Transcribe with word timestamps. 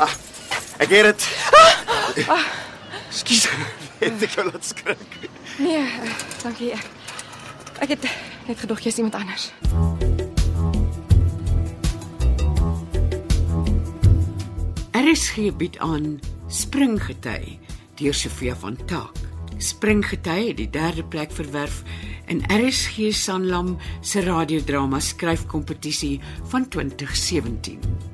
Ah, 0.00 0.12
ek 0.80 0.88
het 0.88 1.04
dit. 1.12 1.28
Skus. 3.12 3.48
Het 4.00 4.22
ek 4.24 4.32
jou 4.32 4.46
laat 4.48 4.64
skrik? 4.64 5.16
Nee, 5.60 5.84
dankie. 6.40 6.70
Ek, 6.72 6.86
ek 7.84 7.90
het 7.92 8.06
net 8.48 8.62
gedog 8.62 8.80
jy's 8.80 8.96
iemand 8.96 9.18
anders. 9.18 9.50
RSG 14.96 15.52
bied 15.60 15.76
aan 15.84 16.16
Springgety 16.48 17.58
deur 18.00 18.16
Sofia 18.16 18.56
van 18.56 18.80
Taak. 18.88 19.20
Springgety 19.60 20.46
het 20.46 20.56
die 20.62 20.70
derde 20.72 21.04
plek 21.04 21.36
verwerf 21.36 21.82
in 22.32 22.40
RSG 22.48 23.12
Sanlam 23.12 23.76
se 24.00 24.24
radiodrama 24.24 25.00
skryfkompetisie 25.00 26.20
van 26.48 26.68
2017. 26.68 28.09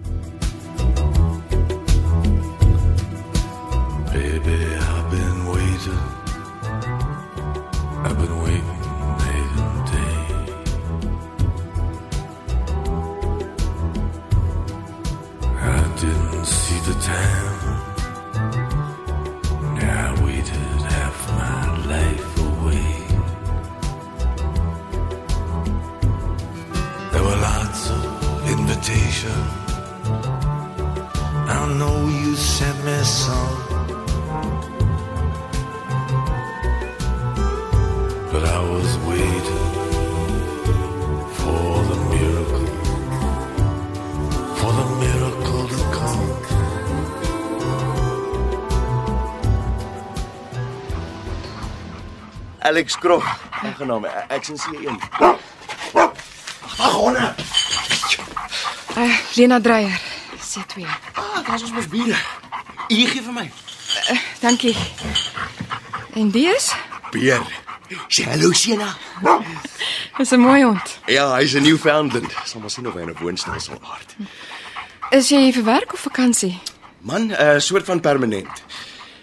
Alex 52.77 52.98
Krog, 52.98 53.24
aangenaam. 53.62 54.05
E- 54.05 54.24
Ek 54.28 54.44
sien 54.44 54.56
sie 54.58 54.86
een. 54.86 55.00
Ag, 56.78 56.92
honde. 56.92 57.34
Uh, 58.96 59.16
Lena 59.34 59.60
Dreyer, 59.60 60.00
C2. 60.36 60.84
Ah, 61.16 61.41
dis 61.52 61.62
ons 61.62 61.72
mos 61.72 61.86
biere. 61.88 62.18
U 62.92 62.98
gee 63.08 63.22
vir 63.24 63.33
my. 63.33 63.46
Dankie. 64.42 64.74
En 66.20 66.28
dis? 66.34 66.66
Beer. 67.14 67.41
Sê 68.12 68.27
hallo 68.28 68.52
Sena. 68.52 68.90
Dis 70.18 70.30
'n 70.36 70.40
mooi 70.40 70.61
hond. 70.64 70.98
Ja, 71.06 71.30
hy's 71.38 71.55
'n 71.56 71.62
Newfoundland. 71.62 72.28
Sal 72.44 72.61
maar 72.61 72.70
sien 72.70 72.86
of 72.88 72.94
hy 72.94 73.00
in 73.00 73.08
'n 73.08 73.16
woonstel 73.20 73.61
sal 73.61 73.80
aard. 73.80 74.16
Is 75.16 75.28
jy 75.33 75.48
vir 75.52 75.64
werk 75.64 75.92
of 75.96 76.00
vakansie? 76.00 76.58
Man, 77.00 77.27
'n 77.27 77.40
uh, 77.40 77.58
soort 77.58 77.84
van 77.88 78.00
permanent. 78.00 78.52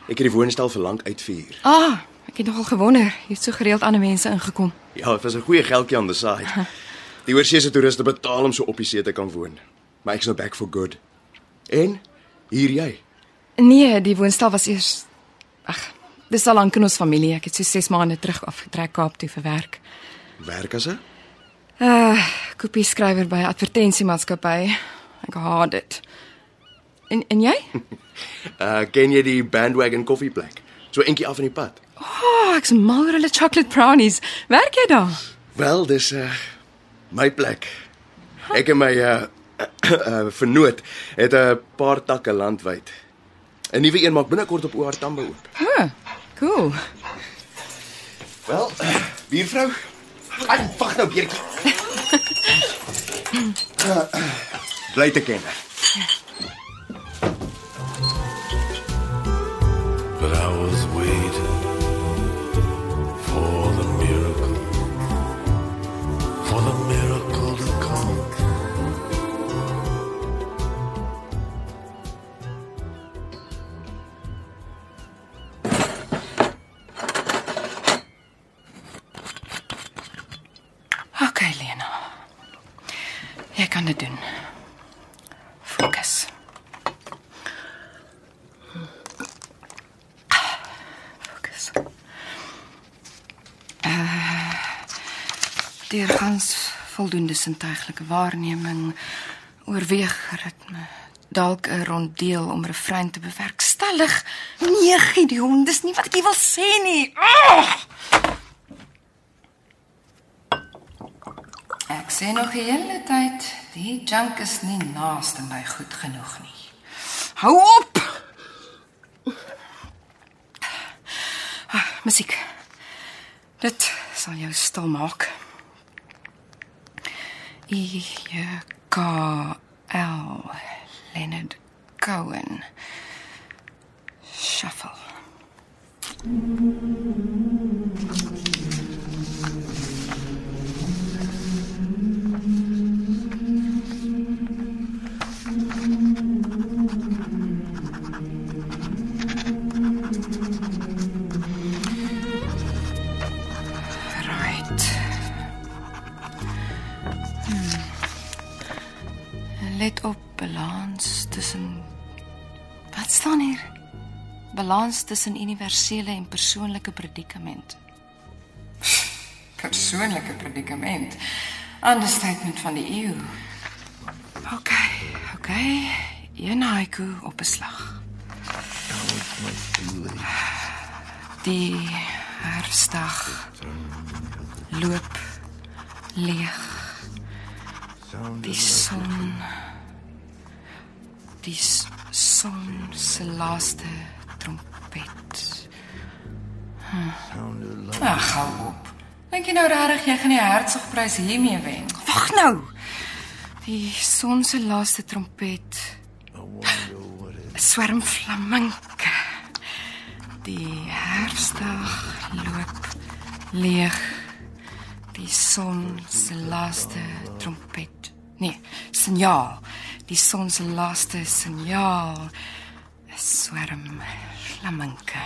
Ek 0.10 0.18
het 0.18 0.26
die 0.26 0.32
woonstel 0.32 0.70
vir 0.70 0.82
lank 0.82 1.02
uitvier. 1.06 1.54
Ah, 1.62 1.98
ek 2.34 2.40
het 2.42 2.48
nogal 2.50 2.64
gewonder. 2.64 3.14
Jy 3.30 3.36
het 3.36 3.44
so 3.44 3.54
gereeld 3.54 3.84
ander 3.86 4.02
mense 4.02 4.30
ingekom. 4.30 4.72
Ja, 4.98 5.12
dit 5.14 5.22
was 5.22 5.36
'n 5.36 5.46
goeie 5.46 5.64
geldjie 5.64 5.98
aan 5.98 6.08
die 6.08 6.16
side. 6.16 6.50
Die 7.26 7.36
oorsese 7.36 7.70
toeriste 7.72 8.04
betaal 8.04 8.44
om 8.44 8.52
so 8.52 8.64
op 8.64 8.78
die 8.78 8.86
see 8.86 9.02
te 9.02 9.12
kan 9.12 9.30
woon. 9.32 9.60
Maar 10.02 10.16
ek's 10.16 10.26
nou 10.26 10.36
back 10.36 10.56
for 10.56 10.68
good. 10.72 10.98
En 11.70 12.02
hier 12.50 12.70
jy. 12.70 13.00
Nee, 13.56 14.02
die 14.02 14.16
woonstel 14.16 14.50
was 14.50 14.68
eers 14.68 15.06
Ag, 15.64 15.94
dis 16.28 16.48
al 16.48 16.54
lank 16.56 16.76
in 16.76 16.84
ons 16.84 16.96
familie. 16.96 17.36
Ek 17.36 17.46
het 17.46 17.56
so 17.56 17.64
6 17.64 17.88
maande 17.88 18.20
terug 18.20 18.46
afgetrek 18.46 18.92
Kaap 18.92 19.16
toe 19.18 19.30
vir 19.30 19.44
werk. 19.44 19.80
Werk 20.46 20.74
as 20.74 20.88
'n? 20.88 21.00
Uh, 21.80 22.28
kopie 22.58 22.84
skrywer 22.84 23.28
by 23.28 23.38
'n 23.38 23.46
advertensiemaatskappy. 23.46 24.76
Ek 25.28 25.34
haat 25.34 25.72
dit. 25.72 26.02
En 27.08 27.24
en 27.28 27.42
jy? 27.42 27.56
Uh 28.60 28.84
ken 28.96 29.12
jy 29.12 29.22
die 29.22 29.44
bandwagon 29.44 30.04
koffieplek? 30.04 30.63
So 30.94 31.02
eentjie 31.02 31.28
af 31.28 31.40
in 31.42 31.48
die 31.50 31.54
pad. 31.54 31.80
O, 31.98 32.06
oh, 32.06 32.50
ek's 32.54 32.70
mal 32.72 33.08
oor 33.08 33.16
hulle 33.18 33.30
chocolate 33.34 33.72
brownies. 33.74 34.20
Werk 34.54 34.78
jy 34.78 34.86
daar? 34.92 35.14
Wel, 35.58 35.88
dis 35.90 36.12
uh 36.14 36.30
my 37.14 37.32
plek. 37.34 37.66
Ek 38.54 38.70
en 38.74 38.78
my 38.78 38.92
uh, 38.94 39.26
uh 39.90 40.30
vernoot 40.40 40.84
het 41.18 41.34
'n 41.34 41.60
paar 41.82 42.04
takke 42.06 42.34
landwyd. 42.34 42.94
'n 43.74 43.82
Nuwe 43.82 44.06
een 44.06 44.14
maak 44.14 44.30
binnekort 44.30 44.66
op 44.66 44.76
OR 44.76 44.98
Tambo 44.98 45.22
oop. 45.22 45.50
Huh, 45.58 45.90
cool. 46.38 46.74
Wel, 48.46 48.72
uh, 48.82 48.96
buurvrou. 49.30 49.72
Ai, 50.48 50.70
wag 50.78 50.98
nou 50.98 51.08
beertjie. 51.10 51.42
Uh, 53.86 54.06
Bly 54.96 55.10
te 55.12 55.22
ken. 55.22 55.42
Voldoende 97.34 97.36
sintuiglike 97.36 98.06
waarneming, 98.06 98.96
oorweeg 99.66 100.32
ritme, 100.44 100.88
dalk 101.30 101.68
'n 101.68 101.84
rondeel 101.84 102.50
om 102.50 102.66
refrein 102.66 103.12
te 103.12 103.20
bewerkstellig. 103.20 104.26
Nee, 104.60 105.00
Gideon, 105.00 105.64
dis 105.64 105.82
nie 105.84 105.94
wat 105.94 106.06
ek 106.06 106.24
wil 106.24 106.34
sê 106.34 106.84
nie. 106.84 107.14
Oh! 107.16 107.74
Ek 111.88 112.10
sê 112.12 112.32
nog 112.32 112.52
die 112.52 112.64
hele 112.64 113.04
tyd, 113.06 113.54
die 113.74 114.04
junk 114.04 114.40
is 114.40 114.62
nie 114.62 114.84
naaste 114.94 115.42
my 115.42 115.66
goed 115.66 115.94
genoeg 115.94 116.40
nie. 116.42 116.62
Hou 117.34 117.56
op. 117.58 118.22
Ah, 121.68 121.88
musiek. 122.04 122.38
Dit 123.60 123.92
sal 124.14 124.34
jou 124.34 124.54
stil 124.54 124.88
maak. 124.88 125.43
E 127.76 128.04
K 128.92 129.02
L 129.90 130.52
Leonard 131.16 131.56
Cohen. 132.00 132.64
Shuffle. 134.24 134.92
Balans 164.68 165.04
tussen 165.04 165.36
universele 165.36 166.12
en 166.12 166.28
persoonlike 166.28 166.92
predikament. 166.92 167.78
Persoonlike 169.64 170.34
predikament. 170.40 171.16
Understatement 171.84 172.60
van 172.60 172.74
die 172.80 172.86
eeu. 173.02 173.16
OK, 174.54 174.72
OK. 175.36 175.50
Een 176.40 176.62
haiku 176.64 177.08
op 177.22 177.42
'n 177.42 177.44
slag. 177.44 178.02
Die 181.44 181.76
herfsdag 182.40 183.50
loop 184.70 185.20
leeg. 186.14 186.60
Die 188.42 188.54
son 188.56 189.34
die 191.42 191.56
s- 191.56 191.88
son 192.10 192.88
se 192.94 193.24
laaste 193.26 193.84
trompet. 194.44 195.44
Ag, 198.04 198.28
hou 198.36 198.50
op. 198.68 198.92
Dink 199.34 199.48
jy 199.50 199.56
nou 199.58 199.66
regtig 199.72 200.12
jy 200.12 200.18
gaan 200.22 200.34
die 200.36 200.42
Hertzogprys 200.42 201.18
hiermee 201.24 201.60
wen? 201.64 201.88
Wag 202.06 202.28
nou. 202.38 202.54
Die 203.66 203.90
son 203.96 204.44
se 204.44 204.60
laaste 204.60 205.06
trompet. 205.08 205.80
'n 206.36 207.60
Swerm 207.60 208.02
flaminke. 208.02 209.16
Die 210.44 210.84
herfsdag 210.90 211.94
loop 212.34 212.88
leeg. 213.52 213.96
Die 215.14 215.30
son 215.30 216.02
se 216.10 216.36
laaste 216.36 217.00
trompet. 217.38 218.12
Nee, 218.38 218.60
signaal. 218.92 219.60
Die 220.06 220.18
son 220.18 220.50
se 220.50 220.64
laaste 220.64 221.26
signaal. 221.26 222.30
Swerm 223.24 224.02
flaminke. 224.36 225.22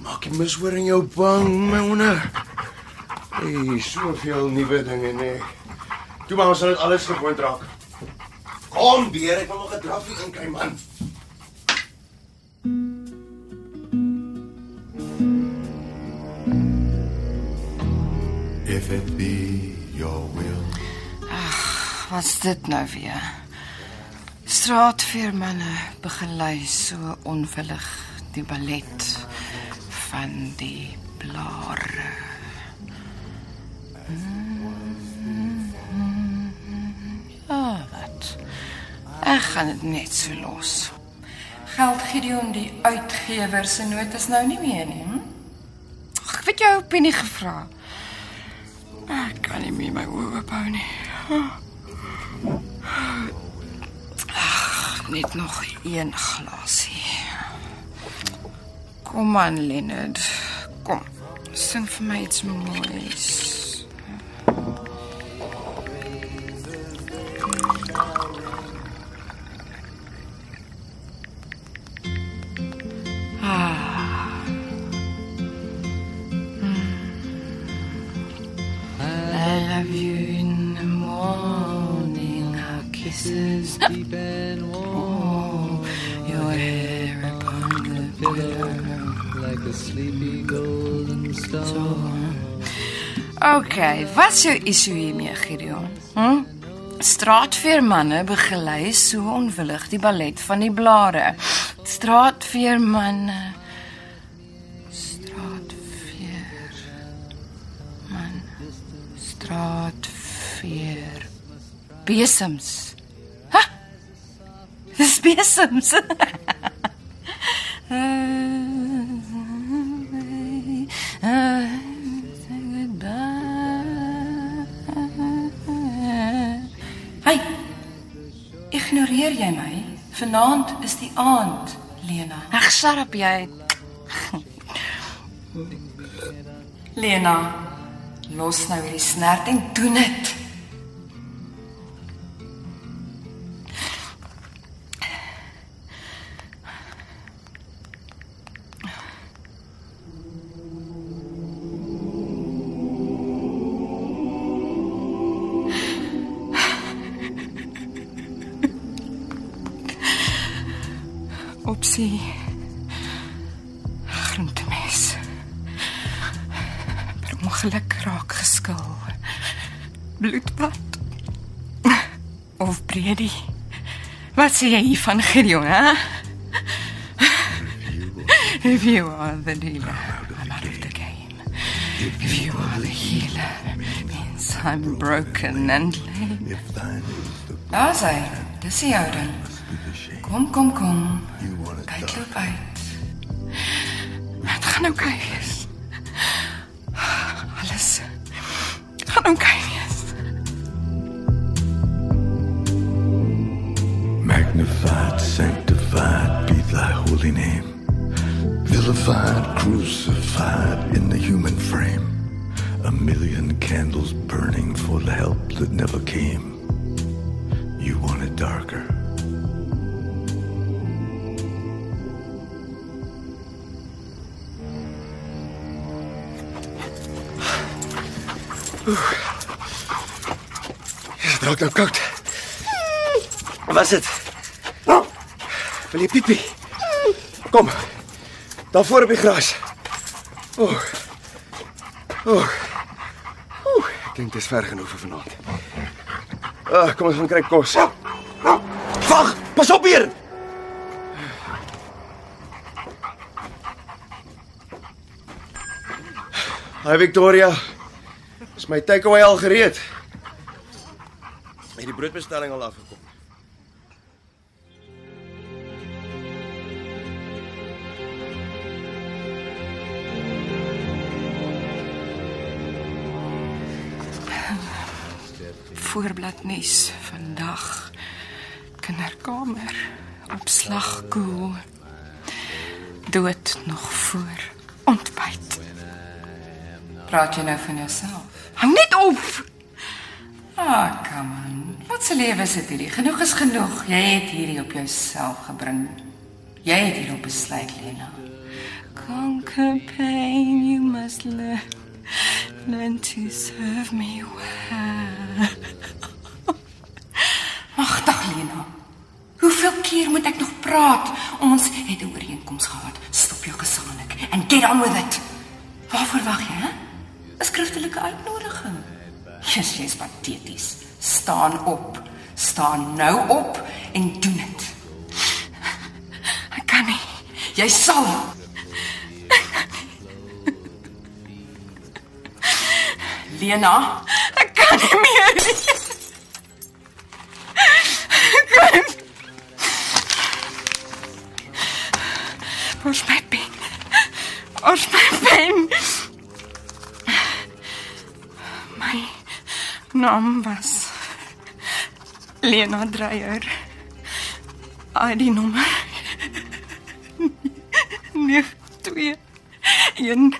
Maak 0.00 0.24
jy 0.24 0.32
mis 0.32 0.56
hoor 0.56 0.78
in 0.80 0.88
jou 0.88 1.02
bang, 1.12 1.44
my 1.68 1.82
honder. 1.90 2.24
Hey, 3.36 3.76
soveel 3.84 4.48
nuwe 4.48 4.80
dinge 4.88 5.12
nee. 5.20 5.36
Toe 6.24 6.40
maar 6.40 6.54
ons 6.54 6.64
sal 6.64 6.72
dit 6.72 6.86
alles 6.88 7.12
gewoond 7.12 7.44
raak. 7.44 7.68
Kom 8.72 9.12
weer, 9.12 9.44
ek 9.44 9.52
wil 9.52 9.66
nog 9.66 9.76
'n 9.76 9.84
draffie 9.84 10.24
inkry 10.24 10.48
man. 10.56 10.72
If 18.78 18.92
it 18.92 19.16
be 19.16 19.74
your 19.92 20.22
will. 20.34 20.62
Wat's 22.10 22.38
dit 22.38 22.66
nou 22.66 22.86
weer? 22.92 23.22
Straatveermanne 24.44 25.72
begelei 26.00 26.62
so 26.66 27.16
onwillig 27.26 27.88
die 28.36 28.44
ballet 28.46 29.06
van 30.10 30.52
die 30.60 30.94
blare. 31.18 32.06
Ja, 37.48 37.86
wat? 37.90 38.36
Ek 39.26 39.40
gaan 39.40 39.72
dit 39.72 39.82
net 39.82 40.14
so 40.14 40.38
los. 40.38 40.92
Geld 41.74 42.04
Gideon 42.12 42.54
die 42.54 42.70
uitgewer 42.82 43.66
se 43.66 43.88
notas 43.90 44.28
nou 44.30 44.44
nie 44.46 44.60
meer 44.62 44.86
nie. 44.86 45.02
Hm? 45.02 45.18
Ag, 46.22 46.38
Ek 46.38 46.52
het 46.52 46.62
jou 46.62 46.72
opinie 46.78 47.12
gevra. 47.12 47.56
Ek 49.08 49.40
kan 49.42 49.62
nie 49.64 49.72
meer 49.72 49.92
my 49.96 50.04
oë 50.04 50.42
ophou 50.42 50.64
nie. 50.72 50.84
Ag, 54.28 55.08
net 55.08 55.34
nog 55.34 55.62
een 55.82 56.12
glasie. 56.12 57.04
Kom 59.02 59.36
aan, 59.36 59.66
Leonard. 59.66 60.20
Kom. 60.82 61.00
Sing 61.52 61.88
vir 61.88 62.06
my 62.06 62.22
iets 62.22 62.42
moois. 62.42 63.26
I 73.48 73.77
kisses 83.28 83.78
deep 83.78 84.12
and 84.12 84.72
warm. 84.72 85.84
Your 86.26 86.50
hair 86.52 87.34
upon 87.34 87.70
the 87.84 88.02
pillow. 88.18 88.74
like 89.42 89.60
a 89.60 89.72
sleepy 89.72 90.42
golden 90.42 91.34
storm. 91.34 92.36
Okay, 93.40 94.06
wat 94.14 94.32
is 94.32 94.42
jou 94.42 94.60
issue 94.64 94.94
hiermee, 94.94 95.34
Gideon? 95.34 95.88
Hm? 96.14 96.42
Straatveermanne 96.98 98.24
begelei 98.26 98.92
so 98.92 99.22
onwillig 99.36 99.88
die 99.92 100.00
ballet 100.02 100.40
van 100.40 100.60
die 100.64 100.72
blare. 100.74 101.34
Straatveermanne. 101.86 103.54
Straatveer. 104.90 106.74
Man. 108.10 108.42
Straatveer. 109.30 111.26
Besems. 112.04 112.87
Besems. 115.20 115.94
Hey. 117.90 118.38
Ignoreer 128.88 129.32
jy 129.36 129.48
my? 129.52 129.74
Vanaand 130.18 130.70
is 130.84 130.94
die 131.00 131.10
aand, 131.14 131.74
Lena. 132.08 132.38
Ag, 132.52 132.70
shut 132.72 132.98
up 133.00 133.14
jy. 133.16 133.48
Lena, 136.96 137.34
los 138.36 138.62
nou 138.68 138.80
hierdie 138.80 139.02
snert 139.02 139.48
en 139.52 139.62
doen 139.76 140.00
dit. 140.00 140.32
Wat 174.58 174.64
sê 174.66 174.72
jy 174.74 174.80
hiervan, 174.90 175.20
Gideon, 175.22 175.62
hè? 175.62 175.94
If 178.64 178.82
you 178.82 179.06
are 179.06 179.36
the 179.44 179.54
dealer, 179.54 179.94
I'm 179.94 180.50
out 180.50 180.64
of 180.66 180.80
the 180.82 180.88
game. 180.88 181.38
If 182.02 182.42
you 182.42 182.50
are 182.58 182.80
the 182.80 182.88
healer, 182.90 183.54
means 183.78 184.56
I'm 184.64 184.98
broken 184.98 185.70
and 185.70 185.94
lame. 185.94 186.50
If 186.50 186.74
thine 186.74 187.04
is 187.06 187.46
the 187.46 187.54
Daar's 187.70 188.02
hy. 188.02 188.18
Dis 188.60 188.80
die 188.82 188.94
ou 188.98 189.06
ding. 189.14 189.30
be 189.70 189.76
the 189.86 189.94
shame 189.94 190.22
Kom, 190.26 190.50
kom, 190.50 190.72
kom. 190.74 191.22
you 191.40 191.54
want 191.62 191.78
to 191.78 191.84
Kyk 191.86 192.10
die. 192.10 192.18
loop 192.18 192.34
uit. 192.34 192.82
Dit 194.42 194.64
gaan 194.74 194.84
oukei 194.90 195.14
wees. 195.14 195.17
Crucified 209.98 210.96
in 210.96 211.08
the 211.08 211.16
human 211.16 211.56
frame. 211.56 212.06
A 212.84 212.92
million 212.92 213.58
candles 213.58 214.12
burning 214.12 214.72
for 214.72 215.00
the 215.00 215.10
help 215.10 215.52
that 215.54 215.70
never 215.72 215.98
came. 216.00 216.54
You 217.80 217.98
want 217.98 218.22
it 218.22 218.36
darker. 218.36 218.86
Ja, 231.22 231.38
dalk 231.40 231.58
nou 231.58 231.72
koud. 231.72 232.00
Wat 233.66 233.82
is 233.82 233.88
dit? 233.88 234.06
Wil 235.90 236.00
jy 236.00 236.08
piepie? 236.12 236.40
Kom. 237.50 237.68
Daar 238.70 238.84
voor 238.84 239.02
op 239.02 239.08
die 239.08 239.16
gras. 239.16 239.56
O. 240.58 240.64
Oh. 240.64 240.80
O. 242.26 242.34
Oh. 242.34 242.48
Oeh, 243.76 243.90
ek 244.08 244.16
dink 244.16 244.32
dit 244.34 244.40
is 244.42 244.48
ver 244.50 244.66
genoeg 244.66 244.88
vir 244.90 245.00
vanaand. 245.04 245.36
Ah, 246.66 246.90
kom 246.98 247.06
ons 247.12 247.20
gaan 247.20 247.30
kry 247.30 247.44
kos. 247.46 247.76
Wag, 249.06 249.30
pas 249.54 249.70
op 249.70 249.86
hier. 249.86 250.08
Hi 256.82 256.98
Victoria. 256.98 257.52
Is 258.56 258.66
my 258.66 258.80
takeaway 258.82 259.22
al 259.22 259.38
gereed? 259.38 259.78
Het 261.76 261.86
die 261.86 261.94
broodbestelling 261.94 262.50
al 262.50 262.66
afgekom? 262.72 263.07
Voorblad 275.98 276.44
nuus 276.44 276.92
vandag. 277.00 277.90
Kinderkamer 278.80 279.74
opslag 280.40 281.04
koel. 281.08 281.52
Dood 283.10 283.58
nog 283.64 283.92
voor 283.92 284.40
ontbyt. 284.84 285.58
Praat 287.10 287.34
jy 287.34 287.42
nou 287.42 287.56
van 287.64 287.80
jouself? 287.82 288.46
Hang 288.52 288.74
net 288.74 288.94
op. 288.94 289.24
Ah, 290.54 291.02
come 291.02 291.34
on. 291.48 291.76
Wat 291.88 292.10
'n 292.12 292.16
lewe 292.16 292.42
is 292.42 292.52
dit 292.52 292.68
hierdie? 292.68 292.90
Genoeg 292.90 293.20
is 293.20 293.32
genoeg. 293.32 293.84
Jy 293.86 294.02
het 294.14 294.30
hierdie 294.30 294.60
op 294.60 294.72
jouself 294.72 295.36
gebring. 295.50 295.88
Jy 296.62 296.78
het 296.78 296.96
hierop 296.96 297.22
besluit, 297.22 297.72
Lena. 297.82 298.10
Conquer 298.94 299.80
pain, 299.96 300.70
you 300.70 300.80
must 300.80 301.24
learn. 301.24 301.77
Learn 302.66 302.98
to 303.00 303.30
serve 303.30 303.92
me 303.92 304.22
well. 304.36 305.48
Magdag, 307.76 308.34
Lena. 308.34 308.66
Hoeveel 309.38 309.72
keer 309.82 310.10
moet 310.10 310.24
ek 310.24 310.38
nog 310.38 310.50
praat? 310.60 311.10
Ons 311.40 311.68
het 311.72 312.02
'n 312.02 312.10
ooreenkoms 312.14 312.66
gehad. 312.66 312.96
Stop 313.10 313.44
jou 313.44 313.58
gesaanik 313.58 314.14
and 314.30 314.52
get 314.52 314.70
on 314.70 314.80
with 314.80 314.96
it. 314.96 315.20
Waarvoor 315.88 316.22
wag 316.22 316.40
jy, 316.40 316.54
hè? 316.54 316.68
'n 317.38 317.44
Skriftelike 317.44 318.00
uitnodiging. 318.00 318.76
Jesus, 319.40 319.76
jy's 319.76 319.94
pateties. 319.94 320.74
Staan 320.98 321.64
op. 321.64 322.02
Staan 322.34 322.94
nou 322.96 323.28
op 323.28 323.62
en 323.92 324.20
doen 324.20 324.36
dit. 324.36 324.62
Ek 326.58 326.66
kan 326.66 326.84
nie. 326.84 327.00
Jy 327.54 327.68
sal. 327.68 328.36
Lena, 333.40 334.02
Ek 334.34 334.50
kan 334.54 334.80
nie 334.82 334.98
meer 335.02 335.34
nie. 335.38 335.54
Ek 338.38 338.48
kan. 338.54 338.88
Waar's 342.82 343.02
my 343.08 343.20
pen? 343.30 343.52
Waar's 344.62 344.86
my 344.90 345.06
pen? 345.22 345.68
My 348.78 348.98
naam 349.94 350.42
was 350.42 350.88
Lena 352.42 352.86
Dreyer. 352.90 353.42
ID 354.98 355.30
nommer 355.30 355.70
92 358.12 359.16
101 359.94 360.37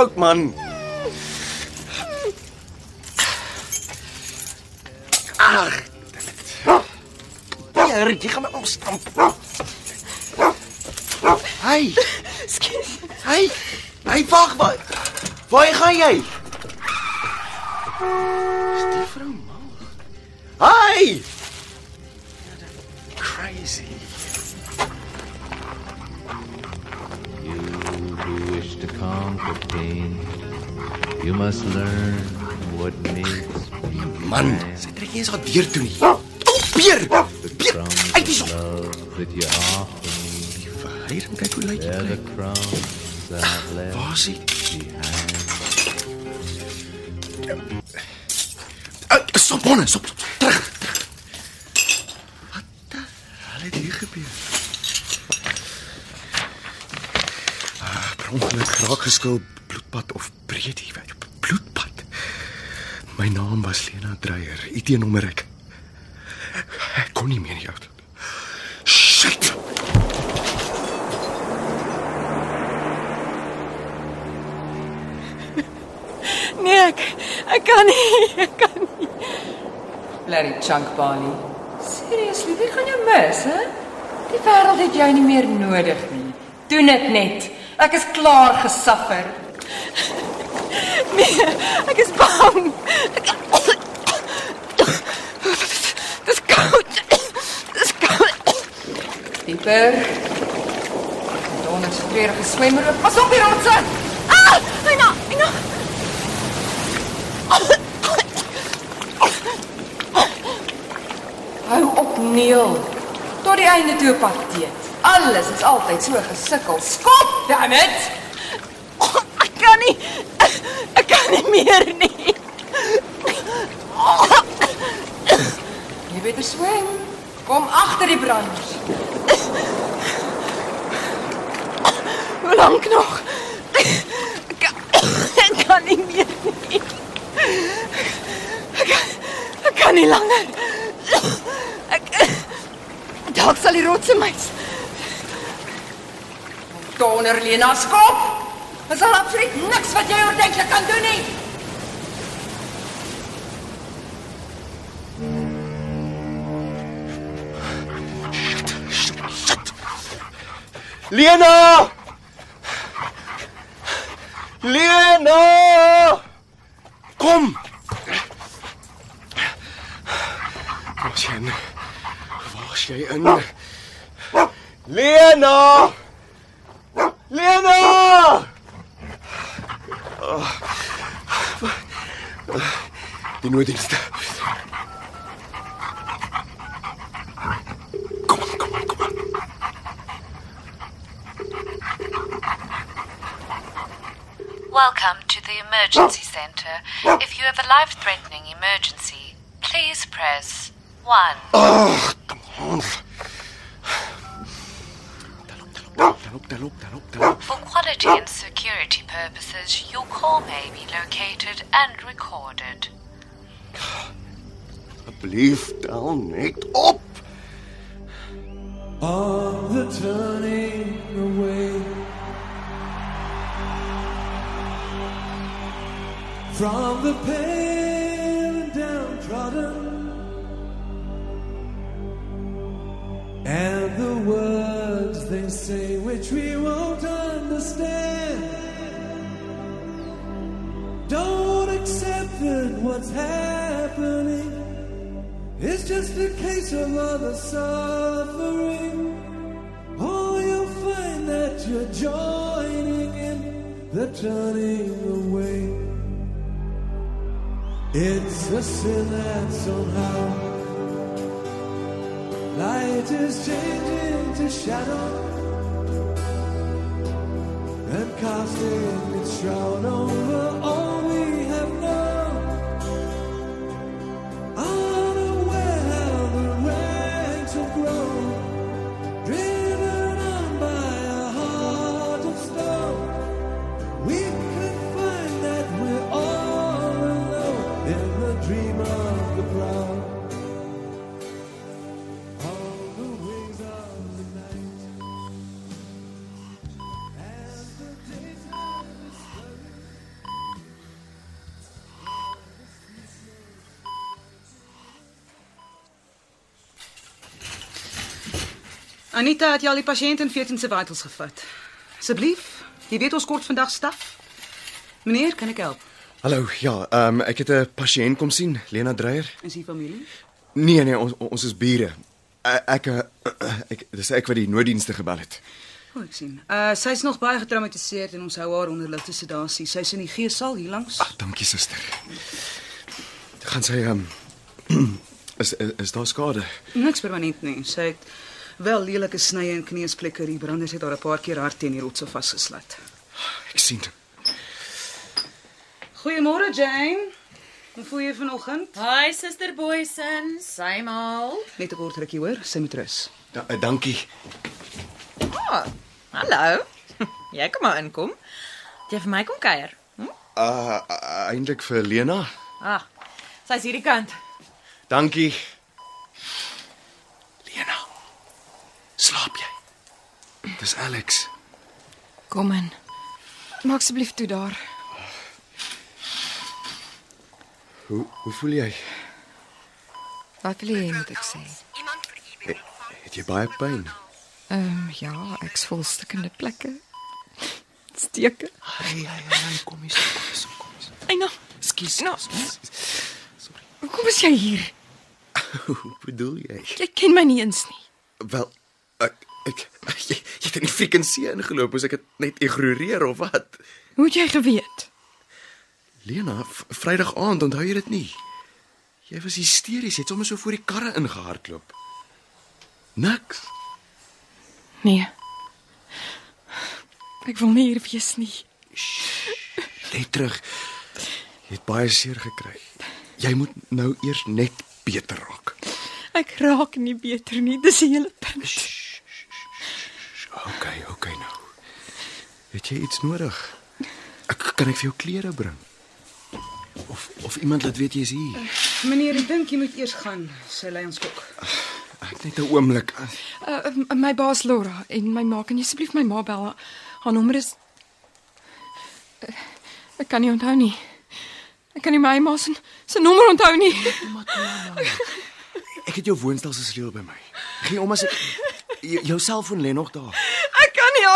koud 0.00 0.16
man. 0.16 0.54
Ag. 5.36 5.82
Beer, 7.76 8.12
jy 8.16 8.30
gaan 8.32 8.46
my 8.46 8.52
omstamp. 8.56 9.10
Hey, 11.60 11.92
Skus. 12.54 12.96
hey. 13.28 13.50
Hey, 14.08 14.24
wag, 14.32 14.56
waar? 14.56 14.80
Waar 15.52 15.74
gaan 15.74 15.96
jy? 15.96 16.14
Must 31.50 31.64
learn 31.74 32.14
what 32.78 32.94
makes 33.02 33.70
me 33.82 34.28
Man, 34.30 34.52
sy 34.78 34.92
trek 34.94 35.10
nie 35.10 35.18
eens 35.18 35.30
haar 35.34 35.40
deur 35.42 35.66
toe 35.74 35.82
nie. 35.82 35.94
Beer! 36.76 37.00
Beer! 37.58 37.80
Uit 38.14 38.28
die 38.28 38.36
son. 38.36 38.52
love 38.52 39.16
that 39.16 39.32
you 39.34 39.48
offer 39.48 39.98
me. 40.04 41.08
Hier, 41.10 41.26
kyk 41.40 41.56
hoe 41.58 41.64
lyk 41.72 41.82
jy. 41.82 41.90
I've 41.90 42.06
left 43.74 43.96
Waar 43.96 44.14
is 44.14 44.28
hy? 44.30 44.36
Uh, 49.10 49.18
stop, 49.34 49.66
man, 49.66 49.82
stop, 49.90 50.06
stop, 50.06 50.22
terug. 50.38 50.70
Wat 52.54 52.66
die 52.94 53.02
hel 53.50 53.66
het 53.66 53.80
hier 53.80 53.96
gebeur? 53.98 54.34
Ah, 57.82 58.12
per 58.22 58.36
ongeluk 58.38 58.76
raak 58.86 59.08
geskil 59.08 59.42
bloedpad 59.66 60.14
of 60.14 60.30
breed 60.46 60.86
hier, 60.86 61.02
jy. 61.02 61.19
My 63.20 63.28
naam 63.28 63.60
was 63.62 63.92
Lena 63.92 64.16
Dreyer, 64.18 64.60
IT 64.72 64.88
nommer 64.96 65.20
ek. 65.28 65.42
Ek 67.02 67.10
kon 67.12 67.28
nie 67.28 67.36
meer 67.36 67.58
jou. 67.60 67.74
Shit. 68.88 69.50
Nee, 76.64 76.78
ek 76.86 77.02
ek 77.58 77.68
kan 77.68 77.84
nie. 77.90 78.08
Ek 78.46 78.56
kan 78.62 78.88
nie. 78.88 79.10
Larry 80.32 80.54
Chunk 80.64 80.88
Bali. 80.96 81.34
Seriously, 81.84 82.56
wie 82.56 82.72
gaan 82.72 82.88
jou 82.88 82.98
mis, 83.04 83.44
hè? 83.52 83.60
Die 84.32 84.40
wêreld 84.48 84.80
het 84.86 84.96
jou 84.96 85.10
nie 85.18 85.26
meer 85.28 85.48
nodig 85.60 86.08
nie. 86.14 86.32
Doen 86.72 86.92
dit 86.94 87.06
net. 87.12 87.52
Ek 87.84 88.00
is 88.00 88.08
klaar 88.16 88.62
gesuffer. 88.64 89.28
Nee, 91.20 91.46
ek 91.90 91.98
is 92.00 92.12
bang. 92.16 92.72
Ek 93.18 93.26
Dis 96.26 96.40
koud. 96.48 97.00
Dis 97.76 97.92
koud. 98.00 98.52
Dieper. 99.44 99.92
Donderds 101.64 102.00
vreugde 102.12 102.44
swemmer. 102.54 102.82
Pas 103.02 103.18
op 103.20 103.30
die 103.30 103.40
rotse. 103.42 103.76
Ah, 104.28 104.56
Ina, 104.92 105.10
Ina. 105.34 105.50
Hou 111.68 111.84
op 112.04 112.16
neel. 112.32 112.78
Tot 113.42 113.56
die 113.56 113.68
einde 113.68 113.96
toe 113.96 114.14
pateet. 114.14 114.88
Alles 115.00 115.52
is 115.56 115.62
altyd 115.62 116.02
so 116.02 116.24
gesukkel. 116.28 116.80
Skop, 116.80 117.28
damn 117.48 117.72
it. 117.72 118.10
Ek 119.40 119.52
kan 119.60 119.78
nie. 119.86 119.96
Ek 121.00 121.06
kan 121.08 121.19
nie 121.34 121.44
meer 121.50 121.86
nie. 122.00 122.34
Jy 126.14 126.20
beter 126.24 126.44
swem. 126.44 126.88
Kom 127.46 127.66
agter 127.74 128.06
die 128.12 128.18
branders. 128.22 128.74
Hoe 132.42 132.54
lank 132.56 132.86
nog? 132.92 133.20
Ek 133.80 133.88
kan, 134.62 134.74
ek 135.44 135.64
kan 135.66 135.84
nie 135.88 135.98
meer 136.06 136.30
nie. 136.68 136.80
Ek, 138.78 138.86
kan- 138.90 139.10
ek 139.70 139.74
kan 139.82 139.94
nie 139.98 140.06
langer. 140.10 140.46
Ek 141.90 142.10
Dalk 143.34 143.56
sal 143.62 143.72
die 143.78 143.84
rotse 143.86 144.14
my 144.20 144.30
Donder 146.98 147.38
Lena 147.44 147.70
skop. 147.78 148.39
Er 148.90 148.96
zal 148.96 149.14
absoluut 149.14 149.54
niks 149.54 149.92
wat 149.92 150.08
jij 150.08 150.36
denkt 150.36 150.54
je 150.54 150.66
kan 150.68 150.82
doen, 150.86 151.02
niet. 151.02 151.26
Lena! 161.08 161.88
Lena! 164.60 166.20
Kom! 167.16 167.58
Waar 170.94 171.12
is 171.14 171.26
jij? 171.26 171.34
in? 171.34 171.52
is 172.72 172.86
jij 172.86 172.98
in? 172.98 173.42
Lena! 174.84 175.90
Lena! 177.28 178.48
Die 183.40 183.50
nooddienste. 183.50 183.96
Kom 188.26 188.38
aan, 188.40 188.56
kom 188.56 188.74
aan, 188.74 188.86
kom 188.86 189.02
aan. 189.02 189.14
Welcome 194.70 195.18
to 195.26 195.40
the 195.42 195.58
emergency 195.66 196.22
center. 196.22 196.80
If 197.20 197.36
you 197.36 197.44
have 197.44 197.58
a 197.58 197.66
life 197.66 197.96
threatening 197.98 198.46
emergency, 198.56 199.34
please 199.60 200.06
press 200.06 200.70
1. 201.04 201.36
Ag, 201.50 202.14
kom 202.26 202.40
aan. 202.60 202.82
Dalop, 205.46 205.74
dalop, 205.74 205.96
dalop, 206.22 206.48
dalop, 206.48 206.80
dalop. 206.80 206.89
For 207.12 207.56
quality 207.56 208.08
and 208.08 208.28
security 208.28 209.02
purposes, 209.06 209.90
your 209.92 210.04
call 210.04 210.40
may 210.42 210.70
be 210.72 210.86
located 210.92 211.64
and 211.72 212.02
recorded. 212.04 212.88
Asseblief, 215.06 215.82
tel 215.82 216.16
net 216.16 216.54
op. 216.74 217.00
on 219.00 219.74
the 219.74 219.90
turning 219.98 221.00
away 221.18 221.80
from 226.52 227.02
the 227.02 227.14
pale 227.24 228.56
and 228.56 228.72
downtrodden 228.74 229.99
and 233.44 233.96
the 234.02 234.14
words 234.30 235.28
they 235.28 235.48
say 235.48 235.98
which 235.98 236.30
we 236.32 236.56
won't 236.56 237.04
understand 237.04 238.44
don't 241.08 241.68
accept 241.68 242.40
that 242.40 242.72
what's 242.82 243.10
happening 243.10 244.60
it's 245.62 245.86
just 245.86 246.16
a 246.16 246.30
case 246.36 246.72
of 246.72 246.96
other 246.96 247.34
suffering. 247.34 249.12
Or 250.00 250.40
you'll 250.40 250.66
find 250.66 251.28
that 251.28 251.66
you're 251.68 251.92
joining 251.92 253.14
in 253.14 253.90
the 253.92 254.06
turning 254.12 254.88
away. 255.04 255.68
It's 257.92 258.50
a 258.52 258.62
sin 258.62 259.10
that 259.10 259.52
somehow 259.52 260.49
light 262.60 263.10
is 263.10 263.46
changing 263.46 264.34
to 264.34 264.46
shadow. 264.50 265.06
And 267.96 268.10
casting 268.18 269.20
its 269.20 269.40
shroud 269.40 269.84
over 269.84 270.60
all 270.68 270.99
Anita 309.30 309.52
het 309.54 309.62
jy 309.62 309.68
al 309.70 309.78
die 309.78 309.86
pasiënt 309.86 310.18
in 310.24 310.30
14 310.34 310.58
se 310.58 310.66
vitals 310.66 311.04
gevat. 311.06 311.42
Asseblief, 312.00 312.40
jy 312.90 312.98
weet 312.98 313.12
ons 313.14 313.22
kort 313.30 313.44
vandag 313.46 313.70
staf. 313.70 314.00
Meneer, 315.06 315.36
kan 315.38 315.52
ek 315.52 315.60
help? 315.62 315.84
Hallo, 316.24 316.48
ja, 316.58 316.72
ehm 316.90 317.20
um, 317.20 317.22
ek 317.22 317.44
het 317.44 317.50
'n 317.54 317.68
pasiënt 317.78 318.18
kom 318.18 318.30
sien, 318.34 318.58
Lena 318.74 318.90
Dreyer. 318.94 319.30
Is 319.46 319.54
hy 319.54 319.62
familie? 319.64 320.02
Nee 320.54 320.82
nee, 320.82 320.98
ons 320.98 321.12
ons 321.18 321.44
is 321.44 321.54
bure. 321.56 321.92
Eh, 322.42 322.58
Ek 322.66 322.86
eh, 322.86 323.02
ek 323.68 323.86
dis 323.90 324.10
ek 324.10 324.26
wat 324.26 324.36
die 324.36 324.48
nooddienste 324.48 324.92
gebel 324.94 325.18
het. 325.18 325.40
O, 325.94 326.00
ek 326.02 326.12
sien. 326.12 326.40
Uh 326.50 326.74
sy's 326.74 327.02
nog 327.02 327.18
baie 327.18 327.38
getraumatiseerd 327.38 328.14
en 328.14 328.22
ons 328.22 328.36
hou 328.36 328.50
haar 328.58 328.68
onder 328.68 328.88
ligte 328.88 329.12
sedasie. 329.12 329.66
Sy's 329.66 329.92
in 329.92 329.98
die 329.98 330.08
geessaal 330.08 330.54
hier 330.56 330.70
langs. 330.70 330.98
Ag, 330.98 331.14
dankie 331.16 331.46
suster. 331.46 331.78
Gaan 333.44 333.62
sy 333.62 333.78
ehm 333.86 334.02
is, 335.42 335.52
is 335.54 335.70
is 335.78 335.92
daar 335.92 336.06
skade? 336.06 336.42
Niks 336.74 337.00
permanent 337.00 337.42
nie. 337.42 337.62
Sy 337.64 337.80
het 337.94 338.06
wel 338.62 338.82
lelike 338.84 339.18
snye 339.18 339.54
en 339.56 339.64
kneusplekke. 339.64 340.24
Die 340.28 340.38
branders 340.38 340.72
het 340.72 340.82
haar 340.82 340.92
'n 340.92 340.98
paar 340.98 341.18
keer 341.18 341.38
hard 341.38 341.58
teen 341.58 341.72
die 341.72 341.80
rotse 341.80 342.06
vasgeslat. 342.06 342.76
Ek 343.52 343.58
sien. 343.58 343.80
Goeiemôre 346.02 346.50
Jane. 346.52 347.08
Hoe 347.74 347.84
voel 347.84 348.00
jy 348.00 348.14
vanoggend? 348.14 348.76
Hi 348.76 349.12
Suster 349.12 349.54
Boysen, 349.54 350.40
sy 350.42 350.80
mal. 350.82 351.38
Net 351.56 351.72
'n 351.72 351.76
kort 351.76 351.96
rukkie 351.96 352.18
hoor, 352.18 352.38
sy 352.42 352.58
moet 352.58 352.74
rus. 352.74 353.10
Da, 353.32 353.44
eh, 353.48 353.60
dankie. 353.60 354.06
Oh, 355.20 355.64
hallo. 356.10 356.64
Jy 357.38 357.48
kom 357.50 357.62
maar 357.62 357.78
inkom. 357.78 358.12
Jy 358.90 359.00
vir 359.00 359.08
my 359.08 359.24
kom 359.24 359.38
kuier. 359.38 359.76
Hm? 359.96 360.08
Uh 360.36 360.80
eintlik 361.30 361.62
vir 361.62 361.82
Lena. 361.82 362.26
Ah. 362.60 362.82
Sy's 363.46 363.62
hierdie 363.62 363.82
kant. 363.82 364.10
Dankie. 364.88 365.34
Slaap 369.10 369.38
jy? 369.42 369.48
Dis 370.60 370.76
Alex. 370.78 371.24
Kom 372.30 372.52
in. 372.54 372.68
Maak 373.66 373.82
asseblief 373.82 374.12
toe 374.14 374.26
daar. 374.30 374.54
Hoe 377.88 378.04
hoe 378.22 378.32
voel 378.32 378.54
jy? 378.60 378.68
Wat 380.44 380.62
wil 380.62 380.76
jy 380.76 380.92
moet 380.94 381.10
ek 381.10 381.24
sê? 381.26 381.40
Het 383.02 383.18
jy 383.18 383.24
baie 383.26 383.50
pyn? 383.58 383.82
Ehm 384.54 384.68
um, 384.68 384.86
ja, 385.00 385.14
ek's 385.48 385.66
vol 385.66 385.82
stikkende 385.82 386.30
plekke. 386.38 386.70
Steke. 387.98 388.52
Hey, 388.76 389.02
hey, 389.02 389.26
hey, 389.26 389.58
kom 389.66 389.82
hier, 389.82 389.98
kom 389.98 390.22
hier, 390.30 390.46
kom 390.62 390.78
hier. 390.78 390.94
Eina, 391.10 391.32
Skus. 391.58 391.98
Nou. 392.06 392.14
hoekom 393.82 394.14
is 394.14 394.22
jy 394.22 394.32
hier? 394.46 394.64
Hoe 395.66 395.96
bedoel 396.06 396.38
jy? 396.46 396.62
Jy 396.78 396.90
ken 396.94 397.18
my 397.18 397.26
nie 397.26 397.42
eens 397.42 397.66
nie. 397.66 397.82
Wel, 398.30 398.46
ek 399.48 399.66
jy, 400.10 400.16
jy 400.16 400.46
het 400.48 400.58
in 400.60 400.66
die 400.66 400.72
frequensie 400.72 401.28
ingeloop, 401.32 401.72
moes 401.72 401.86
ek 401.88 401.96
dit 401.98 402.08
net 402.22 402.40
ignoreer 402.44 403.04
of 403.08 403.20
wat? 403.22 403.60
Hoe 403.96 404.08
het 404.08 404.18
jy 404.18 404.26
geweet? 404.32 404.88
Lena, 406.08 406.40
Vrydag 406.72 407.14
aand, 407.16 407.42
onthou 407.44 407.64
jy 407.64 407.76
dit 407.80 407.90
nie? 407.92 408.08
Jy 409.10 409.20
was 409.24 409.36
hysteries, 409.40 409.96
jy 409.98 410.04
het 410.04 410.12
sommer 410.12 410.28
so 410.28 410.38
voor 410.40 410.54
die 410.56 410.64
karre 410.64 410.92
ingehardloop. 410.96 411.74
Niks. 413.00 413.42
Nee. 414.86 415.08
Ek 417.28 417.38
wil 417.42 417.52
nie 417.52 417.66
hier 417.68 417.82
wees 417.84 418.14
nie. 418.20 418.32
Net 419.92 420.12
terug. 420.14 420.38
Jy 421.50 421.58
het 421.58 421.66
baie 421.68 421.90
seer 421.92 422.20
gekry. 422.22 422.56
Jy 423.20 423.34
moet 423.36 423.52
nou 423.74 423.90
eers 424.06 424.22
net 424.30 424.62
beter 424.86 425.18
raak. 425.20 425.56
Ek 426.16 426.36
raak 426.40 426.78
nie 426.80 426.94
beter 426.98 427.42
nie, 427.44 427.58
dis 427.62 427.82
die 427.82 427.90
hele 427.92 428.10
punt. 428.22 428.79
Okay, 430.30 430.84
okay 430.90 431.12
nou. 431.12 431.36
Het 432.50 432.66
jy 432.66 432.80
iets 432.86 433.00
nodig? 433.02 433.36
Ek 434.30 434.52
kan 434.54 434.70
ek 434.70 434.78
vir 434.78 434.90
jou 434.90 434.94
klere 434.96 435.32
bring. 435.34 435.56
Of 436.86 437.08
of 437.26 437.36
iemand 437.42 437.62
laat 437.66 437.76
weet 437.76 437.98
jy's 437.98 438.12
hier. 438.14 438.38
Meneer, 438.86 439.18
ek 439.18 439.28
dink 439.28 439.50
jy 439.50 439.58
moet 439.58 439.76
eers 439.78 439.94
gaan. 440.02 440.28
Sy 440.48 440.70
lei 440.70 440.84
ons 440.86 440.98
kok. 441.02 441.24
Ek 442.00 442.22
net 442.24 442.38
'n 442.38 442.48
oomblik. 442.50 442.94
Uh, 443.46 443.58
uh, 443.66 443.94
my 443.94 444.14
baas 444.14 444.42
Laura 444.42 444.84
en 444.88 445.12
my 445.12 445.22
ma, 445.22 445.42
kan 445.42 445.56
jy 445.58 445.64
asseblief 445.66 445.92
my 445.94 446.02
ma 446.02 446.22
bel? 446.22 446.54
Haar 447.00 447.12
nommer 447.12 447.34
is 447.36 447.54
uh, 449.26 449.34
Ek 450.00 450.08
kan 450.08 450.20
nie 450.20 450.30
onthou 450.30 450.54
nie. 450.56 450.72
Ek 451.76 451.82
kan 451.82 451.92
nie 451.92 452.00
my 452.00 452.18
ma 452.24 452.36
se 452.36 452.54
se 452.86 453.00
nommer 453.00 453.28
onthou 453.28 453.56
nie. 453.56 453.74
Ek 455.86 455.96
het 455.96 456.06
jou 456.06 456.16
woonstel 456.16 456.52
se 456.52 456.64
sleutel 456.64 456.92
by 456.92 457.04
my. 457.04 457.18
Geen 457.66 457.80
om 457.82 457.92
as 457.92 458.04
ek 458.06 458.14
jou, 458.80 459.18
selfoon 459.18 459.60
lê 459.60 459.72
nog 459.72 459.90
daar. 459.90 460.14
Ek 460.64 460.72
kan 460.76 460.92
nie 460.96 461.06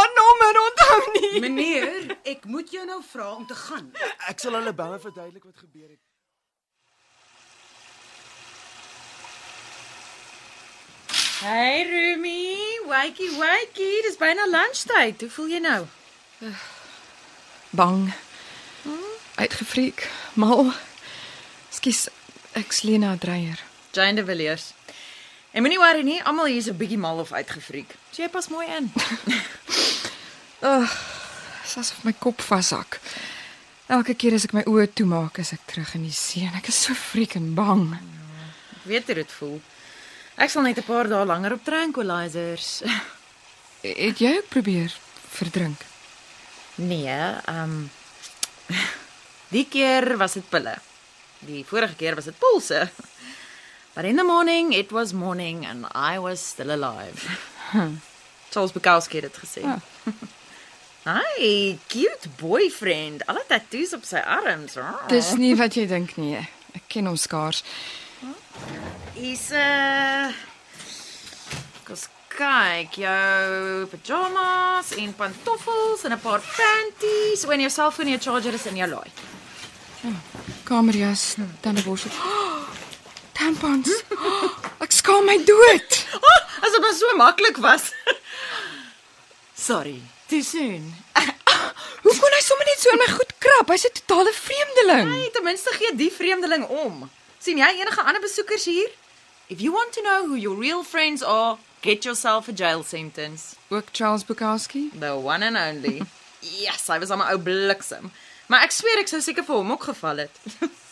Meneer, 1.40 2.16
ek 2.22 2.44
moet 2.44 2.70
jou 2.70 2.86
nou 2.86 3.02
vra 3.10 3.34
om 3.34 3.46
te 3.46 3.54
gaan. 3.54 3.92
Ek 4.28 4.40
sal 4.40 4.54
hulle 4.58 4.72
bel 4.74 4.92
en 4.96 5.00
verduidelik 5.00 5.44
wat 5.44 5.56
gebeur 5.58 5.88
het. 5.88 6.02
Hey 11.44 11.82
Rumi, 11.84 12.80
wakey 12.88 13.28
wakey, 13.36 14.00
dis 14.06 14.16
byna 14.16 14.46
lunchtyd. 14.48 15.20
Hoe 15.20 15.30
voel 15.30 15.50
jy 15.52 15.60
nou? 15.64 15.82
Bang. 17.74 18.14
Uitgefriek, 19.34 20.06
mal. 20.40 20.70
Skus, 21.74 22.06
ek's 22.54 22.84
Lena 22.86 23.16
Dreyer. 23.20 23.60
Jane 23.92 24.14
de 24.14 24.24
Villiers. 24.24 24.72
En 25.54 25.62
moenie 25.62 25.78
worry 25.78 26.02
nie, 26.02 26.18
almal 26.26 26.48
hier 26.50 26.58
is 26.58 26.66
'n 26.66 26.76
bietjie 26.76 26.98
mal 26.98 27.18
of 27.22 27.32
uitgefriek. 27.32 27.94
So 28.10 28.22
jy 28.22 28.28
pas 28.28 28.48
mooi 28.48 28.66
in. 28.66 28.90
Dis 31.62 31.76
asof 31.78 32.02
my 32.02 32.12
kop 32.18 32.42
vashak. 32.42 32.98
Elke 33.86 34.14
keer 34.14 34.34
as 34.34 34.44
ek 34.48 34.52
my 34.52 34.64
oë 34.66 34.88
toemaak, 34.98 35.38
is 35.38 35.52
ek 35.52 35.62
terug 35.70 35.94
in 35.94 36.02
die 36.02 36.12
see 36.12 36.42
en 36.48 36.58
ek 36.58 36.68
is 36.68 36.82
so 36.82 36.94
freaking 36.94 37.54
bang. 37.54 37.94
Ek 37.94 38.84
weet 38.90 39.06
hoe 39.06 39.14
dit 39.14 39.32
voel. 39.38 39.60
Ek 40.34 40.50
sal 40.50 40.66
net 40.66 40.78
'n 40.78 40.88
paar 40.90 41.06
dae 41.08 41.24
langer 41.24 41.52
op 41.52 41.64
tranquilizers. 41.64 42.82
Het 43.82 44.18
jy 44.18 44.36
ook 44.36 44.48
probeer 44.48 44.90
verdrink? 45.38 45.78
Nee, 46.74 47.14
ehm 47.46 47.62
um, 47.62 47.90
die 49.54 49.68
keer 49.70 50.16
was 50.16 50.32
dit 50.32 50.50
pille. 50.50 50.74
Die 51.38 51.64
vorige 51.64 51.94
keer 51.94 52.14
was 52.14 52.24
dit 52.24 52.38
pulse. 52.38 52.90
But 53.94 54.04
in 54.04 54.16
the 54.16 54.24
morning 54.24 54.72
it 54.72 54.90
was 54.90 55.12
morning 55.12 55.64
and 55.64 55.86
I 55.94 56.18
was 56.18 56.40
still 56.40 56.74
alive. 56.74 57.18
Charles 58.50 58.72
Bukowski 58.72 59.20
het 59.20 59.22
dit 59.22 59.36
gesê. 59.36 59.60
Ja. 59.60 59.78
Hi, 61.38 61.78
cute 61.86 62.28
boyfriend. 62.40 63.26
Alle 63.26 63.44
tattoos 63.46 63.92
op 63.92 64.04
sy 64.04 64.18
arms. 64.18 64.76
Oh. 64.76 65.06
Dis 65.08 65.34
nie 65.38 65.52
wat 65.54 65.76
jy 65.76 65.84
dink 65.86 66.16
nie. 66.16 66.38
Ek 66.74 66.88
ken 66.90 67.06
hom 67.06 67.18
skaars. 67.20 67.62
Is 69.14 69.50
uh 69.54 70.32
Kos 71.84 72.08
kyk, 72.32 72.96
jou 72.96 73.84
pyjamas 73.92 74.94
en 74.98 75.12
pantoffels 75.14 76.02
en 76.08 76.16
'n 76.16 76.20
paar 76.20 76.40
panties, 76.40 77.44
en 77.44 77.60
jou 77.60 77.70
selfoon 77.70 78.06
en 78.06 78.16
jou 78.16 78.22
charger 78.30 78.54
is 78.54 78.66
in 78.66 78.76
jou 78.76 78.88
laai. 78.88 79.10
Kamerjas, 80.64 81.36
tandeborsel. 81.60 82.10
Oh, 82.10 82.64
tampons. 83.36 83.90
Oh, 84.16 84.50
ek 84.84 84.92
skaam 84.94 85.26
my 85.28 85.36
dood. 85.50 85.98
Oh, 86.18 86.40
as 86.62 86.72
dit 86.74 86.80
maar 86.84 86.96
so 86.98 87.16
maklik 87.20 87.60
was. 87.64 87.90
Sorry, 89.54 90.00
too 90.28 90.42
soon. 90.42 90.92
Hoe 92.04 92.12
kon 92.20 92.34
hy 92.36 92.40
sommer 92.44 92.66
net 92.68 92.80
so 92.82 92.92
in 92.92 93.00
my 93.00 93.10
goed 93.14 93.30
krap? 93.40 93.70
Hy's 93.72 93.86
'n 93.88 93.94
totale 94.00 94.32
vreemdeling. 94.36 95.08
Hey, 95.14 95.30
ten 95.32 95.44
minste 95.46 95.72
gee 95.78 95.94
die 95.96 96.10
vreemdeling 96.12 96.66
om. 96.68 97.10
sien 97.44 97.58
jy 97.60 97.70
enige 97.80 98.00
ander 98.00 98.20
besoekers 98.24 98.64
hier? 98.64 98.90
If 99.48 99.60
you 99.60 99.72
want 99.72 99.92
to 99.92 100.00
know 100.02 100.26
who 100.26 100.34
your 100.34 100.56
real 100.56 100.82
friends 100.82 101.22
are, 101.22 101.58
get 101.82 102.04
yourself 102.04 102.48
a 102.48 102.52
jail 102.52 102.82
sentence. 102.82 103.56
Ook 103.68 103.92
Charles 103.92 104.24
Bukowski? 104.24 104.90
The 104.98 105.12
one 105.16 105.42
and 105.42 105.56
only. 105.56 106.00
yes, 106.64 106.86
hy 106.88 106.98
was 106.98 107.10
aan 107.10 107.20
my 107.20 107.32
ou 107.32 107.38
bliksem. 107.38 108.10
Maar 108.48 108.64
ek 108.64 108.72
sweer 108.72 109.00
ek 109.04 109.08
sou 109.12 109.20
seker 109.24 109.44
vir 109.44 109.60
hom 109.60 109.72
ook 109.76 109.84
geval 109.92 110.24
het. 110.24 110.40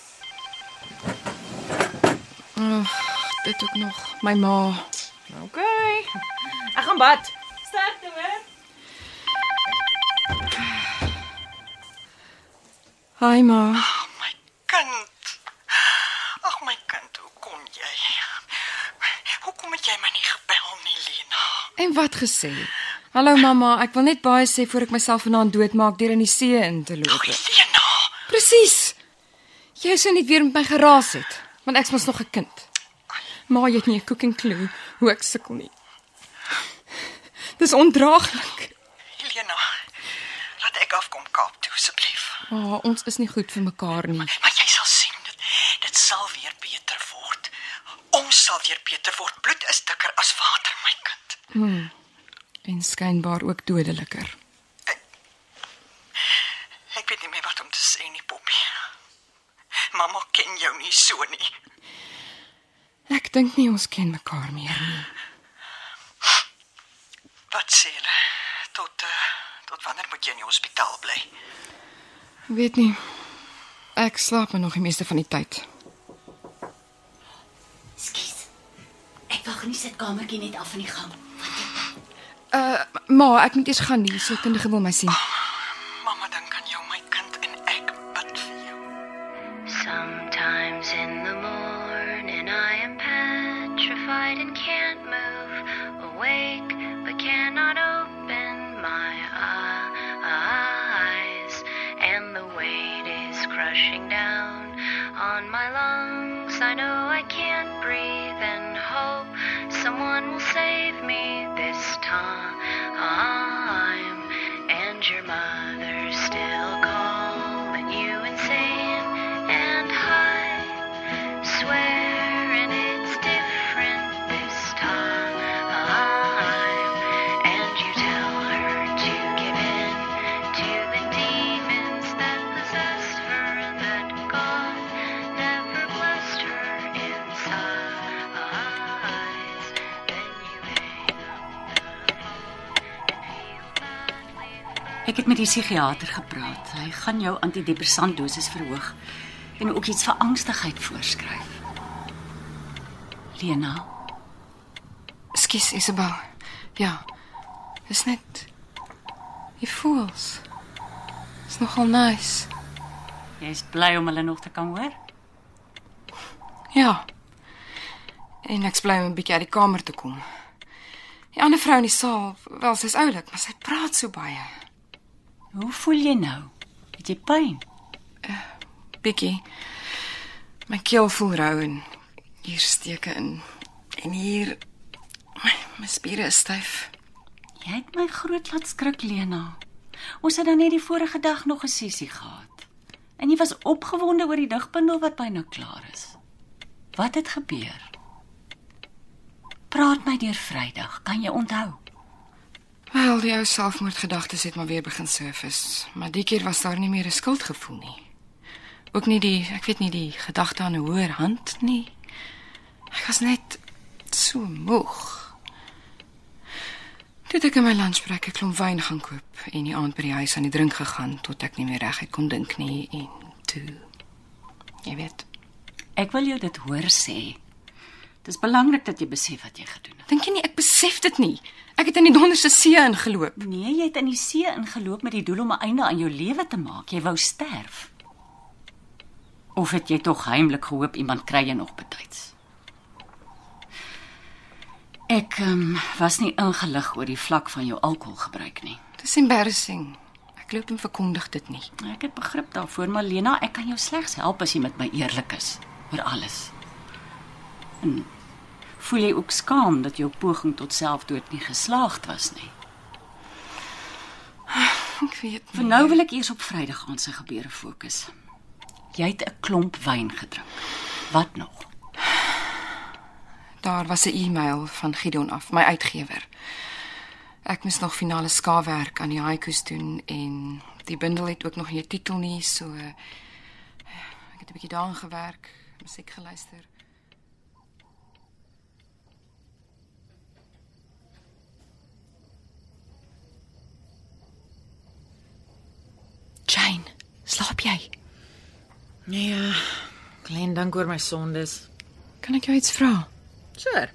Oh, 2.61 2.89
dit 3.43 3.63
ook 3.63 3.75
nog. 3.75 4.15
My 4.21 4.35
ma. 4.35 4.73
Okay. 5.43 6.05
Ek 6.75 6.85
gaan 6.85 6.97
bad. 6.99 7.33
Sterkte 7.69 8.09
hoor. 8.15 8.41
Hi 13.23 13.43
ma. 13.43 13.71
My 14.21 14.33
kind. 14.67 15.09
Ag 16.41 16.61
my 16.65 16.77
kind, 16.87 17.17
hoe 17.23 17.31
kom 17.41 17.61
jy? 17.73 17.91
Hoekom 19.43 19.73
het 19.73 19.85
jy 19.87 19.97
my 20.03 20.11
nie 20.15 20.25
gebel 20.27 20.67
nie, 20.85 20.99
Lena? 21.07 21.45
En 21.85 21.95
wat 21.95 22.15
gesê? 22.23 22.53
Hallo 23.13 23.37
mamma, 23.37 23.75
ek 23.85 23.95
wil 23.97 24.07
net 24.09 24.23
baie 24.25 24.47
sê 24.49 24.65
voor 24.71 24.87
ek 24.87 24.95
myself 24.95 25.27
vanaand 25.27 25.53
doodmaak 25.53 25.99
deur 26.01 26.15
in 26.15 26.23
die 26.23 26.31
see 26.31 26.57
in 26.63 26.83
te 26.89 26.97
loop. 26.97 27.25
Lena, 27.27 27.87
Presies. 28.31 28.95
Jy 29.83 29.97
sou 29.99 30.13
net 30.15 30.29
weer 30.31 30.45
met 30.47 30.55
my 30.61 30.63
geraas 30.65 31.13
het, 31.19 31.42
want 31.65 31.77
ek's 31.79 31.91
mos 31.91 32.05
nog 32.05 32.21
'n 32.21 32.31
kind. 32.31 32.69
Ma, 33.47 33.69
jy 33.69 33.77
het 33.77 33.87
nie 33.87 33.97
'n 34.01 34.05
cooking 34.05 34.37
clue 34.37 34.71
hoe 34.99 35.11
ek 35.11 35.23
sukkel 35.23 35.55
nie. 35.55 35.71
Dis 37.59 37.73
ondraaglik. 37.73 38.71
Lena. 39.35 39.59
Laat 40.63 40.77
ek 40.77 40.93
afkom 40.93 41.25
Kaap 41.31 41.55
toe 41.61 41.73
asseblief. 41.73 42.23
Oh, 42.51 42.79
ons 42.85 43.03
is 43.03 43.17
nie 43.17 43.29
goed 43.29 43.53
vir 43.53 43.63
mekaar 43.63 44.07
nie. 44.09 44.17
Maar 44.17 44.55
jy 44.61 44.67
sal 44.67 44.85
sien 44.85 45.19
dit 45.25 45.37
dit 45.81 45.97
sal 45.97 46.29
weer 46.35 46.55
beter 46.61 47.01
word. 47.13 47.51
Ons 48.11 48.45
sal 48.45 48.61
weer 48.67 48.81
beter 48.85 49.15
word. 49.19 49.41
Bloed 49.41 49.65
is 49.71 49.85
dikker 49.85 50.13
as 50.17 50.35
water, 50.39 50.75
my 50.85 50.95
kind. 51.09 51.91
En 52.63 52.83
skynbaar 52.83 53.43
ook 53.43 53.67
dodeliker. 53.67 54.37
Ek 56.95 57.09
weet 57.09 57.21
nie 57.23 57.31
meer 57.31 57.43
wat 57.43 57.61
om 57.61 57.71
te 57.71 57.79
sê 57.81 58.05
nie, 58.11 58.23
Poppy. 58.27 58.59
Mamma 59.93 60.21
ken 60.33 60.57
jou 60.59 60.73
nie 60.79 60.93
so 60.93 61.25
nie. 61.31 61.49
Ek 63.13 63.29
dink 63.33 63.57
nie 63.57 63.69
ons 63.69 63.89
ken 63.93 64.13
mekaar 64.15 64.49
meer 64.57 64.79
nie. 64.81 65.01
Wat 67.53 67.69
sê 67.69 67.91
hulle? 67.93 68.21
Tot 68.73 69.05
uh, 69.05 69.27
tot 69.69 69.85
wanneer 69.85 70.09
moet 70.11 70.25
jy 70.25 70.33
in 70.33 70.41
die 70.41 70.49
hospitaal 70.49 70.97
bly? 71.05 71.19
Weet 72.57 72.81
nie. 72.81 72.95
Ek 74.01 74.17
slaap 74.19 74.53
maar 74.53 74.65
nog 74.65 74.79
die 74.79 74.85
meeste 74.85 75.05
van 75.05 75.21
die 75.21 75.29
tyd. 75.29 75.61
Skus. 78.01 78.47
Ek 79.29 79.45
wag 79.45 79.67
in 79.67 79.77
die 79.77 79.83
sitkamertjie 79.83 80.41
net 80.47 80.57
af 80.57 80.73
in 80.73 80.87
die 80.87 80.89
gang. 80.89 81.13
Uh 82.57 82.81
ma, 83.13 83.29
ek 83.45 83.61
moet 83.61 83.69
eers 83.69 83.85
gaan 83.85 84.05
nie. 84.09 84.17
So 84.21 84.41
kundige 84.41 84.73
wil 84.73 84.81
my 84.81 84.93
sien. 84.97 85.13
Mamma 85.13 85.42
Ek 145.07 145.17
het 145.17 145.27
met 145.27 145.37
die 145.37 145.47
psigiater 145.47 146.07
gepraat. 146.07 146.75
Hy 146.79 146.91
gaan 146.91 147.21
jou 147.21 147.37
antidepressant 147.41 148.17
dosis 148.17 148.49
verhoog 148.49 148.95
en 149.59 149.75
ook 149.75 149.87
iets 149.87 150.05
vir 150.05 150.15
angstigheid 150.23 150.79
voorskryf. 150.79 151.49
Lena, 153.41 153.87
Skus, 155.33 155.73
Isabel. 155.73 156.15
Ja. 156.75 157.05
Dis 157.89 158.05
net 158.05 158.47
die 159.59 159.69
voels. 159.69 160.41
Dis 161.47 161.59
nogal 161.59 161.87
nice. 161.87 162.47
jy's 163.43 163.65
bly 163.75 163.97
om 163.99 164.07
hulle 164.07 164.23
nog 164.23 164.41
te 164.41 164.51
kan 164.51 164.71
hoor? 164.77 164.93
Ja. 166.73 167.05
En 168.47 168.63
ek 168.65 168.81
bly 168.81 169.01
om 169.03 169.11
'n 169.11 169.15
bietjie 169.15 169.35
uit 169.35 169.45
die 169.45 169.51
kamer 169.59 169.83
te 169.83 169.93
kom. 169.93 170.23
Die 171.35 171.43
ander 171.43 171.59
vrou 171.59 171.77
in 171.77 171.89
die 171.89 171.91
saal, 171.91 172.37
wel 172.45 172.77
sy's 172.77 172.95
oulik, 172.95 173.31
maar 173.31 173.39
sy 173.39 173.53
praat 173.59 173.95
so 173.95 174.09
baie. 174.09 174.62
Hoe 175.53 175.73
voel 175.73 176.01
jy 176.01 176.13
nou? 176.17 176.39
Het 176.97 177.11
jy 177.13 177.17
pyn? 177.29 177.59
Bietjie. 179.05 179.43
My 180.73 180.79
keel 180.81 181.11
voel 181.13 181.35
rou 181.37 181.59
en 181.61 181.75
hier 182.47 182.63
steke 182.63 183.13
in. 183.21 183.35
En 184.01 184.15
hier 184.17 184.55
my, 185.43 185.53
my 185.83 185.91
spiere 185.93 186.31
is 186.31 186.39
styf. 186.41 186.89
Jy 187.67 187.83
het 187.83 187.93
my 187.99 188.07
groot 188.09 188.49
laat 188.55 188.71
skrik, 188.71 189.05
Lena. 189.05 189.59
Ons 190.25 190.41
het 190.41 190.49
dan 190.49 190.57
net 190.63 190.73
die 190.73 190.81
vorige 190.81 191.21
dag 191.21 191.45
nog 191.45 191.69
'n 191.69 191.69
sessie 191.69 192.09
gehad. 192.09 192.67
En 193.21 193.29
jy 193.29 193.37
was 193.37 193.59
opgewonde 193.59 194.27
oor 194.27 194.37
die 194.37 194.49
digbundel 194.49 194.99
wat 194.99 195.17
byna 195.17 195.45
klaar 195.49 195.85
is. 195.93 196.17
Wat 196.97 197.15
het 197.15 197.29
gebeur? 197.29 197.91
Praat 199.69 200.05
my 200.05 200.17
deur 200.17 200.35
Vrydag, 200.35 201.03
kan 201.03 201.21
jy 201.23 201.29
onthou? 201.29 201.82
Wel, 202.93 203.21
die 203.21 203.33
ou 203.33 203.45
selfmoordgedagtes 203.45 204.43
het 204.43 204.55
maar 204.55 204.67
weer 204.67 204.83
begin 204.83 205.07
surface, 205.07 205.87
maar 205.95 206.11
die 206.11 206.25
keer 206.25 206.43
was 206.43 206.61
daar 206.61 206.79
nie 206.79 206.89
meer 206.89 207.07
'n 207.07 207.11
skuldgevoel 207.11 207.77
nie. 207.77 208.03
Ook 208.93 209.07
nie 209.07 209.21
die, 209.21 209.49
ek 209.53 209.65
weet 209.65 209.79
nie 209.79 209.91
die 209.91 210.11
gedagte 210.13 210.63
aan 210.63 210.73
'n 210.73 210.87
hoër 210.87 211.11
hand 211.11 211.57
nie. 211.61 211.89
Ek 212.93 213.05
was 213.07 213.21
net 213.21 213.59
so 214.11 214.39
moeg. 214.39 215.21
Het 217.23 217.45
ek 217.45 217.55
in 217.55 217.63
my 217.63 217.73
lunchbreak 217.73 218.27
'n 218.27 218.31
klomp 218.31 218.57
wyn 218.57 218.81
gaan 218.81 219.01
koop 219.01 219.37
en 219.53 219.65
die 219.65 219.77
aand 219.77 219.95
by 219.95 220.03
die 220.03 220.13
huis 220.13 220.37
aan 220.37 220.43
die 220.43 220.51
drink 220.51 220.75
gegaan 220.75 221.21
tot 221.21 221.43
ek 221.43 221.57
nie 221.57 221.65
meer 221.67 221.79
reguit 221.79 222.11
kon 222.11 222.29
dink 222.29 222.57
nie 222.57 222.89
en 222.93 223.09
toe 223.45 223.79
jy 224.83 224.97
weet, 224.97 225.25
Ek 225.95 226.13
wil 226.13 226.25
jou 226.25 226.39
dit 226.39 226.57
hoor 226.57 226.89
sê. 226.89 227.37
Dis 228.23 228.39
belangrik 228.39 228.85
dat 228.87 229.01
jy 229.03 229.09
besef 229.11 229.43
wat 229.43 229.59
jy 229.59 229.67
gedoen 229.67 229.99
het. 229.99 230.09
dink 230.09 230.25
jy 230.25 230.33
nie 230.33 230.45
ek 230.47 230.55
besef 230.55 231.01
dit 231.01 231.19
nie? 231.19 231.41
Ek 231.81 231.89
het 231.89 231.97
in 231.97 232.07
die 232.07 232.15
donderste 232.15 232.51
see 232.53 232.79
ingeloop. 232.79 233.37
Nee, 233.49 233.73
jy 233.79 233.89
het 233.89 233.97
in 233.97 234.11
die 234.13 234.19
see 234.19 234.47
ingeloop 234.47 235.03
met 235.03 235.13
die 235.17 235.23
doel 235.23 235.41
om 235.41 235.53
'n 235.53 235.61
einde 235.61 235.83
aan 235.83 235.99
jou 235.99 236.11
lewe 236.11 236.47
te 236.47 236.57
maak. 236.57 236.91
Jy 236.91 237.01
wou 237.01 237.17
sterf. 237.17 237.91
Of 239.55 239.71
het 239.71 239.89
jy 239.89 239.99
tog 239.99 240.25
heimlik 240.25 240.65
gehoop 240.65 240.97
iemand 240.97 241.25
kry 241.25 241.47
jy 241.49 241.53
nog 241.53 241.75
betyds? 241.75 242.33
Ek 245.09 245.39
um, 245.39 245.77
was 245.99 246.19
nie 246.19 246.33
ingelig 246.37 246.97
oor 246.97 247.05
die 247.05 247.19
vlak 247.19 247.51
van 247.51 247.67
jou 247.67 247.81
alkoholgebruik 247.81 248.63
nie. 248.63 248.79
Dis 249.01 249.17
embarrassing. 249.17 249.97
Ek 250.41 250.53
loop 250.53 250.71
en 250.71 250.79
verkondig 250.79 251.29
dit 251.29 251.49
nie. 251.49 251.63
Ek 251.93 252.03
het 252.03 252.15
begrip 252.15 252.53
daarvoor, 252.53 252.89
maar 252.89 253.03
Lena, 253.03 253.39
ek 253.41 253.53
kan 253.53 253.69
jou 253.69 253.77
slegs 253.77 254.15
help 254.15 254.43
as 254.43 254.53
jy 254.53 254.61
met 254.61 254.79
my 254.79 254.89
eerlik 254.93 255.33
is 255.33 255.59
oor 255.93 256.03
alles. 256.03 256.51
En 257.83 258.07
voel 258.79 259.01
jy 259.01 259.13
ook 259.13 259.31
skaam 259.31 259.83
dat 259.83 259.97
jou 259.97 260.11
poging 260.19 260.57
tot 260.57 260.73
selfdood 260.73 261.31
nie 261.31 261.41
geslaagd 261.41 262.07
was 262.07 262.33
nie? 262.33 262.51
Ek 265.07 265.15
weet 265.23 265.55
Vir 265.57 265.67
nou 265.67 265.89
wil 265.91 266.05
ek 266.05 266.15
eers 266.15 266.31
op 266.31 266.43
Vrydag 266.43 266.85
aan 266.89 266.99
se 266.99 267.13
gebeure 267.13 267.51
fokus. 267.51 268.07
Jy 268.95 269.09
het 269.15 269.25
'n 269.27 269.37
klomp 269.41 269.77
wyn 269.77 270.11
gedrink. 270.13 270.47
Wat 271.11 271.37
nog? 271.37 271.67
Daar 273.67 273.87
was 273.87 274.07
'n 274.07 274.15
e-mail 274.15 274.67
van 274.67 274.95
Gideon 274.95 275.31
af, 275.31 275.51
my 275.53 275.63
uitgewer. 275.63 276.29
Ek 277.43 277.65
moes 277.65 277.79
nog 277.79 277.97
finale 277.97 278.29
skaafwerk 278.29 279.01
aan 279.01 279.09
die 279.09 279.21
haikus 279.21 279.63
doen 279.63 280.03
en 280.07 280.63
die 280.85 280.97
bundel 280.97 281.27
het 281.27 281.47
ook 281.47 281.57
nog 281.57 281.71
nie 281.71 281.83
'n 281.83 281.87
titel 281.87 282.17
nie, 282.17 282.43
so 282.43 282.75
ek 284.35 284.39
het 284.39 284.49
'n 284.49 284.53
bietjie 284.53 284.69
daaraan 284.69 284.95
gewerk, 284.95 285.51
musiek 285.83 286.11
geluister. 286.11 286.72
Jane, 296.53 296.85
slaap 297.25 297.63
jy? 297.65 297.79
Nee, 299.09 299.33
uh, 299.33 299.57
klein 300.27 300.53
dank 300.55 300.77
oor 300.77 300.89
my 300.91 300.99
sondes. 301.01 301.63
Kan 302.21 302.37
ek 302.37 302.51
jou 302.51 302.57
iets 302.59 302.75
vra? 302.77 302.91
Sure. 303.57 303.89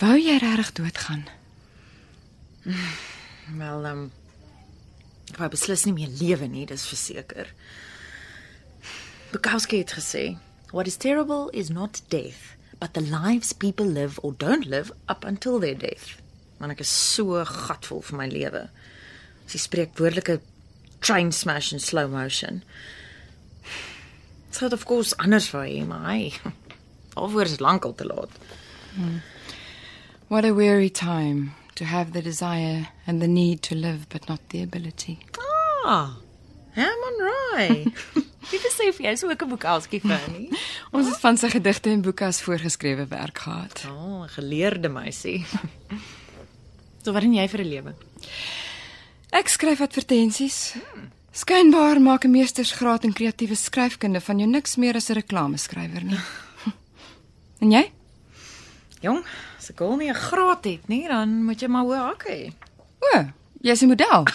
Wou 0.00 0.14
jy 0.14 0.36
regtig 0.38 0.70
doodgaan? 0.78 1.26
Wel, 3.60 3.86
ehm 3.90 3.90
um, 3.90 4.04
ek 5.32 5.40
wou 5.42 5.48
beslis 5.50 5.82
nie 5.86 5.96
meer 5.96 6.14
lewe 6.20 6.46
nie, 6.50 6.64
dis 6.70 6.86
verseker. 6.86 7.50
Bukowski 9.34 9.82
het 9.82 9.96
gesê, 9.98 10.24
"What 10.70 10.86
is 10.86 10.98
terrible 10.98 11.50
is 11.52 11.70
not 11.70 12.02
death, 12.14 12.54
but 12.78 12.94
the 12.94 13.02
lives 13.02 13.52
people 13.52 13.86
live 13.86 14.18
or 14.22 14.32
don't 14.32 14.66
live 14.66 14.94
up 15.08 15.24
until 15.24 15.58
their 15.58 15.74
death." 15.74 16.20
Want 16.58 16.72
ek 16.72 16.86
is 16.86 16.90
so 16.90 17.42
gatvol 17.44 18.02
vir 18.06 18.16
my 18.16 18.28
lewe. 18.30 18.68
Sy 19.50 19.58
spreek 19.58 19.96
woordelike 19.98 20.38
train 21.02 21.32
smash 21.32 21.72
in 21.72 21.80
slow 21.82 22.06
motion. 22.10 22.62
Dit 24.50 24.60
het 24.60 24.72
of 24.72 24.84
course 24.86 25.16
anders 25.18 25.48
vir 25.50 25.66
hom, 25.66 25.90
maar 25.90 26.06
hy 26.12 26.32
alvoor 27.18 27.48
is 27.50 27.58
lankal 27.58 27.94
te 27.94 28.06
laat. 28.06 28.30
What 30.28 30.44
a 30.44 30.54
weary 30.54 30.90
time 30.90 31.54
to 31.74 31.84
have 31.84 32.12
the 32.12 32.22
desire 32.22 32.88
and 33.06 33.20
the 33.20 33.26
need 33.26 33.62
to 33.62 33.74
live 33.74 34.08
but 34.08 34.28
not 34.28 34.40
the 34.50 34.62
ability. 34.62 35.18
Ah, 35.86 36.18
Herman 36.72 37.16
Rai. 37.18 37.92
Wie 38.50 38.58
besef 38.62 38.98
jy 39.02 39.14
is 39.14 39.24
ook 39.24 39.42
'n 39.42 39.48
Bukowski 39.48 40.00
fan 40.00 40.30
nie? 40.32 40.48
Ons 40.94 41.08
het 41.08 41.20
van 41.20 41.36
sy 41.36 41.50
gedigte 41.50 41.90
en 41.90 42.02
boeke 42.02 42.24
as 42.24 42.42
voorgeskrewe 42.42 43.06
werk 43.06 43.38
gehad. 43.38 43.84
O, 43.88 43.94
oh, 43.94 44.22
'n 44.24 44.28
geleerde 44.28 44.88
meisie. 44.88 45.46
so 47.02 47.12
wat 47.12 47.22
doen 47.22 47.34
jy 47.34 47.48
vir 47.48 47.60
'n 47.64 47.68
lewe? 47.68 47.94
Ek 49.30 49.46
skryf 49.46 49.80
advertensies. 49.84 50.74
Skynbaar 51.30 52.00
maak 52.02 52.24
'n 52.24 52.30
meestersgraad 52.34 53.04
in 53.04 53.12
kreatiewe 53.12 53.54
skryfkunde 53.54 54.20
van 54.20 54.38
jou 54.38 54.48
niks 54.48 54.76
meer 54.76 54.96
as 54.96 55.08
'n 55.10 55.14
reklameskrywer 55.14 56.04
nie. 56.04 56.20
En 57.62 57.70
jy? 57.70 57.92
Jong, 59.00 59.24
as 59.58 59.70
ek 59.70 59.80
al 59.80 59.96
nie 59.96 60.10
'n 60.10 60.14
graad 60.14 60.64
het 60.64 60.88
nie, 60.88 61.06
dan 61.08 61.44
moet 61.44 61.60
jy 61.60 61.68
maar 61.68 61.84
hoë 61.84 62.06
hak 62.08 62.24
hê. 62.26 62.52
O, 63.00 63.30
jy's 63.62 63.82
'n 63.82 63.88
model. 63.88 64.26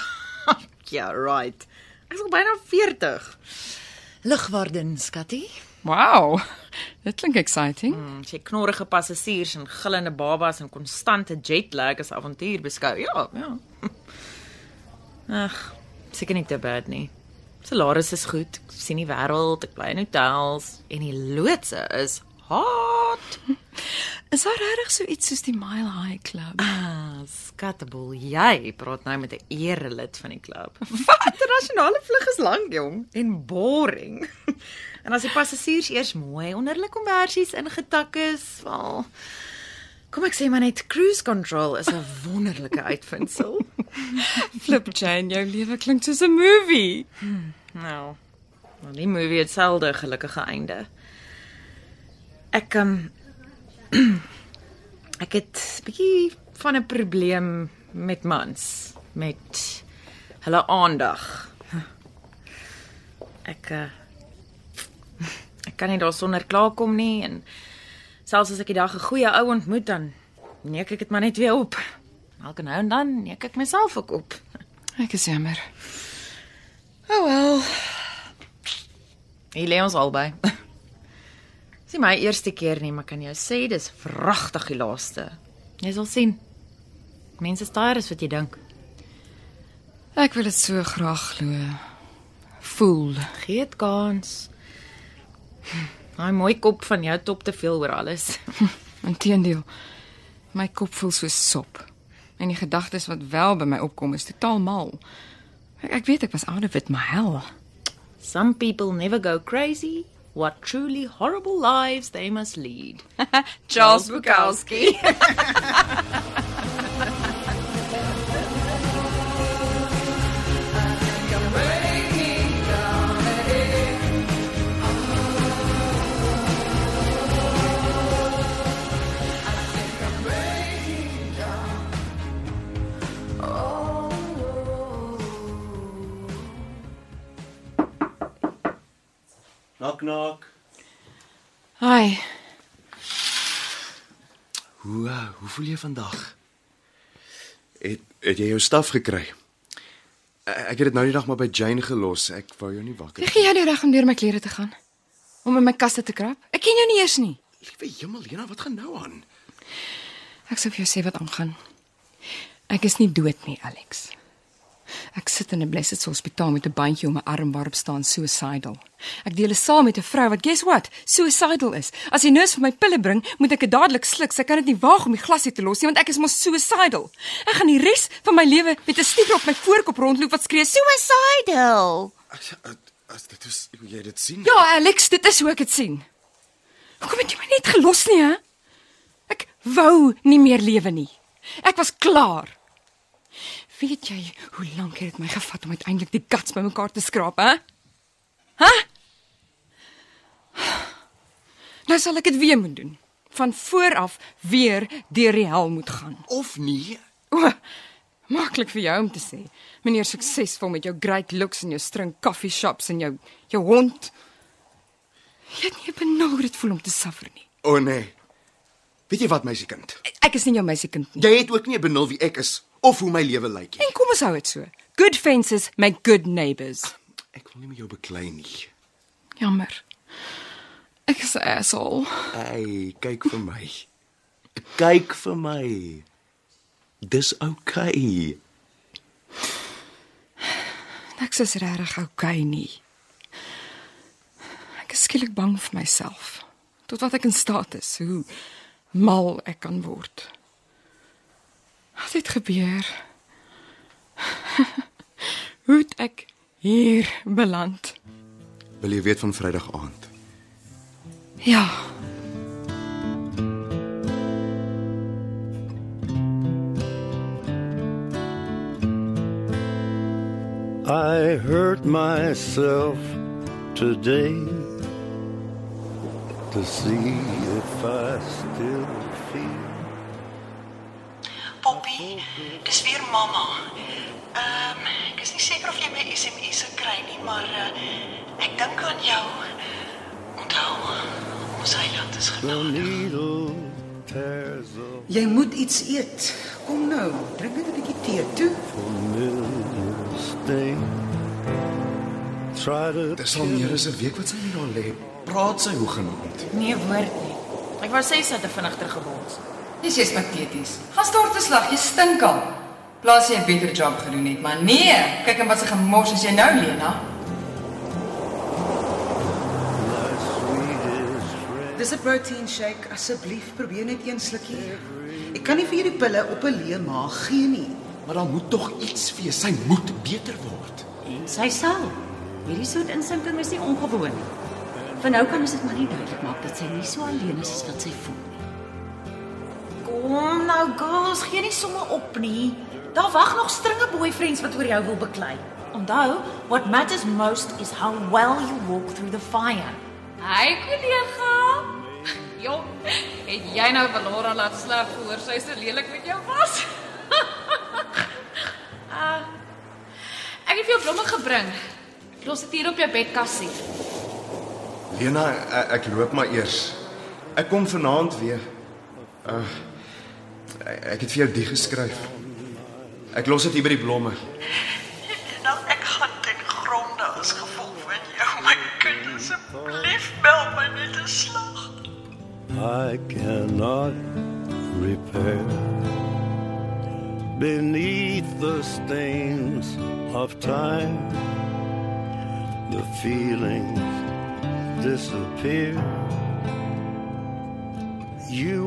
Ja, 0.91 1.11
right. 1.11 1.65
Ek 2.07 2.13
is 2.13 2.21
al 2.21 2.29
byna 2.29 2.55
40. 2.63 3.37
Lugwarden, 4.23 4.97
skattie. 4.97 5.49
Wow. 5.81 6.39
Dit 7.03 7.15
klink 7.15 7.35
exciting. 7.35 7.95
As 8.21 8.31
jy 8.31 8.39
knorrige 8.39 8.85
passasiers 8.85 9.55
en 9.55 9.67
gillende 9.67 10.11
babas 10.11 10.59
en 10.61 10.69
konstante 10.69 11.35
jetlag 11.41 11.99
as 11.99 12.11
avontuur 12.11 12.61
beskou. 12.61 12.95
Ja, 13.01 13.29
ja. 13.33 13.57
Ag, 15.27 15.55
seker 16.11 16.37
nie 16.37 16.45
te 16.45 16.57
bad 16.61 16.87
nie. 16.87 17.09
Salaris 17.65 18.11
is 18.13 18.27
goed. 18.29 18.59
Ek 18.67 18.73
sien 18.77 18.99
die 19.01 19.07
wêreld, 19.09 19.65
ek 19.65 19.73
bly 19.73 19.89
in 19.95 20.03
hotels 20.03 20.79
en 20.93 21.01
die 21.01 21.15
loodse 21.15 21.81
is 21.97 22.19
hot. 22.49 23.39
Is 24.33 24.43
daar 24.43 24.57
regtig 24.59 24.91
so 24.91 25.05
iets 25.09 25.29
soos 25.29 25.43
die 25.45 25.53
Mile 25.55 25.89
High 26.01 26.19
Club? 26.25 26.59
Ah, 26.61 27.21
skattebol, 27.29 28.13
jy 28.17 28.73
praat 28.77 29.05
nou 29.07 29.15
met 29.21 29.33
'n 29.33 29.45
erelid 29.49 30.17
van 30.17 30.33
die 30.33 30.41
klub. 30.41 30.77
Wat 31.07 31.25
internasionale 31.31 32.01
vlug 32.03 32.27
is 32.33 32.41
lank, 32.43 32.73
jong, 32.73 33.05
en 33.13 33.45
boring. 33.45 34.25
En 35.05 35.13
as 35.13 35.21
die 35.21 35.29
passasiers 35.29 35.91
eers 35.93 36.15
mooi 36.17 36.55
onder 36.57 36.73
hulle 36.73 36.89
kombersies 36.89 37.53
ingetak 37.53 38.15
is, 38.17 38.41
wel 38.65 39.05
Kom 40.15 40.23
ek 40.23 40.35
sê 40.37 40.45
maar 40.47 40.63
net 40.63 40.85
cruise 40.87 41.19
control 41.27 41.73
is 41.75 41.89
'n 41.91 41.99
wonderlike 42.23 42.79
uitvinding. 42.79 43.67
Flip 44.63 44.87
Jane, 44.95 45.27
jou 45.27 45.43
lewe 45.43 45.75
klink 45.77 46.03
soos 46.07 46.21
'n 46.23 46.31
movie. 46.31 47.05
Nou, 47.73 48.15
maar 48.79 48.93
die 48.95 49.07
movie 49.07 49.41
het 49.43 49.51
selde 49.51 49.91
'n 49.91 49.99
gelukkige 49.99 50.39
einde. 50.47 50.85
Ek 52.49 52.73
um 52.79 53.11
ek 55.25 55.33
het 55.33 55.81
bietjie 55.83 56.31
van 56.63 56.79
'n 56.79 56.85
probleem 56.85 57.69
met 57.91 58.23
mans, 58.23 58.93
met 59.11 59.83
hulle 60.47 60.67
aandag. 60.67 61.51
Ek 63.43 63.69
uh, 63.69 63.91
ek 65.69 65.75
kan 65.75 65.89
nie 65.89 65.99
daarsonder 65.99 66.45
klaarkom 66.47 66.95
nie 66.95 67.23
en 67.23 67.43
selfs 68.25 68.51
as 68.51 68.59
ek 68.59 68.73
die 68.73 68.79
dag 68.81 68.93
'n 68.95 69.07
goeie 69.07 69.29
ou 69.29 69.51
ontmoet 69.53 69.85
dan 69.85 70.13
neek 70.63 70.91
ek 70.91 70.99
dit 70.99 71.09
maar 71.09 71.21
net 71.21 71.37
weer 71.37 71.53
op. 71.53 71.77
Elke 72.43 72.63
nou 72.63 72.75
en 72.77 72.89
dan 72.89 73.23
neek 73.23 73.43
ek 73.43 73.55
myself 73.55 73.97
ook 73.97 74.11
op. 74.11 74.35
Ek 74.97 75.13
is 75.13 75.25
jammer. 75.25 75.59
Oh 77.09 77.23
wel. 77.25 77.61
Hier 79.53 79.67
lê 79.67 79.81
ons 79.83 79.93
albei. 79.93 80.33
Dis 81.85 81.99
my 82.01 82.15
eerste 82.17 82.51
keer 82.51 82.81
nie, 82.81 82.91
maar 82.91 83.05
kan 83.07 83.21
jou 83.21 83.33
sê 83.33 83.67
dis 83.71 83.89
vragtig 84.01 84.65
die 84.67 84.77
laaste. 84.77 85.29
Jy 85.79 85.93
sal 85.93 86.05
sien. 86.05 86.39
Mense 87.39 87.63
is 87.63 87.71
daar 87.71 87.97
is 87.97 88.09
wat 88.09 88.21
jy 88.21 88.27
dink. 88.27 88.57
Ek 90.15 90.33
wil 90.33 90.47
dit 90.47 90.55
so 90.55 90.83
graag 90.83 91.23
glo. 91.37 91.61
Voel. 92.75 93.13
Gee 93.45 93.63
dit 93.63 93.75
kans. 93.79 94.49
Daai 96.15 96.31
mooi 96.31 96.55
kop 96.59 96.85
van 96.87 97.03
jou 97.03 97.17
top 97.27 97.43
te 97.43 97.53
veel 97.53 97.79
oor 97.81 97.91
alles. 97.91 98.37
Inteendeel. 99.11 99.63
My 100.55 100.67
kop 100.71 100.93
voel 100.95 101.11
so 101.11 101.27
sop. 101.27 101.83
En 102.37 102.47
die 102.51 102.57
gedagtes 102.57 103.07
wat 103.11 103.27
wel 103.31 103.55
by 103.59 103.67
my 103.67 103.79
opkom 103.83 104.15
is 104.15 104.27
totaal 104.27 104.59
mal. 104.63 104.93
Ek, 105.83 105.91
ek 106.01 106.09
weet 106.09 106.23
ek 106.27 106.35
was 106.35 106.47
out 106.51 106.63
of 106.63 106.75
it, 106.75 106.89
maar 106.89 107.11
hel. 107.11 107.41
Some 108.19 108.55
people 108.55 108.93
never 108.95 109.19
go 109.19 109.39
crazy. 109.39 110.05
What 110.33 110.61
truly 110.61 111.05
horrible 111.05 111.59
lives 111.59 112.09
they 112.09 112.29
must 112.29 112.57
lead. 112.57 113.03
Charles 113.67 114.09
Bukowski. 114.09 114.95
Knock 139.85 139.99
knock. 140.01 140.45
Hi. 141.77 142.17
Hoe 144.81 145.05
uh, 145.09 145.27
hoe 145.37 145.49
voel 145.53 145.65
jy 145.69 145.77
vandag? 145.77 146.15
Het 147.77 148.01
het 148.25 148.41
jy 148.41 148.47
jou 148.49 148.57
staf 148.59 148.89
gekry? 148.95 149.21
Eh, 150.49 150.71
Ek 150.71 150.79
het 150.81 150.87
dit 150.89 150.97
nou 150.97 151.03
die 151.05 151.13
dag 151.13 151.27
maar 151.29 151.37
by 151.37 151.45
Jane 151.53 151.85
gelos. 151.85 152.31
Ek 152.33 152.49
wou 152.57 152.71
jou 152.73 152.81
nie 152.81 152.95
wakker. 152.97 153.21
Wie 153.21 153.29
gee 153.29 153.45
jou 153.45 153.53
die 153.53 153.67
reg 153.69 153.83
om 153.85 153.93
deur 153.93 154.09
my 154.09 154.17
klere 154.17 154.41
te 154.41 154.49
gaan? 154.49 154.73
Om 155.45 155.61
in 155.61 155.67
my 155.69 155.75
kaste 155.77 156.01
te 156.01 156.17
krap? 156.17 156.41
Ek 156.49 156.65
ken 156.65 156.81
jou 156.81 156.87
nie 156.89 156.99
eers 157.03 157.19
nie. 157.21 157.35
Liewe 157.61 157.91
hemel, 157.99 158.25
Lena, 158.25 158.49
wat 158.49 158.65
gaan 158.65 158.79
nou 158.81 158.97
aan? 159.03 159.19
Ek 160.49 160.57
sou 160.57 160.73
vir 160.73 160.81
jou 160.81 160.89
sê 160.95 161.05
wat 161.05 161.21
aangaan. 161.21 161.53
Ek 162.73 162.89
is 162.89 162.97
nie 162.97 163.11
dood 163.13 163.37
nie, 163.45 163.59
Alex. 163.61 164.07
Ek 165.15 165.29
sit 165.29 165.51
in 165.51 165.61
'n 165.61 165.69
blessed 165.69 166.03
hospitaal 166.03 166.51
met 166.51 166.65
'n 166.65 166.73
bandjie 166.73 167.07
om 167.07 167.13
my 167.13 167.21
arm 167.25 167.51
waarop 167.51 167.75
staan 167.75 168.03
suicidal. 168.03 168.77
Ek 169.25 169.35
deel 169.35 169.49
'n 169.49 169.55
saal 169.55 169.83
met 169.83 169.97
'n 169.97 170.01
vrou 170.01 170.29
wat 170.29 170.41
guess 170.41 170.63
what? 170.63 170.89
Suicidal 171.05 171.73
is. 171.73 171.91
As 172.11 172.21
die 172.21 172.31
nurse 172.31 172.53
vir 172.53 172.61
my 172.61 172.71
pille 172.71 172.99
bring, 172.99 173.25
moet 173.37 173.51
ek 173.51 173.59
dit 173.59 173.71
dadelik 173.71 174.05
sluk. 174.05 174.31
Sy 174.33 174.43
kan 174.43 174.57
dit 174.57 174.65
nie 174.65 174.77
waag 174.79 175.05
om 175.05 175.11
die 175.11 175.21
glasie 175.21 175.51
te 175.51 175.61
los 175.61 175.81
nie 175.81 175.87
want 175.87 175.97
ek 175.97 176.09
is 176.09 176.17
mos 176.17 176.41
suicidal. 176.41 177.11
Ek 177.47 177.55
gaan 177.55 177.67
die 177.67 177.79
res 177.79 178.09
van 178.23 178.35
my 178.35 178.43
lewe 178.43 178.75
met 178.85 178.97
'n 178.97 179.03
stieker 179.03 179.35
op 179.35 179.45
my 179.45 179.53
voorkop 179.53 179.97
rondloop 179.97 180.31
wat 180.31 180.43
skree 180.43 180.65
suicidal. 180.65 182.13
As, 182.29 182.53
as 183.07 183.27
dit 183.27 183.45
is 183.45 183.69
hoe 183.79 183.89
jy 183.89 184.01
dit 184.01 184.19
sien. 184.19 184.43
Ja, 184.43 184.75
Alex, 184.75 185.09
dit 185.09 185.25
is 185.25 185.39
hoe 185.39 185.49
ek 185.51 185.57
dit 185.57 185.71
sien. 185.71 186.03
Hoekom 186.99 187.19
het 187.19 187.31
jy 187.31 187.37
my 187.37 187.47
net 187.49 187.67
gelos 187.67 188.05
nie, 188.07 188.21
hè? 188.21 188.35
Ek 189.29 189.47
wou 189.63 190.13
nie 190.23 190.39
meer 190.39 190.61
lewe 190.61 190.91
nie. 190.91 191.09
Ek 191.63 191.77
was 191.77 191.93
klaar. 191.97 192.49
Weet 193.79 194.07
jy 194.07 194.21
hoe 194.55 194.65
lank 194.77 194.99
het 195.01 195.15
dit 195.15 195.17
my 195.19 195.27
gevat 195.27 195.65
om 195.65 195.73
uiteindelik 195.75 196.11
die 196.13 196.23
guts 196.31 196.55
bymekaar 196.55 196.91
te 196.91 197.03
skraap, 197.03 197.41
hè? 197.43 197.55
Hæ? 198.61 198.71
Nou 201.89 201.97
sal 201.99 202.21
ek 202.21 202.29
dit 202.29 202.37
weer 202.39 202.59
moet 202.59 202.75
doen. 202.77 202.93
Van 203.35 203.53
voor 203.53 203.95
af 203.99 204.15
weer 204.39 204.87
deur 205.11 205.35
die 205.35 205.47
hel 205.51 205.69
moet 205.69 205.89
gaan. 205.89 206.15
Of 206.31 206.55
nie? 206.57 206.95
O, 207.35 207.51
maklik 208.31 208.71
vir 208.71 208.85
jou 208.87 208.99
om 209.03 209.09
te 209.11 209.19
sê. 209.19 209.41
Meneer 209.83 210.07
suksesvol 210.07 210.71
met 210.77 210.87
jou 210.87 210.95
great 210.99 211.35
looks 211.35 211.65
en 211.65 211.75
jou 211.75 211.81
string 211.83 212.15
coffee 212.23 212.53
shops 212.53 212.89
en 212.93 213.03
jou 213.03 213.11
jou 213.51 213.61
hond. 213.67 214.11
Jy 215.59 215.67
het 215.67 215.81
nie 215.83 215.97
benauwd 215.99 216.45
dit 216.47 216.55
voel 216.61 216.77
om 216.77 216.81
te 216.81 216.93
suffer 216.93 217.27
nie. 217.33 217.43
O 217.67 217.75
oh, 217.75 217.83
nee. 217.83 218.07
Weet 219.11 219.21
jy 219.21 219.29
wat, 219.29 219.43
meisiekind? 219.45 219.99
Ek 220.25 220.39
is 220.39 220.47
nie 220.47 220.55
jou 220.55 220.63
meisiekind 220.65 221.11
nie. 221.11 221.21
Jy 221.27 221.43
het 221.43 221.51
ook 221.53 221.67
nie 221.69 221.81
benul 221.81 222.07
wie 222.09 222.21
ek 222.23 222.39
is 222.41 222.57
of 222.85 223.01
hoe 223.03 223.11
my 223.11 223.23
lewe 223.25 223.49
lyk 223.49 223.75
nie. 223.75 223.85
En 223.85 223.93
kom 223.97 224.13
ons 224.13 224.23
hou 224.25 224.31
dit 224.37 224.53
so. 224.53 224.69
Good 225.01 225.17
fences 225.19 225.69
make 225.81 226.05
good 226.07 226.29
neighbors. 226.29 226.85
Ek 227.35 227.49
wil 227.51 227.65
nie 227.65 227.73
met 227.73 227.81
jou 227.81 227.89
beklei 227.91 228.29
nie. 228.31 228.69
Jammer. 229.41 229.83
Ek 231.09 231.21
is 231.21 231.35
'n 231.35 231.43
asshole. 231.57 232.05
Hey, 232.33 232.95
kyk 233.01 233.29
vir 233.29 233.39
my. 233.39 233.69
Kyk 234.77 235.13
vir 235.13 235.35
my. 235.35 235.67
Dis 236.99 237.33
oukei. 237.39 238.37
Okay. 238.37 238.39
Ek 241.15 241.31
is 241.39 241.55
regtig 241.55 241.97
okay 241.97 242.43
nie. 242.43 242.81
Ek 244.83 244.91
is 244.91 245.05
skielik 245.07 245.31
bang 245.35 245.55
vir 245.59 245.79
myself. 245.79 246.41
Tot 246.91 247.01
wat 247.05 247.15
ek 247.15 247.27
in 247.29 247.35
staat 247.35 247.77
is, 247.79 247.97
hoe 248.03 248.23
mal 248.91 249.39
ek 249.47 249.61
kan 249.63 249.79
word. 249.85 250.25
Wat 251.95 252.11
het 252.11 252.29
gebeur? 252.29 253.03
hoe 255.65 255.77
het 255.77 255.93
ek 255.95 256.25
hier 256.57 257.21
beland? 257.23 257.93
Wil 258.79 258.91
jy 258.91 259.01
weet 259.01 259.19
van 259.19 259.33
Vrydag 259.33 259.71
aand? 259.73 260.09
Ja. 261.35 261.69
I 270.87 271.37
hurt 271.41 271.83
myself 271.83 272.97
today 273.73 274.33
to 276.51 276.63
see 276.63 277.17
if 277.57 277.83
I 277.83 278.19
still 278.19 278.85
dis 282.63 282.81
weer 282.83 283.01
mamma. 283.11 283.45
Ehm, 284.33 284.77
um, 284.79 284.85
ek 285.13 285.21
is 285.21 285.31
nie 285.31 285.41
seker 285.41 285.69
of 285.69 285.77
jy 285.79 285.89
my 285.91 286.03
SMS 286.15 286.57
se 286.63 286.67
kry 286.75 286.97
nie, 287.09 287.19
maar 287.23 287.43
uh, 287.43 288.43
ek 288.43 288.57
dink 288.59 288.83
aan 288.83 288.99
jou. 289.03 289.25
Onthou, 290.43 290.71
ons 291.59 291.75
eiland 291.75 292.15
is 292.15 292.29
genadig. 292.29 292.75
a 293.15 293.75
Jy 295.07 295.25
moet 295.25 295.53
iets 295.53 295.87
eet. 295.87 296.35
Kom 296.65 296.87
nou, 296.87 297.11
drink 297.37 297.55
net 297.55 297.67
'n 297.67 297.73
bietjie 297.75 297.95
tee 298.05 298.23
toe. 298.33 298.51
to 302.65 303.15
Dis 303.15 303.39
al 303.39 303.45
meer 303.45 303.71
as 303.73 303.85
'n 303.87 303.97
week 303.97 304.15
wat 304.15 304.27
sy 304.27 304.35
hier 304.35 304.53
daar 304.57 304.71
lê. 304.75 304.93
Praat 305.23 305.61
sy 305.61 305.73
hoe 305.73 305.87
genaamd. 305.87 306.53
Nee 306.53 306.75
woord 306.77 307.13
nie. 307.21 307.35
Ek 307.81 307.91
wou 307.91 308.01
sê 308.01 308.23
sy 308.23 308.33
het 308.33 308.43
'n 308.43 308.49
vinnig 308.49 308.75
teruggebons. 308.77 309.33
Dis 309.81 309.95
jy's 309.95 310.13
pateties. 310.13 310.77
Gaan 310.95 311.05
stort 311.05 311.33
te 311.33 311.41
slag, 311.41 311.69
jy 311.71 311.77
stink 311.77 312.21
al. 312.21 312.39
Plaas 313.01 313.29
jy 313.29 313.37
'n 313.37 313.45
beter 313.45 313.71
job 313.71 313.99
gedoen 313.99 314.25
het, 314.25 314.41
maar 314.41 314.63
nee, 314.63 314.95
kyk 315.25 315.39
en 315.39 315.47
wat 315.47 315.59
se 315.59 315.65
gemors 315.65 316.11
is 316.11 316.23
jy 316.23 316.31
nou, 316.31 316.51
Lena? 316.61 316.95
Dis 321.77 321.91
'n 321.91 321.99
protein 321.99 322.47
shake. 322.47 322.89
Asseblief, 322.93 323.53
probeer 323.55 323.85
net 323.85 324.07
een 324.07 324.19
slukkie. 324.19 324.73
Ek 325.35 325.43
kan 325.43 325.57
nie 325.57 325.65
vir 325.65 325.75
hierdie 325.75 325.97
pille 325.99 326.25
op 326.31 326.43
'n 326.43 326.55
leë 326.61 326.79
maag 326.85 327.27
gee 327.27 327.47
nie. 327.47 327.69
Maar 328.05 328.15
daar 328.15 328.25
moet 328.25 328.49
tog 328.49 328.71
iets 328.79 329.13
wees. 329.15 329.39
Sy 329.39 329.53
moet 329.67 330.03
beter 330.03 330.35
word. 330.49 330.85
En 331.05 331.27
sy 331.27 331.49
sal. 331.49 331.91
Hierdie 332.47 332.65
soort 332.65 332.89
insinking 332.89 333.39
is 333.39 333.49
nie 333.49 333.59
ongewoon 333.59 334.13
nie. 334.13 334.29
Vir 335.01 335.11
nou 335.11 335.25
kan 335.25 335.39
ons 335.39 335.51
dit 335.51 335.63
maar 335.63 335.77
nie 335.77 335.87
duidelik 335.87 336.21
maak 336.23 336.41
dat 336.41 336.57
sy 336.57 336.65
nie 336.71 336.83
so 336.83 337.01
alleen 337.01 337.37
is 337.41 337.51
as 337.51 337.65
wat 337.67 337.81
sy 337.81 337.89
voel 338.03 338.15
nie. 338.29 338.34
Kom 340.01 340.45
nou, 340.45 340.63
girls, 340.75 341.21
gee 341.23 341.41
nie 341.41 341.53
sommer 341.55 341.87
op 341.93 342.17
nie. 342.19 342.53
Daar 342.93 343.11
wag 343.11 343.35
nog 343.35 343.49
stringe 343.49 343.87
boyfriends 343.91 344.41
wat 344.43 344.55
oor 344.55 344.67
jou 344.67 344.81
wil 344.85 344.97
beklei. 344.99 345.35
Onthou, 345.73 346.19
what 346.47 346.65
matters 346.71 347.05
most 347.05 347.53
is 347.59 347.71
how 347.71 347.93
well 348.11 348.35
you 348.39 348.57
walk 348.67 348.87
through 348.95 349.11
the 349.11 349.19
fire. 349.19 349.71
Hi 350.19 350.55
kollega. 350.65 351.31
Jong, 352.45 352.67
het 353.27 353.47
jy 353.55 353.69
nou 353.75 353.85
vir 353.93 354.07
Laura 354.09 354.33
laat 354.35 354.57
slaap 354.59 354.91
voor 354.97 355.21
sy 355.23 355.39
so 355.43 355.55
lelik 355.59 355.91
met 355.91 356.11
jou 356.11 356.19
was? 356.31 356.59
Ah. 358.95 359.25
Ek 360.47 360.61
het 360.61 360.69
jou 360.71 360.77
blomme 360.85 361.03
gebring. 361.03 361.49
Los 362.23 362.45
dit 362.45 362.53
hier 362.61 362.69
op 362.69 362.77
jou 362.79 362.87
bedkassie. 362.93 363.49
Lena, 365.01 365.25
ek, 365.51 365.73
ek 365.81 365.89
loop 365.91 366.15
maar 366.15 366.31
eers. 366.31 366.69
Ek 367.35 367.49
kom 367.51 367.67
vanaand 367.67 368.15
weer. 368.21 368.39
Uh 369.27 369.43
ek 370.65 371.05
het 371.05 371.11
vir 371.11 371.25
jou 371.25 371.31
die 371.35 371.45
geskryf. 371.45 371.99
Ek 373.15 373.27
los 373.31 373.45
dit 373.47 373.53
hier 373.57 373.65
by 373.65 373.75
die 373.75 373.81
blomme. 373.81 374.11
Nou 375.45 375.57
ek 375.69 375.83
gaan 375.85 376.15
ten 376.25 376.41
gronde 376.49 377.09
as 377.21 377.31
gevolg 377.37 377.77
van 377.85 378.01
jou, 378.17 378.31
my 378.43 378.55
kind. 378.81 379.11
Asseblief 379.15 380.09
bel 380.25 380.43
my 380.57 380.67
net 380.73 380.97
'n 380.97 381.07
slag. 381.07 381.69
I 382.57 382.99
cannot 383.07 383.93
repair. 384.81 385.45
Beneath 387.39 388.39
the 388.39 388.63
stains 388.63 389.77
of 390.13 390.39
time, 390.39 390.97
the 392.71 392.83
feelings 393.01 393.79
disappear. 394.81 396.04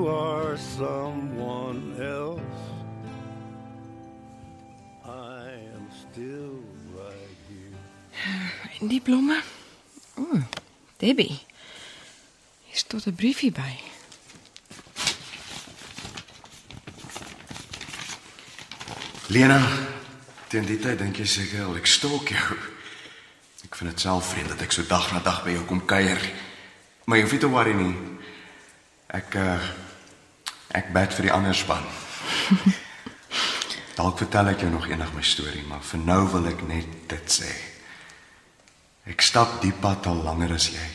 You 0.09 0.15
are 0.15 0.57
someone 0.57 1.95
else. 2.01 2.61
I 5.05 5.51
am 5.77 5.87
still 5.91 6.65
right 6.97 7.37
here. 7.49 7.77
En 8.81 8.89
die 8.89 9.01
blomme? 9.01 9.43
O, 10.17 10.23
oh, 10.33 10.41
Debbie. 10.97 11.39
Hier 12.65 12.77
staan 12.77 13.01
'n 13.05 13.15
briefie 13.15 13.53
by. 13.53 13.75
Lena, 19.27 19.61
teen 20.47 20.65
die 20.65 20.79
tyd 20.79 20.99
dink 20.99 21.17
jy 21.17 21.27
seker 21.27 21.65
al 21.65 21.77
ek 21.77 21.87
stalk 21.87 22.29
jou. 22.29 22.57
Ek 23.65 23.77
vind 23.77 23.91
dit 23.91 24.01
self 24.01 24.33
vreemd 24.33 24.49
dat 24.49 24.61
ek 24.61 24.73
so 24.73 24.87
dag 24.87 25.13
na 25.13 25.21
dag 25.21 25.45
by 25.45 25.51
jou 25.51 25.65
kom 25.65 25.85
kuier. 25.85 26.33
Maar 27.05 27.17
jy 27.17 27.23
hoef 27.23 27.33
nie 27.33 27.41
te 27.45 27.53
worry 27.53 27.77
nie. 27.77 27.95
Ek 29.07 29.35
uh 29.35 29.88
ek 30.77 30.93
bid 30.93 31.15
vir 31.17 31.29
die 31.29 31.33
ander 31.33 31.55
span. 31.57 31.85
Dalk 33.99 34.21
vertel 34.21 34.53
ek 34.53 34.63
jou 34.63 34.71
nog 34.71 34.87
eendag 34.89 35.15
my 35.17 35.25
storie, 35.27 35.65
maar 35.67 35.83
vir 35.83 36.03
nou 36.05 36.23
wil 36.35 36.47
ek 36.51 36.63
net 36.69 36.91
dit 37.11 37.35
sê. 37.39 37.51
Ek 39.09 39.25
stap 39.25 39.61
die 39.63 39.73
pad 39.73 40.07
al 40.07 40.21
langer 40.27 40.55
as 40.55 40.69
jy. 40.75 40.89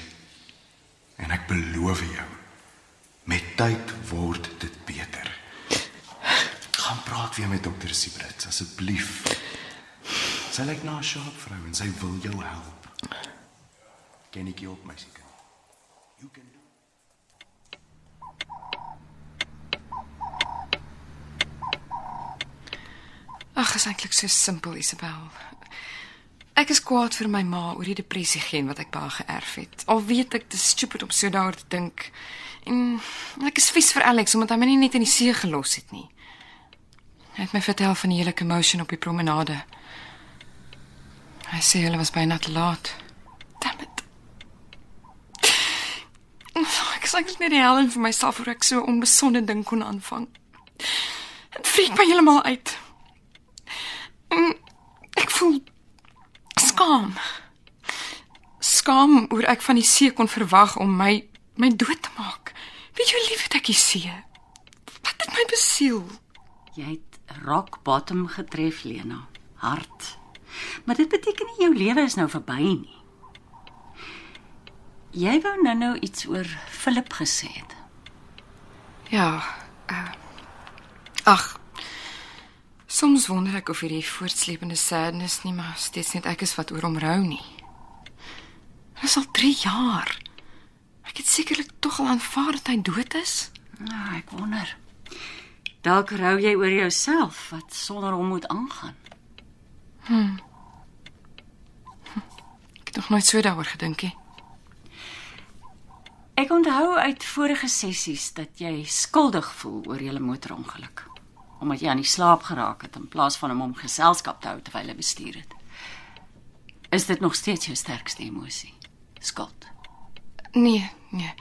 En 1.24 1.34
ek 1.34 1.48
beloof 1.50 2.04
jou, 2.06 2.30
met 3.30 3.54
tyd 3.58 3.94
word 4.10 4.50
dit 4.62 4.78
beter. 4.88 5.30
Gaan 6.84 7.04
praat 7.08 7.36
weer 7.40 7.50
met 7.50 7.64
dokter 7.64 7.94
Siebrits 7.96 8.50
asseblief. 8.50 9.24
Sy 10.54 10.66
lyk 10.68 10.84
na 10.84 11.00
'n 11.00 11.04
sharp 11.04 11.38
vrou 11.48 11.62
en 11.66 11.74
sy 11.74 11.90
wil 12.00 12.18
jou 12.22 12.38
help. 12.44 12.88
Ek 14.34 14.60
jou 14.60 14.72
op 14.74 14.86
my 14.86 14.96
seker? 14.98 15.24
You 16.20 16.30
can 16.30 16.53
Ag, 23.74 23.80
is 23.80 23.86
eintlik 23.90 24.14
so 24.14 24.28
simpel, 24.28 24.76
Isabel. 24.78 25.32
Ek 26.54 26.70
is 26.70 26.78
kwaad 26.86 27.16
vir 27.18 27.26
my 27.26 27.40
ma 27.42 27.72
oor 27.74 27.88
die 27.90 27.96
depressie 27.98 28.42
geen 28.46 28.68
wat 28.70 28.78
ek 28.84 28.94
haar 28.94 29.16
geërf 29.16 29.54
het. 29.58 29.86
Al 29.90 30.04
weet 30.06 30.36
ek 30.38 30.44
dit 30.46 30.54
is 30.60 30.68
stupid 30.76 31.02
om 31.02 31.10
so 31.10 31.32
daaroor 31.34 31.58
te 31.58 31.66
dink. 31.74 32.12
En 32.70 33.00
ek 33.42 33.58
is 33.58 33.72
vies 33.74 33.90
vir 33.98 34.06
Alex 34.06 34.38
omdat 34.38 34.54
hy 34.54 34.58
my 34.62 34.68
nie 34.70 34.78
net 34.78 34.94
in 34.94 35.02
die 35.02 35.10
see 35.10 35.34
gelos 35.34 35.74
het 35.80 35.90
nie. 35.90 36.06
Hy 37.34 37.48
het 37.48 37.56
my 37.58 37.64
vertel 37.66 37.98
van 37.98 38.14
die 38.14 38.20
hele 38.20 38.36
commotion 38.38 38.86
op 38.86 38.94
die 38.94 39.02
promenade. 39.08 39.58
Hy 41.50 41.64
sê 41.66 41.82
hulle 41.88 41.98
was 41.98 42.14
byna 42.14 42.38
te 42.38 42.54
laat. 42.54 42.94
Damn 43.58 43.82
it. 43.88 44.06
Ek 47.00 47.10
sê 47.10 47.26
ek 47.26 47.34
net 47.42 47.58
die 47.58 47.66
hel 47.66 47.82
in 47.82 47.90
vir 47.98 48.06
myself 48.06 48.38
hoe 48.38 48.54
ek 48.54 48.70
so 48.70 48.86
'n 48.86 48.94
onbesonde 48.94 49.42
ding 49.50 49.66
kon 49.66 49.82
aanvang. 49.82 50.30
Dit 51.58 51.68
freak 51.74 51.98
my 51.98 52.06
heeltemal 52.06 52.44
uit. 52.46 52.78
En 54.34 54.54
Ek 55.20 55.30
voel 55.30 55.60
skaam. 56.60 57.14
Skaam 58.60 59.28
oor 59.30 59.46
ek 59.52 59.62
van 59.62 59.78
die 59.78 59.86
see 59.86 60.14
kon 60.16 60.30
verwag 60.32 60.78
om 60.82 60.96
my 60.98 61.22
my 61.62 61.70
dood 61.70 62.00
te 62.02 62.10
maak. 62.18 62.54
Weet 62.98 63.12
jy 63.12 63.20
hoe 63.20 63.28
lief 63.30 63.44
het 63.46 63.58
ek 63.60 63.70
die 63.70 63.78
see? 63.78 64.10
Wat 65.06 65.14
het 65.22 65.30
my 65.36 65.46
besiel? 65.52 66.02
Jy 66.74 66.96
het 66.96 67.40
rock 67.46 67.84
bottom 67.86 68.26
getref, 68.28 68.82
Lena. 68.90 69.28
Hard. 69.62 70.10
Maar 70.86 70.98
dit 70.98 71.10
beteken 71.10 71.50
nie 71.52 71.66
jou 71.68 71.72
lewe 71.78 72.06
is 72.10 72.18
nou 72.18 72.26
verby 72.30 72.60
nie. 72.66 73.00
Jy 75.14 75.38
wou 75.46 75.54
nou-nou 75.62 75.94
iets 76.02 76.26
oor 76.26 76.50
Philip 76.74 77.14
gesê 77.14 77.52
het. 77.54 77.76
Ja. 79.14 79.44
Uh, 79.94 80.10
ag. 81.30 81.52
Soms 82.94 83.26
wonder 83.28 83.56
ek 83.58 83.72
of 83.74 83.80
hierdie 83.82 84.06
voortsleepende 84.06 84.76
sadness 84.78 85.40
nie 85.42 85.54
maar 85.58 85.80
steeds 85.82 86.12
net 86.14 86.28
ek 86.30 86.44
is 86.46 86.52
wat 86.54 86.70
oor 86.76 86.86
hom 86.86 87.00
rou 87.02 87.24
nie. 87.26 87.42
Dit 89.00 89.08
is 89.08 89.16
al 89.18 89.26
3 89.34 89.54
jaar. 89.64 90.12
Ek 91.10 91.18
het 91.18 91.26
sekerlik 91.26 91.72
tog 91.82 91.98
al 92.04 92.12
aanvaar 92.12 92.60
dat 92.60 92.68
hy 92.70 92.76
dood 92.86 93.16
is. 93.18 93.50
Nou, 93.80 94.04
ek 94.14 94.30
wonder. 94.38 94.76
Dalk 95.82 96.14
rou 96.20 96.36
jy 96.38 96.52
oor 96.54 96.70
jouself 96.70 97.40
wat 97.56 97.74
sonder 97.74 98.14
hom 98.14 98.30
moet 98.30 98.46
aangaan. 98.54 98.94
Hm. 100.12 100.36
Hm. 102.12 102.22
Ek 102.78 102.92
het 102.92 103.00
nog 103.02 103.10
nooit 103.10 103.26
so 103.26 103.42
daaroor 103.42 103.72
gedink 103.72 104.06
nie. 104.06 104.14
Ek 106.38 106.54
onthou 106.54 106.94
uit 106.94 107.26
vorige 107.26 107.72
sessies 107.74 108.30
dat 108.38 108.62
jy 108.62 108.84
skuldig 108.86 109.50
voel 109.64 109.82
oor 109.90 110.06
julle 110.12 110.22
motorongeluk 110.22 111.08
omdat 111.64 111.82
jy 111.82 111.90
aan 111.92 112.02
die 112.02 112.10
slaap 112.10 112.44
geraak 112.50 112.82
het 112.86 112.96
in 113.00 113.08
plaas 113.08 113.38
van 113.40 113.52
om 113.56 113.62
hom 113.64 113.76
geselskap 113.76 114.42
te 114.42 114.52
hou 114.52 114.62
terwyl 114.62 114.92
hy 114.92 114.96
bestuur 114.96 115.40
het. 115.40 115.54
Is 116.94 117.08
dit 117.10 117.20
nog 117.20 117.36
steeds 117.36 117.66
jou 117.66 117.76
sterkste 117.76 118.24
emosie? 118.24 118.74
Skuld. 119.20 119.68
Nee, 120.52 120.92
nee. 121.10 121.34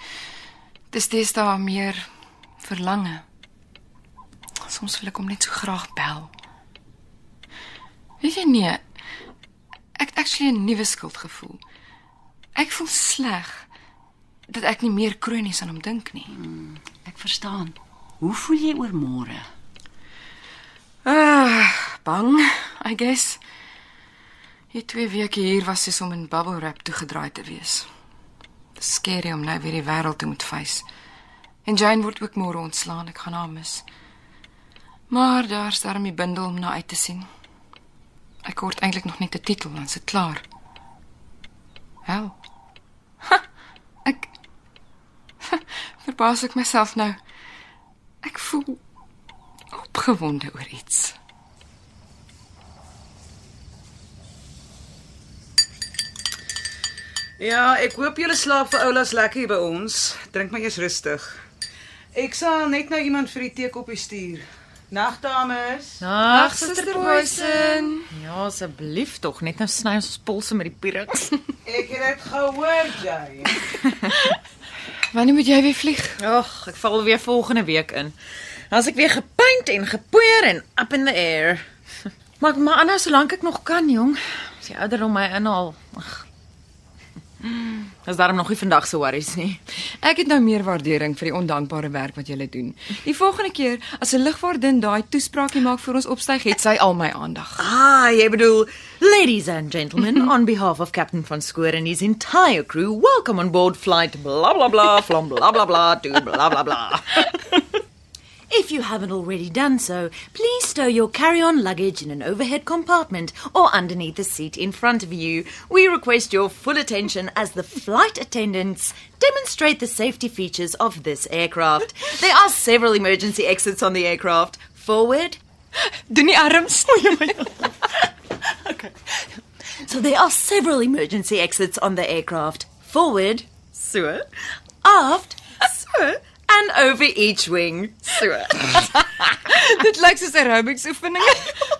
Dis 0.90 1.08
dis 1.08 1.32
daar 1.32 1.60
meer 1.60 2.08
verlange. 2.56 3.22
Soms 4.68 5.00
wil 5.00 5.10
ek 5.10 5.18
hom 5.20 5.28
net 5.28 5.44
so 5.44 5.52
graag 5.52 5.90
bel. 5.98 6.30
Weet 8.22 8.38
jy 8.38 8.46
nee. 8.48 8.72
Ek 10.00 10.14
het 10.14 10.18
actually 10.18 10.52
'n 10.52 10.64
nuwe 10.64 10.84
skuldgevoel. 10.84 11.58
Ek 12.52 12.70
voel 12.72 12.86
sleg 12.88 13.68
dat 14.48 14.62
ek 14.62 14.82
nie 14.82 14.90
meer 14.90 15.18
kronies 15.18 15.62
aan 15.62 15.68
hom 15.68 15.82
dink 15.82 16.12
nie. 16.12 16.24
Hmm, 16.24 16.76
ek 17.04 17.18
verstaan. 17.18 17.74
Hoe 18.18 18.34
voel 18.34 18.56
jy 18.56 18.74
oor 18.78 18.94
môre? 18.94 19.40
Ah, 21.04 21.72
bang, 22.02 22.38
I 22.84 22.94
guess. 22.94 23.38
Die 24.70 24.84
twee 24.84 25.08
weke 25.08 25.40
hier 25.40 25.64
was 25.64 25.82
soos 25.82 26.00
om 26.00 26.12
in 26.12 26.28
bubble 26.28 26.60
wrap 26.60 26.82
toegedraai 26.86 27.32
te 27.34 27.42
wees. 27.42 27.88
Dis 28.78 28.92
skerry 28.94 29.32
om 29.34 29.42
nou 29.42 29.56
weer 29.60 29.80
die 29.80 29.82
wêreld 29.82 30.18
te 30.18 30.26
moet 30.26 30.42
face. 30.42 30.84
En 31.66 31.74
Jane 31.74 32.02
word 32.02 32.22
ook 32.22 32.38
môre 32.38 32.58
ontslaan, 32.58 33.10
ek 33.10 33.18
gaan 33.18 33.34
haar 33.34 33.50
mis. 33.50 33.82
Maar 35.10 35.48
daar's 35.50 35.82
daarom 35.82 36.06
die 36.06 36.14
bundel 36.14 36.46
om 36.46 36.60
na 36.62 36.72
uit 36.78 36.88
te 36.88 36.96
sien. 36.96 37.26
Ek 38.46 38.54
kort 38.62 38.78
eintlik 38.78 39.04
nog 39.04 39.18
net 39.18 39.34
'n 39.34 39.42
titel 39.42 39.74
dan 39.74 39.88
sit 39.88 40.04
klaar. 40.04 40.40
Hel. 42.06 42.30
Ha, 43.16 43.42
ek 44.04 44.28
verbaas 46.06 46.42
ek 46.42 46.54
myself 46.54 46.94
nou. 46.94 47.14
Ek 48.20 48.38
voel 48.38 48.78
opgewonde 49.72 50.50
oor 50.54 50.68
iets. 50.70 51.14
Ja, 57.42 57.74
ek 57.82 57.96
hoop 57.98 58.18
julle 58.22 58.36
slaap 58.38 58.70
vir 58.70 58.84
oulas 58.86 59.10
lekker 59.16 59.48
by 59.50 59.58
ons. 59.58 60.12
Drink 60.30 60.52
maar 60.54 60.62
eers 60.62 60.78
rustig. 60.78 61.24
Ek 62.14 62.36
sal 62.38 62.68
net 62.70 62.92
nou 62.92 63.00
iemand 63.02 63.30
vir 63.32 63.48
die 63.48 63.54
teekoppie 63.62 63.98
stuur. 63.98 64.42
Nag 64.92 65.16
dames. 65.24 65.86
Nag, 66.04 66.52
Suster 66.52 66.92
Boysen. 66.92 67.86
Ja, 68.20 68.42
asseblief 68.44 69.16
tog, 69.24 69.40
net 69.40 69.58
nou 69.62 69.66
sny 69.72 69.94
ons 69.96 70.18
polse 70.20 70.52
met 70.54 70.68
die 70.68 70.74
Pyrex. 70.84 71.30
Ek 71.78 71.88
het 71.88 72.02
dit 72.04 72.26
gehoor, 72.28 72.90
Jay. 73.00 73.40
Wanneer 75.16 75.34
moet 75.34 75.48
jy 75.48 75.62
weer 75.64 75.76
vlieg? 75.76 76.02
Ag, 76.24 76.50
ek 76.68 76.76
val 76.80 77.02
weer 77.04 77.20
volgende 77.20 77.64
week 77.68 77.90
in. 77.96 78.12
As 78.72 78.86
ek 78.88 78.96
weer 78.96 79.12
gepaint 79.12 79.68
en 79.68 79.82
gepoeier 79.84 80.46
en 80.48 80.62
up 80.80 80.92
in 80.96 81.04
the 81.04 81.12
air. 81.12 81.60
Maar 82.40 82.56
ek 82.56 82.60
maar 82.64 82.80
aanhou 82.80 82.98
solank 82.98 83.36
ek 83.36 83.44
nog 83.46 83.60
kan, 83.68 83.86
jong. 83.92 84.16
As 84.58 84.70
die 84.72 84.78
ouderdom 84.80 85.12
my 85.14 85.28
inhaal. 85.36 85.74
Ag. 86.00 86.12
Is 88.06 88.16
daarom 88.16 88.36
nog 88.40 88.48
nie 88.48 88.56
vandag 88.58 88.86
so 88.86 88.98
worries 89.02 89.34
nie. 89.38 89.60
Ek 90.00 90.22
het 90.22 90.30
nou 90.30 90.40
meer 90.42 90.64
waardering 90.66 91.14
vir 91.18 91.28
die 91.28 91.34
ondankbare 91.36 91.90
werk 91.94 92.16
wat 92.18 92.30
julle 92.32 92.48
doen. 92.50 92.72
Die 93.04 93.14
volgende 93.14 93.52
keer 93.54 93.78
as 94.00 94.14
'n 94.14 94.24
ligvaardin 94.24 94.80
daai 94.80 95.02
toespraakie 95.08 95.62
maak 95.62 95.78
vir 95.84 95.94
ons 96.00 96.06
opstyg, 96.06 96.42
het 96.42 96.60
sy 96.60 96.74
al 96.80 96.94
my 96.94 97.10
aandag. 97.10 97.58
Ah, 97.60 98.10
jy 98.10 98.28
bedoel, 98.30 98.66
ladies 99.00 99.48
and 99.48 99.70
gentlemen, 99.70 100.22
on 100.34 100.44
behalf 100.44 100.80
of 100.80 100.90
Captain 100.92 101.22
van 101.22 101.40
Skoor 101.40 101.74
and 101.74 101.86
his 101.86 102.02
entire 102.02 102.64
crew, 102.64 102.92
welcome 102.92 103.38
on 103.38 103.50
board 103.50 103.76
flight 103.76 104.22
blah 104.22 104.54
blah 104.54 104.68
blah 104.68 105.00
from 105.00 105.28
blah 105.28 105.52
blah 105.52 105.66
blah 105.66 105.94
to 105.94 106.10
blah 106.20 106.48
blah 106.48 106.62
blah. 106.62 107.00
If 108.54 108.70
you 108.70 108.82
haven't 108.82 109.12
already 109.12 109.48
done 109.48 109.78
so, 109.78 110.10
please 110.34 110.64
stow 110.64 110.86
your 110.86 111.08
carry-on 111.08 111.64
luggage 111.64 112.02
in 112.02 112.10
an 112.10 112.22
overhead 112.22 112.66
compartment 112.66 113.32
or 113.54 113.74
underneath 113.74 114.16
the 114.16 114.24
seat 114.24 114.58
in 114.58 114.72
front 114.72 115.02
of 115.02 115.10
you. 115.10 115.46
We 115.70 115.86
request 115.86 116.34
your 116.34 116.50
full 116.50 116.76
attention 116.76 117.30
as 117.34 117.52
the 117.52 117.62
flight 117.62 118.18
attendants 118.20 118.92
demonstrate 119.18 119.80
the 119.80 119.86
safety 119.86 120.28
features 120.28 120.74
of 120.74 121.02
this 121.02 121.26
aircraft. 121.30 121.94
There 122.20 122.34
are 122.34 122.50
several 122.50 122.92
emergency 122.92 123.46
exits 123.46 123.82
on 123.82 123.94
the 123.94 124.06
aircraft. 124.06 124.58
Forward. 124.74 125.38
Doen 126.12 126.26
nie 126.26 126.36
arms. 126.36 126.84
So 129.86 130.00
there 130.00 130.18
are 130.18 130.30
several 130.30 130.80
emergency 130.80 131.40
exits 131.40 131.78
on 131.78 131.94
the 131.94 132.08
aircraft. 132.08 132.66
Forward, 132.82 133.44
so. 133.72 134.20
Aft, 134.84 135.40
so. 135.70 136.16
And 136.54 136.70
over 136.90 137.04
each 137.04 137.48
wing, 137.48 137.94
so. 138.02 138.26
dit 139.82 140.00
lyk 140.02 140.18
soos 140.20 140.34
aerobics 140.36 140.84
oefeninge. 140.90 141.34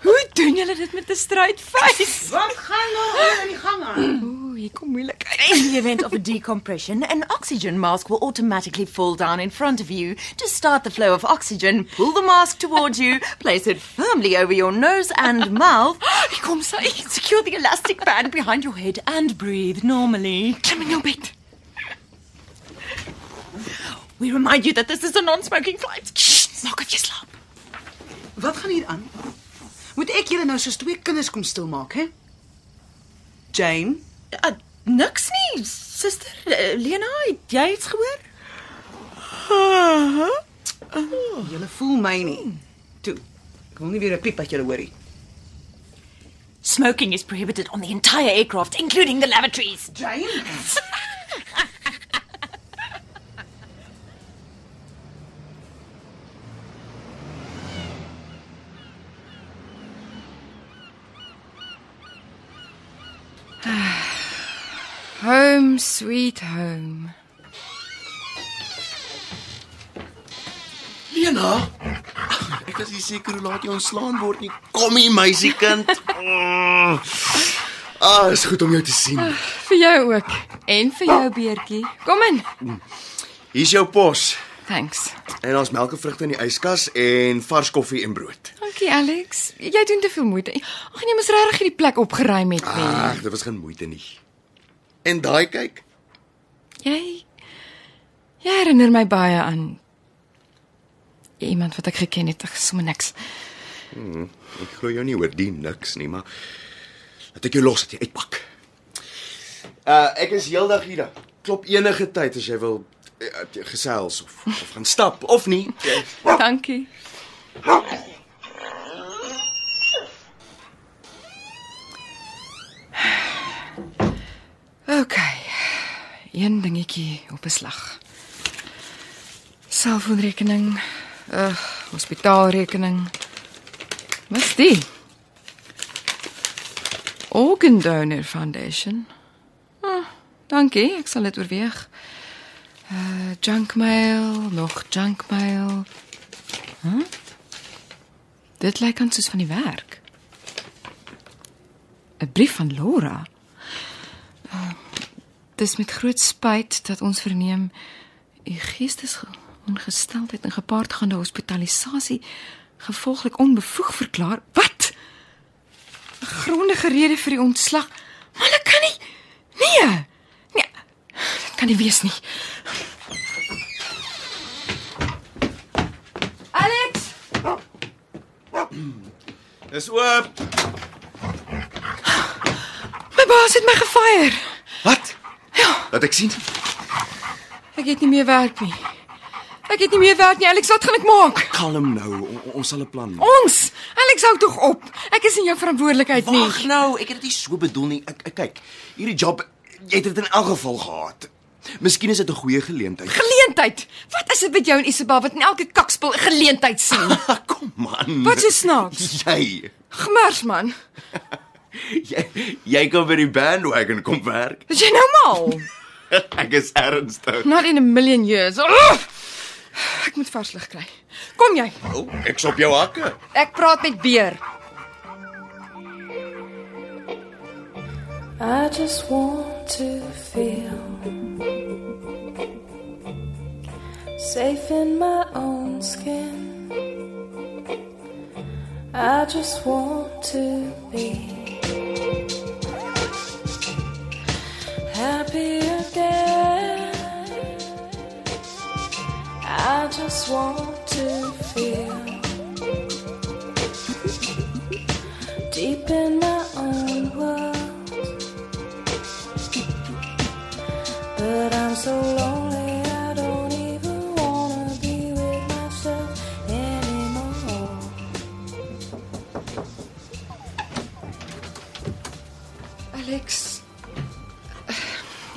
Hoe 0.04 0.20
doen 0.38 0.56
julle 0.56 0.74
dit 0.78 0.92
met 0.92 1.10
'n 1.10 1.16
straight 1.16 1.60
face? 1.60 2.30
Wat 2.30 2.54
gaan 2.56 2.92
nou 2.96 3.08
hier 3.18 3.42
in 3.42 3.48
die 3.48 3.58
gang 3.58 3.82
aan? 3.84 4.22
Ooh, 4.22 4.54
hier 4.56 4.70
kom 4.72 4.90
moeilikheid. 4.90 5.50
In 5.50 5.70
the 5.70 5.78
event 5.78 6.04
of 6.04 6.12
a 6.12 6.18
decompression, 6.18 7.04
an 7.04 7.24
oxygen 7.28 7.78
mask 7.78 8.08
will 8.08 8.20
automatically 8.20 8.86
fall 8.86 9.14
down 9.14 9.40
in 9.40 9.50
front 9.50 9.80
of 9.80 9.90
you. 9.90 10.14
To 10.36 10.48
start 10.48 10.84
the 10.84 10.90
flow 10.90 11.12
of 11.12 11.24
oxygen, 11.24 11.84
pull 11.96 12.12
the 12.12 12.22
mask 12.22 12.58
towards 12.58 12.98
you, 12.98 13.20
place 13.38 13.66
it 13.66 13.80
firmly 13.80 14.36
over 14.36 14.52
your 14.52 14.72
nose 14.72 15.12
and 15.16 15.52
mouth. 15.52 15.98
Hier 16.30 16.42
kom 16.42 16.62
sy. 16.62 16.88
Secure 17.08 17.42
the 17.42 17.54
elastic 17.56 18.04
band 18.04 18.30
behind 18.30 18.64
your 18.64 18.76
head 18.76 18.98
and 19.06 19.36
breathe 19.36 19.84
normally. 19.84 20.56
Klim 20.62 20.82
in 20.82 20.90
jou 20.90 21.02
bed. 21.02 21.30
We 24.22 24.30
remind 24.30 24.64
you 24.66 24.72
that 24.74 24.86
this 24.86 25.02
is 25.02 25.16
a 25.16 25.22
non-smoking 25.22 25.78
flight. 25.82 26.12
Shh, 26.14 26.62
maak 26.64 26.78
dat 26.78 26.92
jy 26.94 26.98
slaap. 27.02 27.30
Wat 28.44 28.56
gaan 28.62 28.70
hier 28.70 28.86
aan? 28.92 29.02
Moet 29.98 30.12
ek 30.20 30.30
julle 30.30 30.44
nou 30.46 30.58
soos 30.62 30.78
twee 30.80 30.94
kinders 31.02 31.30
kom 31.34 31.42
stilmaak, 31.42 31.96
hè? 31.98 32.06
Jane, 33.58 33.98
Uh, 34.32 34.54
Niks 34.88 35.26
nie, 35.34 35.64
suster 35.68 36.30
uh, 36.48 36.54
Lena, 36.80 37.08
het 37.26 37.52
jy 37.52 37.64
iets 37.74 37.90
gehoor? 37.92 38.22
Oh, 39.52 41.50
julle 41.50 41.68
voel 41.76 41.98
my 42.00 42.14
nie. 42.26 42.46
Toe. 43.04 43.14
Ek 43.74 43.82
wil 43.82 43.92
nie 43.92 44.00
weer 44.02 44.16
'n 44.16 44.22
piep 44.24 44.40
wat 44.40 44.50
julle 44.54 44.64
hoor 44.70 44.80
nie. 44.86 44.92
Smoking 46.62 47.12
is 47.12 47.22
prohibited 47.22 47.68
on 47.76 47.80
the 47.84 47.90
entire 47.90 48.30
aircraft, 48.30 48.78
including 48.80 49.20
the 49.20 49.28
lavatories. 49.28 49.90
Jane? 49.92 50.30
Home 65.22 65.78
sweet 65.78 66.40
home. 66.40 67.14
Lena, 71.14 71.68
ek 72.68 72.80
is 72.82 72.90
seker 73.06 73.36
hoe 73.38 73.44
laat 73.44 73.62
jy 73.62 73.70
ontslaan 73.70 74.18
word 74.18 74.42
nie. 74.42 74.50
Kom 74.74 74.98
hier, 74.98 75.14
meisiekind. 75.14 75.92
Mm. 76.18 76.98
Ah, 78.02 78.32
is 78.34 78.42
goed 78.50 78.62
om 78.66 78.72
jou 78.74 78.80
te 78.82 78.90
sien. 78.90 79.20
Vir 79.68 79.78
jou 79.78 79.98
ook 80.10 80.30
en 80.66 80.88
vir 80.98 81.06
jou 81.06 81.28
beertjie. 81.36 81.82
Kom 82.02 82.24
in. 82.26 82.40
Hier's 83.54 83.70
jou 83.76 83.84
pos. 83.86 84.32
Thanks. 84.66 85.04
En 85.46 85.54
ons 85.60 85.70
melkevrugte 85.70 86.26
in 86.26 86.34
die 86.34 86.40
yskas 86.42 86.88
en 86.98 87.44
vars 87.46 87.70
koffie 87.70 88.02
en 88.02 88.18
brood. 88.18 88.50
Dankie 88.58 88.90
Alex. 88.90 89.52
Jy 89.62 89.84
doen 89.86 90.02
te 90.02 90.10
veel 90.10 90.26
moeite. 90.26 90.56
Ag 90.90 91.06
nee, 91.06 91.14
mos 91.14 91.30
regtig 91.30 91.62
hierdie 91.62 91.78
plek 91.78 92.02
opgeruim 92.02 92.58
het 92.58 92.66
nie. 92.74 92.90
Ag, 92.90 93.22
dit 93.22 93.30
was 93.30 93.46
geen 93.46 93.62
moeite 93.62 93.86
nie. 93.86 94.02
En 95.02 95.20
daai 95.20 95.46
kyk, 95.50 95.82
Jy 96.82 97.24
Jy 98.42 98.50
herinner 98.58 98.90
my 98.90 99.04
baie 99.06 99.38
aan 99.38 99.78
iemand 101.38 101.74
wat 101.78 101.86
ek 101.90 102.00
geken 102.02 102.26
het, 102.30 102.42
ek 102.46 102.56
sommer 102.58 102.84
niks. 102.86 103.12
hmm, 103.94 104.28
ek 104.62 104.72
glo 104.78 104.90
jou 104.90 105.04
nie 105.04 105.14
oor 105.18 105.30
die 105.30 105.50
niks 105.52 105.94
nie, 105.98 106.08
maar 106.10 106.24
laat 107.34 107.46
ek 107.46 107.54
jou 107.58 107.62
los 107.62 107.84
dat 107.84 107.92
jy 107.96 108.06
uitpak. 108.08 108.40
Uh 109.86 110.10
ek 110.22 110.34
is 110.38 110.48
heeldag 110.50 110.84
hier. 110.86 111.08
Klop 111.42 111.66
enige 111.66 112.06
tyd 112.14 112.36
as 112.38 112.46
jy 112.46 112.58
wil 112.62 112.84
uh, 113.22 113.46
gesels 113.70 114.22
of 114.22 114.42
of 114.46 114.70
gaan 114.74 114.84
stap 114.86 115.24
of 115.24 115.46
nie. 115.46 115.66
Dankie. 116.42 116.86
OK. 125.02 125.16
Een 126.32 126.60
dingetjie 126.60 127.22
op 127.30 127.44
'n 127.44 127.48
slag. 127.48 127.98
Selfoonrekening, 129.68 130.80
uh 131.32 131.56
hospitaalrekening. 131.90 133.08
Wat's 134.28 134.54
die? 134.54 134.78
Organ 137.28 137.78
Donor 137.78 138.22
Foundation. 138.22 139.06
Ah, 139.80 140.06
dankie, 140.46 140.96
ek 140.96 141.06
sal 141.06 141.22
dit 141.22 141.38
oorweeg. 141.38 141.88
Uh 142.92 143.32
junk 143.40 143.74
mail, 143.74 144.40
nog 144.50 144.84
junk 144.88 145.24
mail. 145.30 145.84
Huh? 146.80 147.04
Dit 148.58 148.80
lyk 148.80 149.00
aan 149.00 149.10
soos 149.12 149.28
van 149.28 149.38
die 149.38 149.52
werk. 149.62 150.00
'n 152.18 152.32
Brief 152.32 152.54
van 152.54 152.74
Laura. 152.74 153.31
Dis 155.54 155.76
met 155.76 155.90
groot 155.90 156.20
spyt 156.20 156.86
dat 156.86 157.00
ons 157.00 157.20
verneem 157.20 157.70
u 158.44 158.52
geestesongesteldheid 158.52 160.44
en 160.44 160.52
gepaardgaande 160.52 161.14
hospitalisasie 161.14 162.22
gevolglik 162.76 163.38
onbevoeg 163.38 163.94
verklaar. 163.94 164.40
Wat? 164.52 164.92
'n 166.20 166.26
Grondige 166.26 166.88
rede 166.88 167.16
vir 167.16 167.30
die 167.30 167.40
ontslag. 167.40 167.88
Maar 168.38 168.48
dit 168.50 168.62
kan 168.62 168.80
nie. 168.80 168.96
Nee. 169.62 170.06
Nee. 170.54 170.70
Dit 171.46 171.54
kan 171.56 171.66
nie 171.66 171.76
wees 171.76 172.02
nie. 172.02 172.12
Alex, 176.50 176.98
Dis 179.70 179.88
oop. 179.90 180.28
my 183.16 183.24
baas 183.26 183.54
het 183.54 183.64
my 183.64 183.74
gefire. 183.74 184.51
Laat 185.92 186.06
ek 186.08 186.14
sien. 186.16 186.32
Ek 187.76 187.84
het 187.84 188.00
nie 188.00 188.08
meer 188.08 188.24
werk 188.24 188.60
nie. 188.64 188.72
Ek 189.72 189.80
het 189.80 189.92
nie 189.92 190.00
meer 190.00 190.16
werk 190.16 190.40
nie. 190.40 190.48
Alex, 190.48 190.70
wat 190.72 190.84
gaan 190.88 190.96
ek 190.96 191.04
maak? 191.08 191.42
Kalm 191.52 191.90
nou. 191.92 192.12
O, 192.24 192.40
ons 192.60 192.68
sal 192.72 192.80
'n 192.80 192.88
plan 192.88 193.12
maak. 193.12 193.28
Ons. 193.42 193.72
Alex 194.04 194.24
hou 194.24 194.36
tog 194.38 194.56
op. 194.70 194.82
Ek 195.12 195.24
is 195.28 195.36
nie 195.36 195.44
jou 195.50 195.56
verantwoordelikheid 195.56 196.30
nie. 196.30 196.40
Wag 196.40 196.64
nou, 196.64 196.96
ek 197.00 197.08
het 197.12 197.20
dit 197.20 197.28
nie 197.28 197.36
so 197.36 197.56
bedoel 197.56 197.86
nie. 197.86 198.02
Ek, 198.06 198.24
ek 198.32 198.34
kyk, 198.34 198.60
hierdie 198.96 199.16
job, 199.16 199.44
jy 199.88 199.96
het 200.00 200.04
dit 200.04 200.18
in 200.18 200.28
elk 200.32 200.46
geval 200.46 200.76
gehad. 200.78 201.28
Miskien 201.80 202.10
is 202.10 202.18
dit 202.18 202.28
'n 202.28 202.34
goeie 202.34 202.60
geleentheid. 202.60 203.08
Geleentheid. 203.10 203.86
Wat 204.10 204.32
is 204.32 204.40
dit 204.40 204.52
met 204.52 204.66
jou 204.66 204.78
en 204.78 204.86
Isabel 204.88 205.20
wat 205.20 205.32
in 205.32 205.42
elke 205.42 205.64
kakspel 205.64 206.12
'n 206.12 206.18
geleentheid 206.18 206.80
sien? 206.80 207.08
Kom 207.52 207.72
man. 207.76 208.22
Wat 208.24 208.42
is 208.44 208.58
snaaks? 208.58 209.22
Jy. 209.24 209.70
Gemers 209.88 210.42
man. 210.42 210.72
Jy 212.10 212.26
jy 212.64 212.88
kom 212.88 213.06
by 213.06 213.16
die 213.16 213.30
bandwagon 213.30 214.02
kom 214.02 214.22
werk. 214.24 214.64
Is 214.68 214.80
jy 214.80 214.90
nou 214.92 215.06
mal? 215.22 215.60
ek 216.42 216.52
is 216.52 216.72
ernstig. 216.72 217.44
Not 217.44 217.64
in 217.64 217.78
a 217.78 217.80
million 217.80 218.24
years. 218.24 218.58
Oh! 218.58 218.98
Ek 220.06 220.16
moet 220.16 220.28
vars 220.28 220.52
lig 220.52 220.66
kry. 220.68 220.84
Kom 221.40 221.56
jy. 221.56 221.68
Oh, 221.94 222.04
ek's 222.28 222.44
op 222.48 222.58
jou 222.60 222.72
hakke. 222.74 223.14
Ek 223.38 223.54
praat 223.56 223.84
met 223.86 224.00
Beer. 224.04 224.36
I 228.42 228.68
just 228.74 229.08
want 229.08 229.68
to 229.78 230.00
feel 230.34 230.80
safe 234.18 234.70
in 234.70 234.98
my 234.98 235.24
own 235.34 235.80
skin. 235.80 236.72
I 238.92 239.24
just 239.24 239.64
want 239.64 240.22
to 240.34 240.72
be 240.90 241.32
happy 245.02 245.58
again. 245.82 246.78
I 249.44 249.88
just 249.98 250.30
want 250.30 250.86
to 250.96 251.06
feel 251.50 251.94
deep 255.50 255.90
in 255.90 256.10
my 256.26 256.42
own 256.64 257.02
world. 257.18 257.56
But 261.18 261.50
I'm 261.62 261.74
so 261.86 261.94
lonely, 262.20 262.61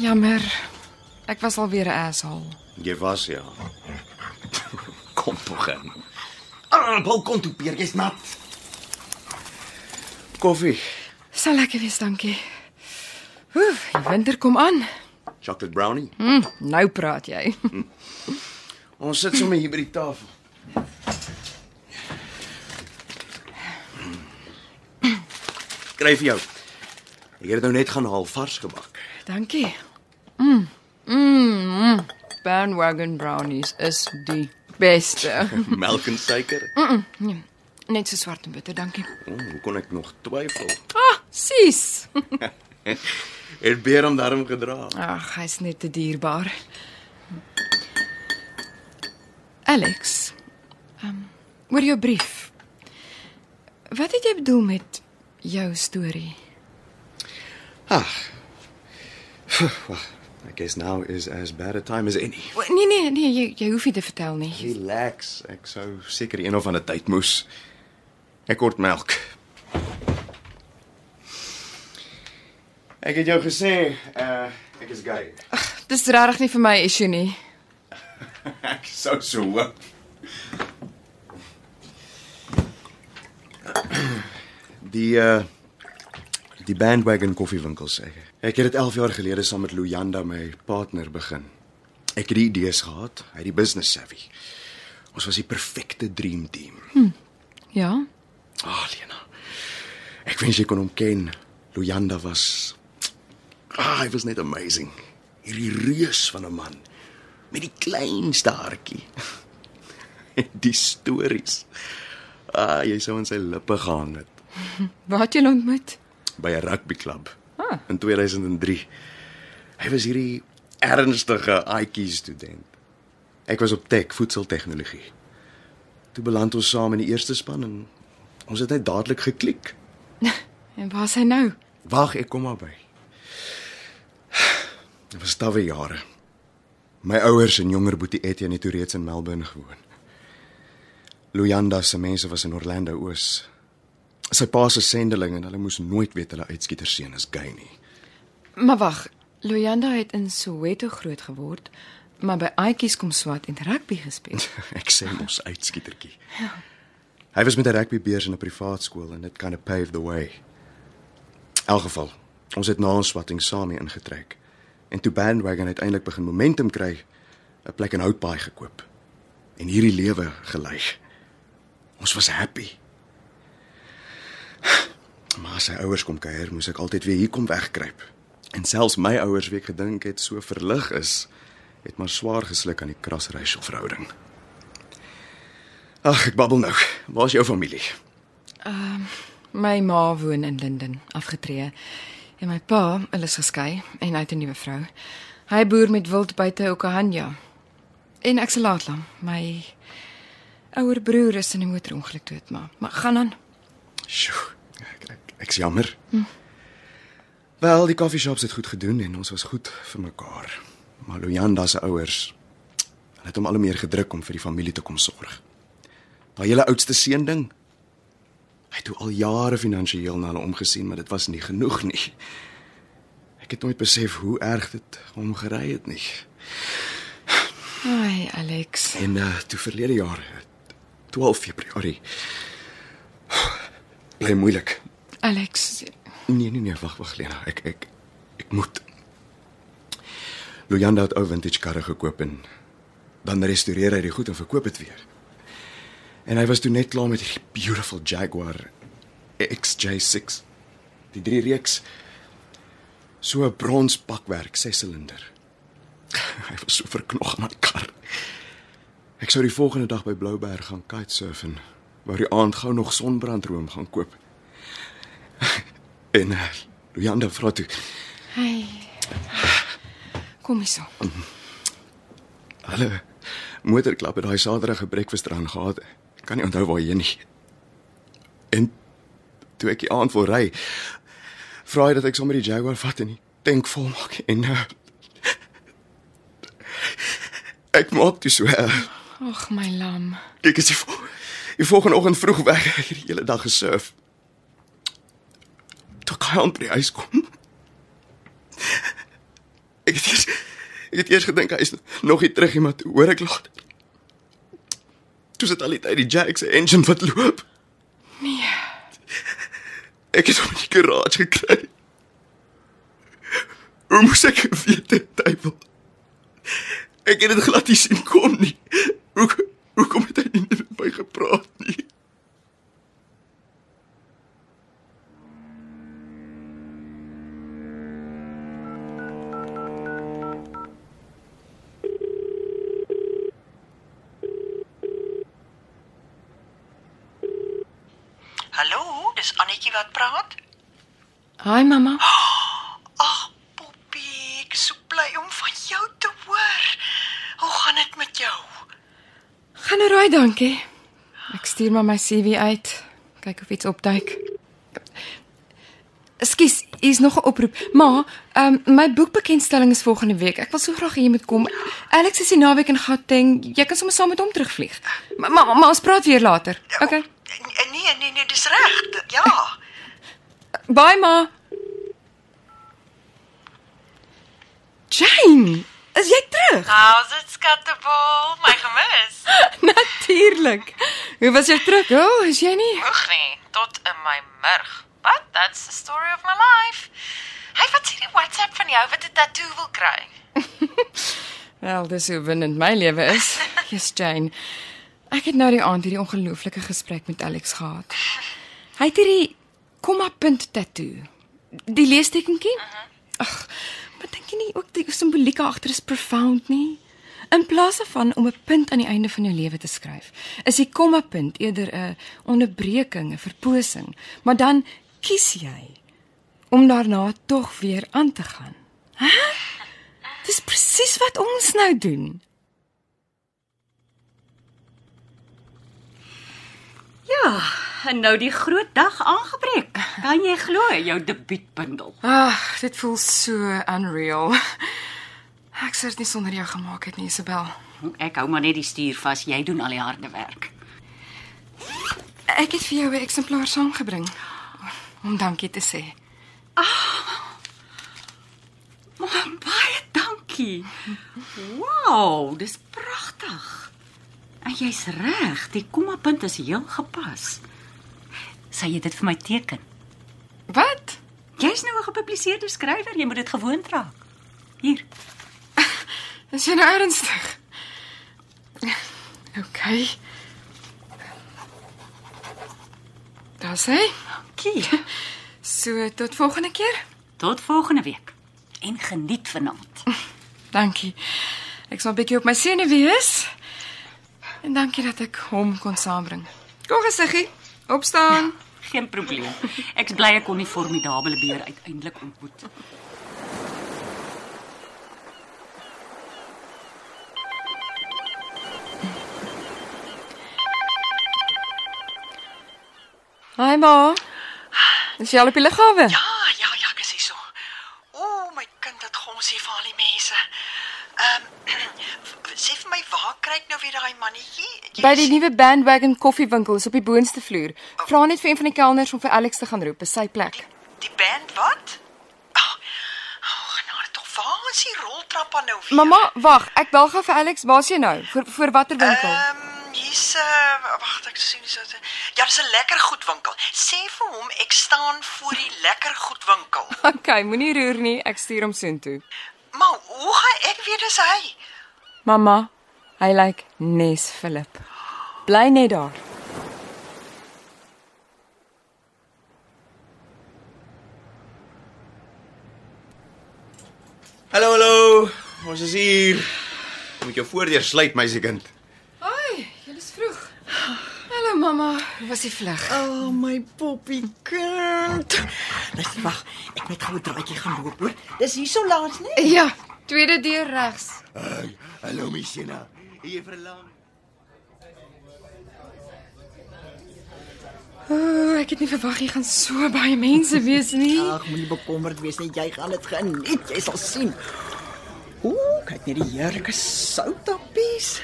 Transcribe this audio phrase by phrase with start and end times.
[0.06, 0.42] Jammer.
[1.26, 2.46] Ek was alweer 'n asshole.
[2.84, 3.42] Jy was ja.
[5.20, 5.92] kom tog in.
[6.70, 8.14] Ah, balkon toe, Pier, jy's nat.
[10.40, 10.78] Koffie,
[11.32, 12.38] Sal lekker wees, dankie.
[13.56, 14.86] Oef, die winter kom aan.
[15.42, 16.10] chocolate brownie.
[16.18, 17.56] Hm, nou praat jy.
[19.06, 20.28] Ons sit sommer hier by die tafel.
[25.96, 26.38] Kry vir jou.
[27.42, 29.00] Ek het dit nou net gaan haal vars gebak.
[29.26, 29.70] Dankie.
[30.38, 30.68] Mm.
[31.06, 31.82] Mm.
[31.82, 32.06] mm.
[32.44, 35.48] Bandwagon brownies is die beste.
[35.84, 36.72] Melk en suiker.
[36.76, 37.44] Mm -mm, nee,
[37.88, 39.06] net so swart en bitter, dankie.
[39.26, 40.70] Oh, hoe kon ek nog twyfel?
[41.06, 42.08] Ah, sis.
[43.66, 44.88] Het beer hom daarom gedra.
[44.98, 46.54] Ag, hy's net te dierbaar.
[49.64, 50.34] Alex.
[51.02, 51.30] Ehm, um,
[51.70, 52.52] oor jou brief.
[53.90, 55.02] Wat het jy bedoel met
[55.42, 56.36] jou storie?
[57.88, 58.14] Ag.
[60.48, 62.38] I guess now is as bad a time as any.
[62.56, 64.52] O, Nee nee nee, jy jy hoef nie te vertel nie.
[64.62, 67.46] Relax, ek sou seker een of ander tyd moes.
[68.48, 69.16] Ek kort melk.
[73.06, 73.74] Ek het jou gesê,
[74.18, 74.50] uh
[74.82, 75.32] ek is gay.
[75.90, 77.28] Dis regtig nie vir my issue nie.
[78.76, 79.74] ek sou so hoop.
[84.94, 85.44] Die uh
[86.66, 88.10] die bandwagon koffiewinkel sê.
[88.10, 91.46] Ek het dit 11 jaar gelede saam met Luyanda my partner begin.
[92.16, 94.28] Ek het die idees gehad, hy het die business savvy.
[95.16, 96.76] Ons was die perfekte dream team.
[96.92, 97.10] Hm.
[97.74, 98.06] Ja.
[98.64, 99.22] Ah, oh, Lena.
[100.26, 101.30] Ek wens jy kon hom ken.
[101.76, 102.76] Luyanda was
[103.76, 104.92] Ah, hy was net amazing.
[105.44, 106.76] Hierdie reus van 'n man
[107.52, 109.04] met die kleinste hartjie.
[110.66, 111.66] die stories.
[112.54, 114.28] Ah, jy sou aan sy lippe gehang het
[115.10, 115.98] Waar het jy hom ontmoet?
[116.38, 117.30] by 'n rugbyklub
[117.70, 117.80] Ah.
[117.88, 118.88] in 2003.
[119.78, 120.44] Hy was hierdie
[120.80, 122.66] ernstige IT student.
[123.46, 125.04] Ek was op tech, voedseltegnologie.
[126.16, 127.76] Toe beland ons saam in die eerste span en
[128.46, 129.76] ons het net dadelik geklik.
[130.76, 131.54] En waar is hy nou?
[131.88, 132.74] Wag, ek kom maar by.
[135.08, 136.02] Dit was stawwe jare.
[137.08, 139.80] My ouers en jonger boetie Etienne het toe reeds in Melbourne gewoon.
[141.32, 143.48] Luyanda se mense was in Orlando Oos.
[144.32, 147.72] Sy pa se sendeling en hulle moes nooit weet hulle uitskieterseun is gay nie.
[148.56, 149.08] Maar wag,
[149.40, 151.70] Luyanda het in Soweto groot geword,
[152.20, 154.42] maar by Aatjies kom swat en rugby gespeel.
[154.82, 156.16] Ek sê mos uitskietertjie.
[156.40, 156.54] Ja.
[157.36, 160.02] Hy was met 'n rugbybeurs in 'n privaat skool en dit kind of paved the
[160.02, 160.24] way.
[161.68, 162.12] In elk geval,
[162.56, 164.38] ons het na ons swatting saam hier ingetrek.
[164.90, 167.04] En toe bandwagon uiteindelik begin momentum kry,
[167.66, 168.86] 'n plek in Houtbaai gekoop
[169.58, 170.80] en hierdie lewe gelei.
[172.00, 172.78] Ons was happy.
[175.42, 178.04] Maar as sy ouers kom kuier, moes ek altyd weer hier kom wegkruip.
[178.56, 181.28] En selfs my ouers wie ek gedink het so verlig is,
[181.84, 184.08] het maar swaar gesluk aan die krasracial verhouding.
[186.06, 186.74] Ag, ek babbel nou.
[187.08, 187.82] Waar's jou familie?
[188.64, 189.24] Ehm uh,
[189.56, 191.72] my ma woon in Linden, afgetree.
[192.40, 194.86] En my pa, hulle is geskei en hy het 'n nuwe vrou.
[195.46, 197.36] Hy boer met wild buite Okahanja.
[198.22, 199.64] En ek se laatlam, my
[200.74, 203.34] ouer broer is in 'n motorongeluk dood, maar maar gaan aan.
[204.08, 205.98] Sjoe, ek ek ek's jammer.
[206.10, 206.24] Hm.
[207.60, 210.60] Wel, die koffieshops het goed gedoen en ons was goed vir mekaar.
[211.06, 212.34] Maar Luyanda se ouers
[213.26, 215.40] hulle het hom al hoe meer gedruk om vir die familie te kom sorg.
[216.38, 217.48] Daai hele oudste seun ding.
[218.70, 222.14] Hy het al jare finansiëel na hulle omgesien, maar dit was nie genoeg nie.
[223.42, 226.04] Ek het nooit besef hoe erg dit hom gery het nie.
[227.86, 228.94] Ai, Alex.
[229.02, 230.22] En uh toe verlede jaar,
[231.10, 232.00] 12 Februarie.
[234.18, 234.82] Bly moeilik.
[235.20, 235.84] Alex,
[236.26, 237.86] Nee, nee, nee, wag, wag Lena, ek ek
[238.42, 238.82] ek moet.
[240.74, 242.40] Luyanda het ou vintage karre gekoop en
[243.26, 245.04] dan restoreer hy dit goed en verkoop dit weer.
[246.26, 248.72] En hy was toe net klaar met hierdie beautiful Jaguar
[249.38, 250.42] XJ6.
[251.14, 251.84] Die drie reeks
[253.20, 255.32] so 'n brons bakwerk, 6 silinder.
[256.50, 257.90] hy was so verknog aan 'n kar.
[259.22, 261.60] Ek sou die volgende dag by Blouberg gaan kitesurf en
[262.06, 264.14] wou die aand gou nog sonbrandroom gaan koop.
[266.16, 266.48] En uh,
[266.94, 267.66] Luyanda vra toe,
[268.36, 268.66] Hey.
[270.42, 270.82] Kom hier so.
[272.66, 273.02] hulle
[273.64, 275.80] motorklap het daai Saterdag 'n breakfast run gehad.
[276.26, 277.18] Kan nie onthou waar jy nie.
[278.50, 278.72] En
[279.58, 280.52] toe ek die aand wil ry,
[281.66, 284.64] vra hy dat ek sommer die Jaguar vat en die tank vol maak en uh,
[287.76, 288.46] ek maak dit so.
[288.46, 288.72] Uh,
[289.26, 290.16] Ag my lam.
[290.44, 291.05] Kyk as jy vo-
[291.56, 293.94] die volgende oggend vroeg weg ek het die hele dag gesurf.
[296.06, 297.26] Toe kan hy die huis kom.
[299.86, 300.26] Ek het eers
[300.96, 303.50] ek het eers gedink hy is nog nie terug nie, maar toe hoor ek laat.
[305.36, 307.44] Toe sit al die tyd die Jack se engine wat loop.
[308.24, 308.54] Nee.
[310.16, 311.60] Ek het hom in die garage gekry.
[313.92, 315.58] Hoe moes ek weet dit duiwel?
[317.06, 318.56] Ek het dit glad nie sien kom nie.
[319.20, 319.28] Hoe
[319.76, 321.84] hoekom het hy nie met my gepraat nie?
[338.56, 340.36] Hallo, dis Annetjie wat praat.
[341.44, 341.98] Hi mamma.
[343.08, 343.18] Ag,
[343.60, 346.64] Poppie, ek is so bly om van jou te hoor.
[347.44, 348.38] Hoe gaan dit met jou?
[349.76, 350.64] Gaan nou raai, dankie.
[351.36, 352.70] Ek stuur maar my CV uit.
[353.20, 354.14] Kyk of iets opduik.
[356.24, 357.58] Ekskuus, hier's nog 'n oproep.
[357.74, 360.38] Ma, ehm um, my boekbekendstelling is volgende week.
[360.38, 361.50] Ek wil so graag hê jy moet kom.
[361.90, 363.52] Alex is die naweek in Gauteng.
[363.56, 364.80] Jy kan sommer saam met hom terugvlieg.
[365.18, 366.62] Maar ma, ma, ons praat weer later.
[366.80, 367.00] Okay.
[367.00, 369.04] Eh, Nee, nee, nee, dis reg.
[369.08, 369.58] Ja.
[370.68, 371.30] Bye ma.
[374.88, 375.64] Jane,
[376.00, 376.66] is jy terug?
[376.68, 378.36] How's it, skattebol?
[378.46, 379.22] My gemis.
[379.72, 380.74] Natuurlik.
[381.20, 381.92] Hoe was jou trip?
[381.92, 382.74] O, oh, is jy nie?
[382.82, 384.74] Oeg nee, tot in my murg.
[385.06, 386.90] But that's the story of my life.
[387.56, 390.02] Hey, wat sê die WhatsApp van jou wat 'n tatoe wil kry?
[391.66, 393.38] Wel, dis hoe winnend my lewe is.
[393.74, 394.30] Yes, Jane.
[395.10, 397.96] Ek het nou die aand hierdie ongelooflike gesprek met Alex gehad.
[398.78, 399.36] Hy het hierdie
[399.82, 401.02] komma punt tattoo.
[401.66, 402.54] Die leestekentjie?
[403.24, 403.34] Ag,
[404.06, 406.78] maar dink jy nie ook die simboliek agter is profound nie?
[407.34, 410.12] In plaas daarvan om 'n punt aan die einde van jou lewe te skryf,
[410.44, 414.66] is die komma punt eerder 'n onderbreking, 'n verposing, maar dan
[415.02, 415.82] kies jy
[416.50, 418.56] om daarna tog weer aan te gaan.
[418.94, 419.10] Hæ?
[420.26, 422.22] Dis presies wat ons nou doen.
[427.06, 427.42] Ja,
[427.90, 429.78] en nou die groot dag aangebreek.
[430.02, 431.94] Kan jy glo jou debuutbundel?
[432.02, 434.34] Ag, dit voel so unreal.
[435.66, 437.46] Ek sou dit nie sonder jou gemaak het nie, Isabel.
[438.02, 440.50] Ek hou maar net die stuur vas, jy doen al die harde werk.
[442.26, 444.10] Ek het vir jou 'n eksemplaar saamgebring
[445.04, 445.84] om dankie te sê.
[448.98, 450.66] Maar baie dankie.
[451.60, 453.72] Wow, dis pragtig.
[454.46, 457.40] En jy's reg, die kommapunt is heel gepas.
[458.54, 459.62] Sal jy dit vir my teken?
[460.54, 460.98] Wat?
[461.42, 463.96] Jy's nou 'n gepubliseerde skrywer, jy moet dit gewoond raak.
[464.62, 464.86] Hier.
[466.36, 467.38] Is jy nou ernstig?
[469.38, 469.60] OK.
[473.38, 473.80] Daar sê.
[474.36, 474.64] Dankie.
[475.46, 476.84] So tot volgende keer.
[477.16, 478.14] Tot volgende week.
[478.60, 479.84] En geniet vanaand.
[480.58, 480.96] Dankie.
[481.70, 483.30] Ek sal 'n bietjie op my senuwee wees.
[484.46, 486.22] En dankie dat ek hom kon saambring.
[486.70, 487.30] Kom gesiggie,
[487.68, 488.28] opstaan.
[488.60, 489.26] Geen probleem.
[489.74, 492.46] Ek's bly ek kon die formidabele beer uiteindelik ontmoet.
[503.40, 503.74] Hi ma.
[505.02, 505.90] Is jy al op die lughawe?
[505.90, 506.06] Ja,
[506.38, 507.18] ja, ja, ek is hier so.
[507.98, 510.22] O, my kind, dit gons hier vir al die mense.
[511.02, 511.34] Ehm
[512.36, 514.50] sê vir my waar kry ek nou weer daai mannetjie?
[514.75, 517.56] Jy By die nuwe bandwagon koffiewinkel is op die boonste vloer.
[517.90, 520.08] Vra net vir een van die kelners om vir Alex te gaan roep, is sy
[520.08, 520.44] plek.
[520.86, 521.78] die band wat?
[522.38, 522.52] Ag,
[523.32, 525.76] oh, waar is die roltrap aan nou weer?
[525.80, 527.44] Mamma, wag, ek bel gou vir Alex.
[527.50, 527.96] Waar's jy nou?
[528.12, 529.10] Vir vir watter winkel?
[529.10, 529.42] Ehm
[529.76, 531.60] hier's 'n uh, wag, ek sien so.
[532.20, 533.34] Ja, dis 'n lekker goedwinkel.
[533.66, 536.66] Sê vir hom ek staan voor die lekker goedwinkel.
[536.94, 537.98] Okay, moenie roer nie.
[538.04, 539.02] Ek stuur hom soontoe.
[539.52, 541.36] Maar hoe gaan ek weet dis hy?
[542.04, 542.38] Mamma,
[543.00, 544.75] hy lyk nes Philip.
[545.26, 545.92] Bly net daar.
[554.30, 555.10] Hallo, hallo.
[555.50, 556.22] Ons is hier.
[557.06, 558.46] Moet jou voordeur sluit, meisiekind.
[559.02, 560.20] Ai, jy is vroeg.
[561.10, 562.66] Hallo mamma, hoe was die vlug?
[562.78, 565.18] Oh my poppie kind.
[565.74, 566.22] Dis wag,
[566.54, 567.94] ek moet gou 'n draaitjie gaan loop hoor.
[568.20, 569.32] Dis hier so laat, nee?
[569.34, 569.50] Ja,
[569.86, 570.90] tweede deur regs.
[571.14, 572.68] Hey, hallo Missina.
[573.02, 573.75] Jy verlang.
[577.90, 580.98] Ooh, ek het nie verwag jy gaan so baie mense wees nie.
[581.16, 582.32] Ag, moenie bekommerd wees nie.
[582.34, 583.52] Jy gaan dit geniet.
[583.54, 584.14] Jy sal sien.
[585.26, 588.00] Ooh, kyk net die heerlike soutappies.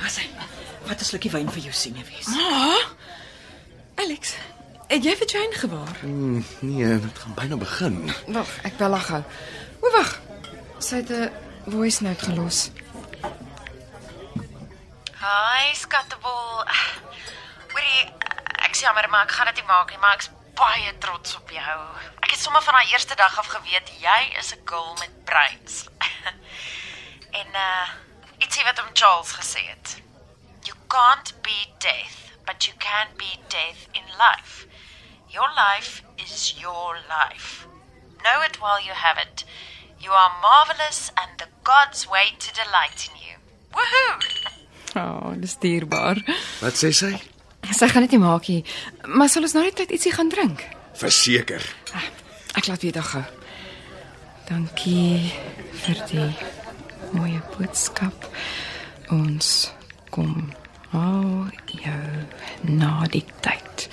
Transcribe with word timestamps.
Wat 0.00 0.12
sê? 0.16 0.24
Wat 0.88 1.00
'n 1.00 1.04
slukkie 1.04 1.30
wyn 1.32 1.48
vir 1.52 1.62
jou 1.68 1.72
sien 1.72 1.96
wees. 2.08 2.28
Ma. 2.32 2.76
Alex, 4.00 4.34
het 4.90 5.04
jy 5.04 5.14
vir 5.16 5.28
Jane 5.32 5.56
gewaar? 5.56 5.96
Hmm, 6.00 6.44
nee, 6.60 6.98
dit 7.00 7.18
gaan 7.18 7.34
byna 7.34 7.56
begin. 7.56 7.96
Wag, 8.28 8.50
ek 8.64 8.76
bel 8.76 8.92
haar 8.96 9.06
gou. 9.08 9.22
O, 9.80 9.90
wag. 9.96 10.20
Sy 10.78 10.96
het 11.00 11.10
'n 11.10 11.30
voice 11.70 12.02
note 12.04 12.24
gelos. 12.24 12.70
Hi, 15.24 15.72
skattebol. 15.72 16.64
Hoorie, 17.72 18.04
ek's 18.74 18.82
jammer, 18.82 19.06
maar 19.08 19.22
ek 19.22 19.34
gaan 19.36 19.46
dit 19.46 19.60
nie 19.62 19.68
maak 19.70 19.90
nie, 19.92 19.98
maar 20.02 20.16
ek's 20.18 20.32
baie 20.58 20.90
trots 20.98 21.36
op 21.38 21.50
jou. 21.54 21.74
Ek 22.26 22.32
het 22.32 22.40
sommer 22.42 22.62
van 22.66 22.74
daai 22.74 22.90
eerste 22.90 23.14
dag 23.14 23.36
af 23.38 23.46
geweet 23.52 23.90
jy 24.02 24.20
is 24.40 24.50
'n 24.50 24.62
girl 24.66 24.96
met 24.98 25.12
brains. 25.24 25.86
en 27.40 27.50
uh 27.54 27.86
ietsie 28.42 28.64
wat 28.66 28.80
om 28.82 28.90
Charles 28.92 29.30
gesê 29.38 29.62
het. 29.70 30.02
You 30.66 30.74
can't 30.88 31.30
beat 31.46 31.70
death, 31.78 32.18
but 32.46 32.66
you 32.66 32.74
can 32.78 33.06
beat 33.16 33.42
death 33.48 33.86
in 33.92 34.06
life. 34.18 34.66
Your 35.30 35.50
life 35.54 36.02
is 36.16 36.54
your 36.58 36.98
life. 37.06 37.68
Know 38.26 38.42
it 38.42 38.58
while 38.58 38.82
you 38.82 38.94
have 38.94 39.20
it. 39.22 39.44
You 39.98 40.10
are 40.12 40.32
marvelous 40.42 41.12
and 41.14 41.30
the 41.38 41.48
gods 41.62 42.08
wait 42.08 42.40
to 42.40 42.50
delight 42.62 43.06
in 43.06 43.14
you. 43.22 43.36
Woohoo! 43.70 44.14
O, 44.94 45.00
oh, 45.00 45.32
dis 45.36 45.56
dierbaar. 45.58 46.18
Wat 46.60 46.74
sê 46.74 46.90
sy? 46.90 47.33
Sy 47.72 47.88
gaan 47.88 48.04
dit 48.04 48.16
nie 48.16 48.22
maak 48.22 48.48
nie. 48.48 48.64
Maar 49.08 49.28
sal 49.32 49.46
ons 49.46 49.54
nou 49.56 49.64
net 49.64 49.76
tyd 49.78 49.94
ietsie 49.96 50.12
gaan 50.12 50.28
drink? 50.32 50.64
Verseker. 50.98 51.64
Ek 52.54 52.68
laat 52.68 52.82
weet 52.84 52.94
dan 52.98 53.06
gou. 53.08 53.22
Dankie 54.48 55.32
vir 55.84 56.02
die 56.10 56.28
mooie 57.14 57.40
boodskap. 57.54 58.28
Ons 59.14 59.70
kom 60.14 60.52
al 60.94 61.48
jou 61.72 62.04
na 62.68 63.06
die 63.10 63.24
tyd 63.42 63.88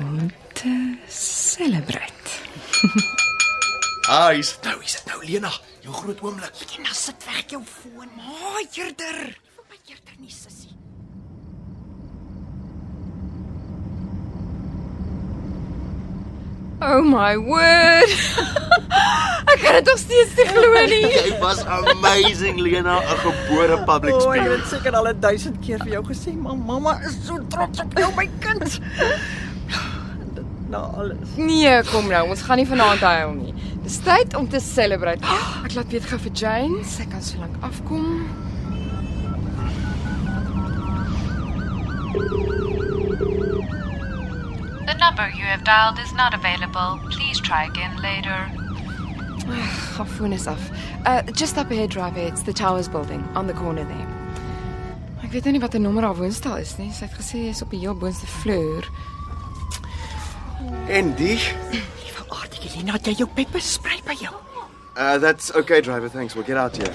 om 0.00 0.30
te 0.56 0.74
celebrate. 1.08 2.40
Ah, 4.04 4.34
hier's 4.36 4.50
dit 4.52 4.66
nou, 4.68 4.74
hier's 4.82 4.98
dit 4.98 5.06
nou, 5.08 5.18
Lena. 5.24 5.50
Jou 5.80 5.94
groot 5.96 6.18
oomblik. 6.20 6.58
Lena, 6.74 6.92
sit 6.92 7.24
weg 7.24 7.54
jou 7.54 7.62
foon. 7.64 8.10
Ma, 8.18 8.60
eerder. 8.76 9.16
Vir 9.56 9.64
my 9.70 9.78
eerder 9.88 10.18
nie, 10.20 10.28
sussie. 10.28 10.63
Oh 16.82 17.02
my 17.02 17.36
word. 17.38 18.10
Ek 19.54 19.60
kan 19.62 19.76
dit 19.78 19.86
nog 19.86 19.98
steeds 20.00 20.34
nie 20.38 20.46
glo 20.50 20.80
nie. 20.90 21.04
Jy 21.18 21.34
was 21.42 21.60
amazing, 21.70 22.58
Lena, 22.58 22.98
'n 23.00 23.18
gebore 23.22 23.78
public 23.86 24.14
O, 24.14 24.18
ek 24.18 24.22
speaker. 24.42 24.56
het 24.56 24.66
seker 24.72 24.96
al 24.98 25.08
1000 25.20 25.60
keer 25.62 25.78
vir 25.84 25.92
jou 25.98 26.02
gesê, 26.10 26.34
maar 26.34 26.56
mamma 26.56 26.96
is 27.06 27.14
so 27.26 27.38
trots 27.48 27.80
op 27.84 27.98
jou, 27.98 28.10
my 28.16 28.26
kind. 28.40 28.80
Na 30.72 30.78
alles. 30.98 31.36
Nee, 31.36 31.82
kom 31.92 32.08
nou, 32.10 32.24
ons 32.34 32.42
gaan 32.42 32.58
nie 32.58 32.66
vanaand 32.66 33.00
huil 33.00 33.32
nie. 33.38 33.54
Dis 33.84 34.00
tyd 34.02 34.34
om 34.34 34.48
te 34.48 34.60
celebrate. 34.60 35.22
Ek 35.64 35.74
laat 35.76 35.92
weet 35.92 36.08
gou 36.10 36.18
vir 36.18 36.32
Jane, 36.34 36.82
sy 36.84 37.06
kan 37.06 37.22
so 37.22 37.38
lank 37.38 37.54
afkom. 37.62 38.26
The 42.14 42.73
number 45.04 45.28
you 45.36 45.44
have 45.44 45.64
dialed 45.64 45.98
is 45.98 46.12
not 46.14 46.32
available. 46.32 46.98
Please 47.10 47.38
try 47.38 47.64
again 47.64 47.94
later. 48.08 48.38
Haar 49.96 50.06
foon 50.06 50.32
is 50.32 50.46
af. 50.46 50.62
Uh 51.06 51.22
just 51.32 51.58
up 51.58 51.70
ahead 51.70 51.90
drive 51.90 52.16
it's 52.16 52.42
the 52.48 52.52
Towers 52.52 52.88
building 52.88 53.22
on 53.34 53.46
the 53.46 53.56
corner 53.62 53.84
there. 53.84 54.06
Ek 55.24 55.32
weet 55.34 55.44
nou 55.44 55.52
nie 55.56 55.60
wat 55.64 55.74
'n 55.74 55.82
nommer 55.82 56.04
haar 56.08 56.16
woonstel 56.16 56.56
is 56.56 56.72
nie. 56.78 56.88
Sy 56.92 57.04
het 57.04 57.16
gesê 57.20 57.40
is 57.52 57.60
op 57.62 57.70
die 57.70 57.80
heel 57.80 57.94
boonste 57.94 58.26
vloer. 58.26 58.88
En 60.88 61.12
die? 61.20 61.36
Liewe 62.04 62.24
aardige 62.28 62.68
Lena, 62.76 62.92
het 62.96 63.06
jy 63.06 63.14
jou 63.24 63.28
pepper 63.34 63.60
spray 63.60 64.00
by 64.08 64.16
jou? 64.20 64.32
Uh 64.96 65.18
that's 65.20 65.52
okay 65.52 65.80
driver, 65.80 66.08
thanks. 66.08 66.34
We'll 66.34 66.48
get 66.48 66.56
out 66.56 66.76
here. 66.76 66.94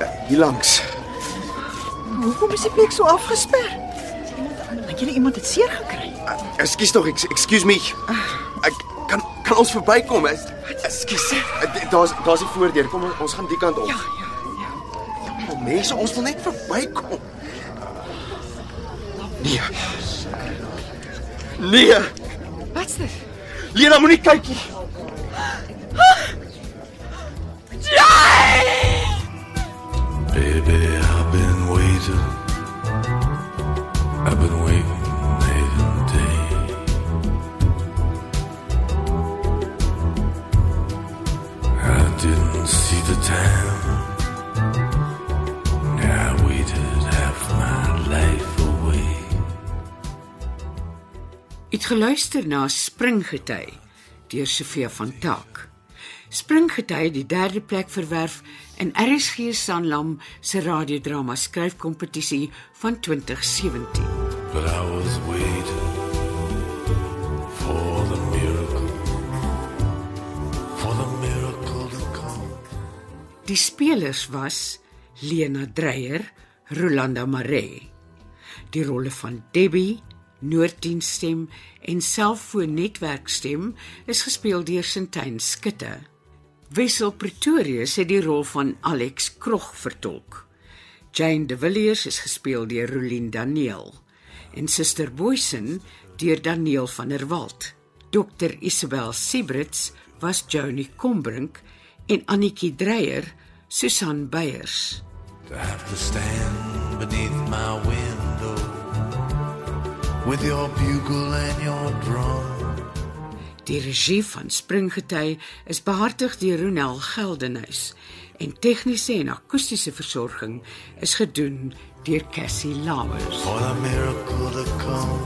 Uh, 0.00 0.08
Hier 0.28 0.38
langs. 0.38 0.91
Hoekom 2.22 2.50
is 2.54 2.60
die 2.62 2.70
plek 2.70 2.92
so 2.94 3.04
afgesper? 3.10 3.68
Dink 4.86 4.98
jy 5.02 5.06
iemand 5.16 5.34
het 5.38 5.46
seer 5.46 5.70
gekry? 5.70 6.12
Ekskuus 6.62 6.90
tog, 6.94 7.06
ex- 7.10 7.26
excuse 7.34 7.66
me. 7.66 7.76
Ek 8.68 8.76
kan 9.10 9.22
kan 9.46 9.56
ons 9.62 9.70
verbykom? 9.74 10.26
Ek- 10.30 10.50
Ekskuus. 10.86 11.26
Uh, 11.32 11.90
Daar's 11.90 12.12
daar's 12.24 12.40
die 12.44 12.48
voordeur. 12.54 12.86
Kom 12.88 13.04
ons 13.20 13.34
gaan 13.34 13.48
die 13.50 13.58
kant 13.58 13.78
op. 13.78 13.86
Ja, 13.90 13.96
ja, 13.96 14.28
ja. 14.62 14.70
Oh, 15.52 15.58
mense, 15.66 15.94
ons 15.96 16.14
wil 16.14 16.22
net 16.22 16.38
verbykom. 16.42 17.18
Nee. 19.42 19.60
Nee. 21.58 21.98
Wat's 22.72 22.96
dit? 22.96 23.10
Lena 23.74 23.98
moenie 23.98 24.20
kyk 24.20 24.46
nie. 24.48 24.60
Baby, 30.32 30.96
I've 30.96 31.32
been 31.32 31.61
waiting. 32.02 32.24
I've 34.26 34.38
been 34.40 34.58
waiting 34.64 35.02
night 35.42 35.72
and 35.86 36.00
day. 36.12 36.38
I 41.80 42.16
didn't 42.20 42.66
see 42.66 43.00
the 43.10 43.16
time. 43.22 43.80
I 46.00 46.44
waited 46.46 47.02
half 47.14 47.38
my 47.58 48.08
life 48.08 48.58
away. 48.60 49.16
Het 51.70 51.84
geluister 51.84 52.46
na 52.46 52.68
Springgety 52.68 53.66
deur 54.26 54.46
Sofia 54.46 54.90
van 54.90 55.18
Taak. 55.18 55.68
Springgety 56.28 56.94
het 57.04 57.14
die 57.14 57.26
derde 57.26 57.60
plek 57.60 57.90
verwerf 57.90 58.42
in 58.82 58.90
RSG 58.98 59.52
Sanlam 59.54 60.16
se 60.40 60.60
radiodrama 60.60 61.36
skryfkompetisie 61.36 62.50
van 62.82 63.00
2017. 63.00 64.02
But 64.52 64.64
I 64.66 64.82
was 64.90 65.18
waiting 65.30 65.88
for 67.62 68.06
the 68.10 68.20
miracle, 68.34 68.88
for 70.76 70.94
the 70.98 71.08
miracle 71.22 71.88
to 71.94 72.02
come. 72.12 72.48
Die 73.46 73.56
spelers 73.56 74.28
was 74.32 74.78
Lena 75.22 75.66
Dreyer, 75.66 76.26
Rolanda 76.70 77.26
Maree. 77.26 77.88
Die 78.70 78.84
rolle 78.84 79.10
van 79.10 79.44
Debbie, 79.52 80.02
Noorddienststem 80.40 81.48
en 81.80 82.00
selfoonnetwerkstem 82.02 83.74
is 84.06 84.22
gespeel 84.26 84.64
deur 84.66 84.82
Sintyn 84.82 85.38
Skutte. 85.38 86.11
Wessel 86.72 87.10
Pretorius 87.12 87.98
het 88.00 88.08
die 88.08 88.20
rol 88.24 88.46
van 88.48 88.70
Alex 88.88 89.26
Krog 89.36 89.72
vertolk. 89.76 90.46
Jane 91.12 91.44
de 91.44 91.58
Villiers 91.60 92.06
is 92.08 92.22
gespeel 92.24 92.64
deur 92.70 92.88
Rolien 92.88 93.28
Daniel 93.30 93.92
en 94.56 94.68
Suster 94.68 95.10
Boysen 95.12 95.82
deur 96.16 96.40
Daniel 96.40 96.88
van 96.88 97.12
der 97.12 97.26
Walt. 97.28 97.74
Dr 98.10 98.56
Isabel 98.60 99.12
Siebrits 99.12 99.92
was 100.20 100.44
Johnny 100.48 100.88
Combrink 100.96 101.60
en 102.06 102.24
Annetjie 102.24 102.74
Dreyer 102.74 103.34
Susan 103.68 104.28
Beyers. 104.28 105.02
To 105.48 105.54
have 105.54 105.84
to 105.90 105.96
stand 105.96 106.98
beneath 106.98 107.36
my 107.52 107.76
window 107.84 108.56
with 110.24 110.42
your 110.42 110.68
bugle 110.80 111.34
and 111.34 111.62
your 111.62 111.92
drum. 112.00 112.61
Die 113.64 113.80
regie 113.80 114.24
van 114.24 114.50
Springgety 114.50 115.38
is 115.66 115.82
behartig 115.82 116.34
deur 116.38 116.58
Ronel 116.58 116.96
Geldenhuys 116.98 117.92
en 118.42 118.58
tegniese 118.58 119.12
en 119.12 119.28
akoestiese 119.28 119.92
versorging 119.94 120.62
is 121.00 121.14
gedoen 121.14 121.72
deur 122.02 122.24
Cassie 122.34 122.74
Lauers. 122.74 123.42
For 123.44 123.58
the 123.58 123.74
miracle 123.80 124.50
to 124.50 124.64
come. 124.82 125.20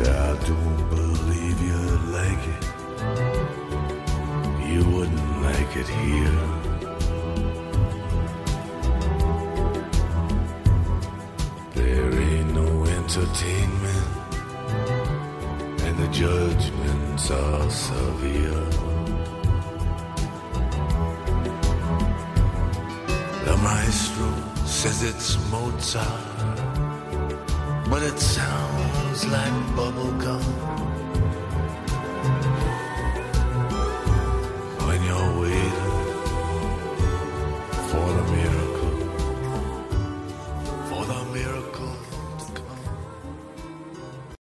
Yeah, 0.00 0.34
don't 0.48 0.88
believe 0.88 1.60
you'd 1.60 2.04
like 2.08 2.44
it. 2.56 2.64
You 4.72 4.84
wouldn't 4.88 5.42
like 5.42 5.76
it 5.76 5.88
here. 5.88 6.59
Entertainment, 13.10 14.06
and 15.82 15.98
the 15.98 16.06
judgments 16.12 17.28
are 17.32 17.68
severe. 17.68 18.64
The 23.46 23.56
maestro 23.64 24.32
says 24.64 25.02
it's 25.02 25.36
Mozart, 25.50 26.56
but 27.90 28.04
it 28.04 28.18
sounds 28.20 29.26
like 29.26 29.54
bubblegum. 29.74 30.59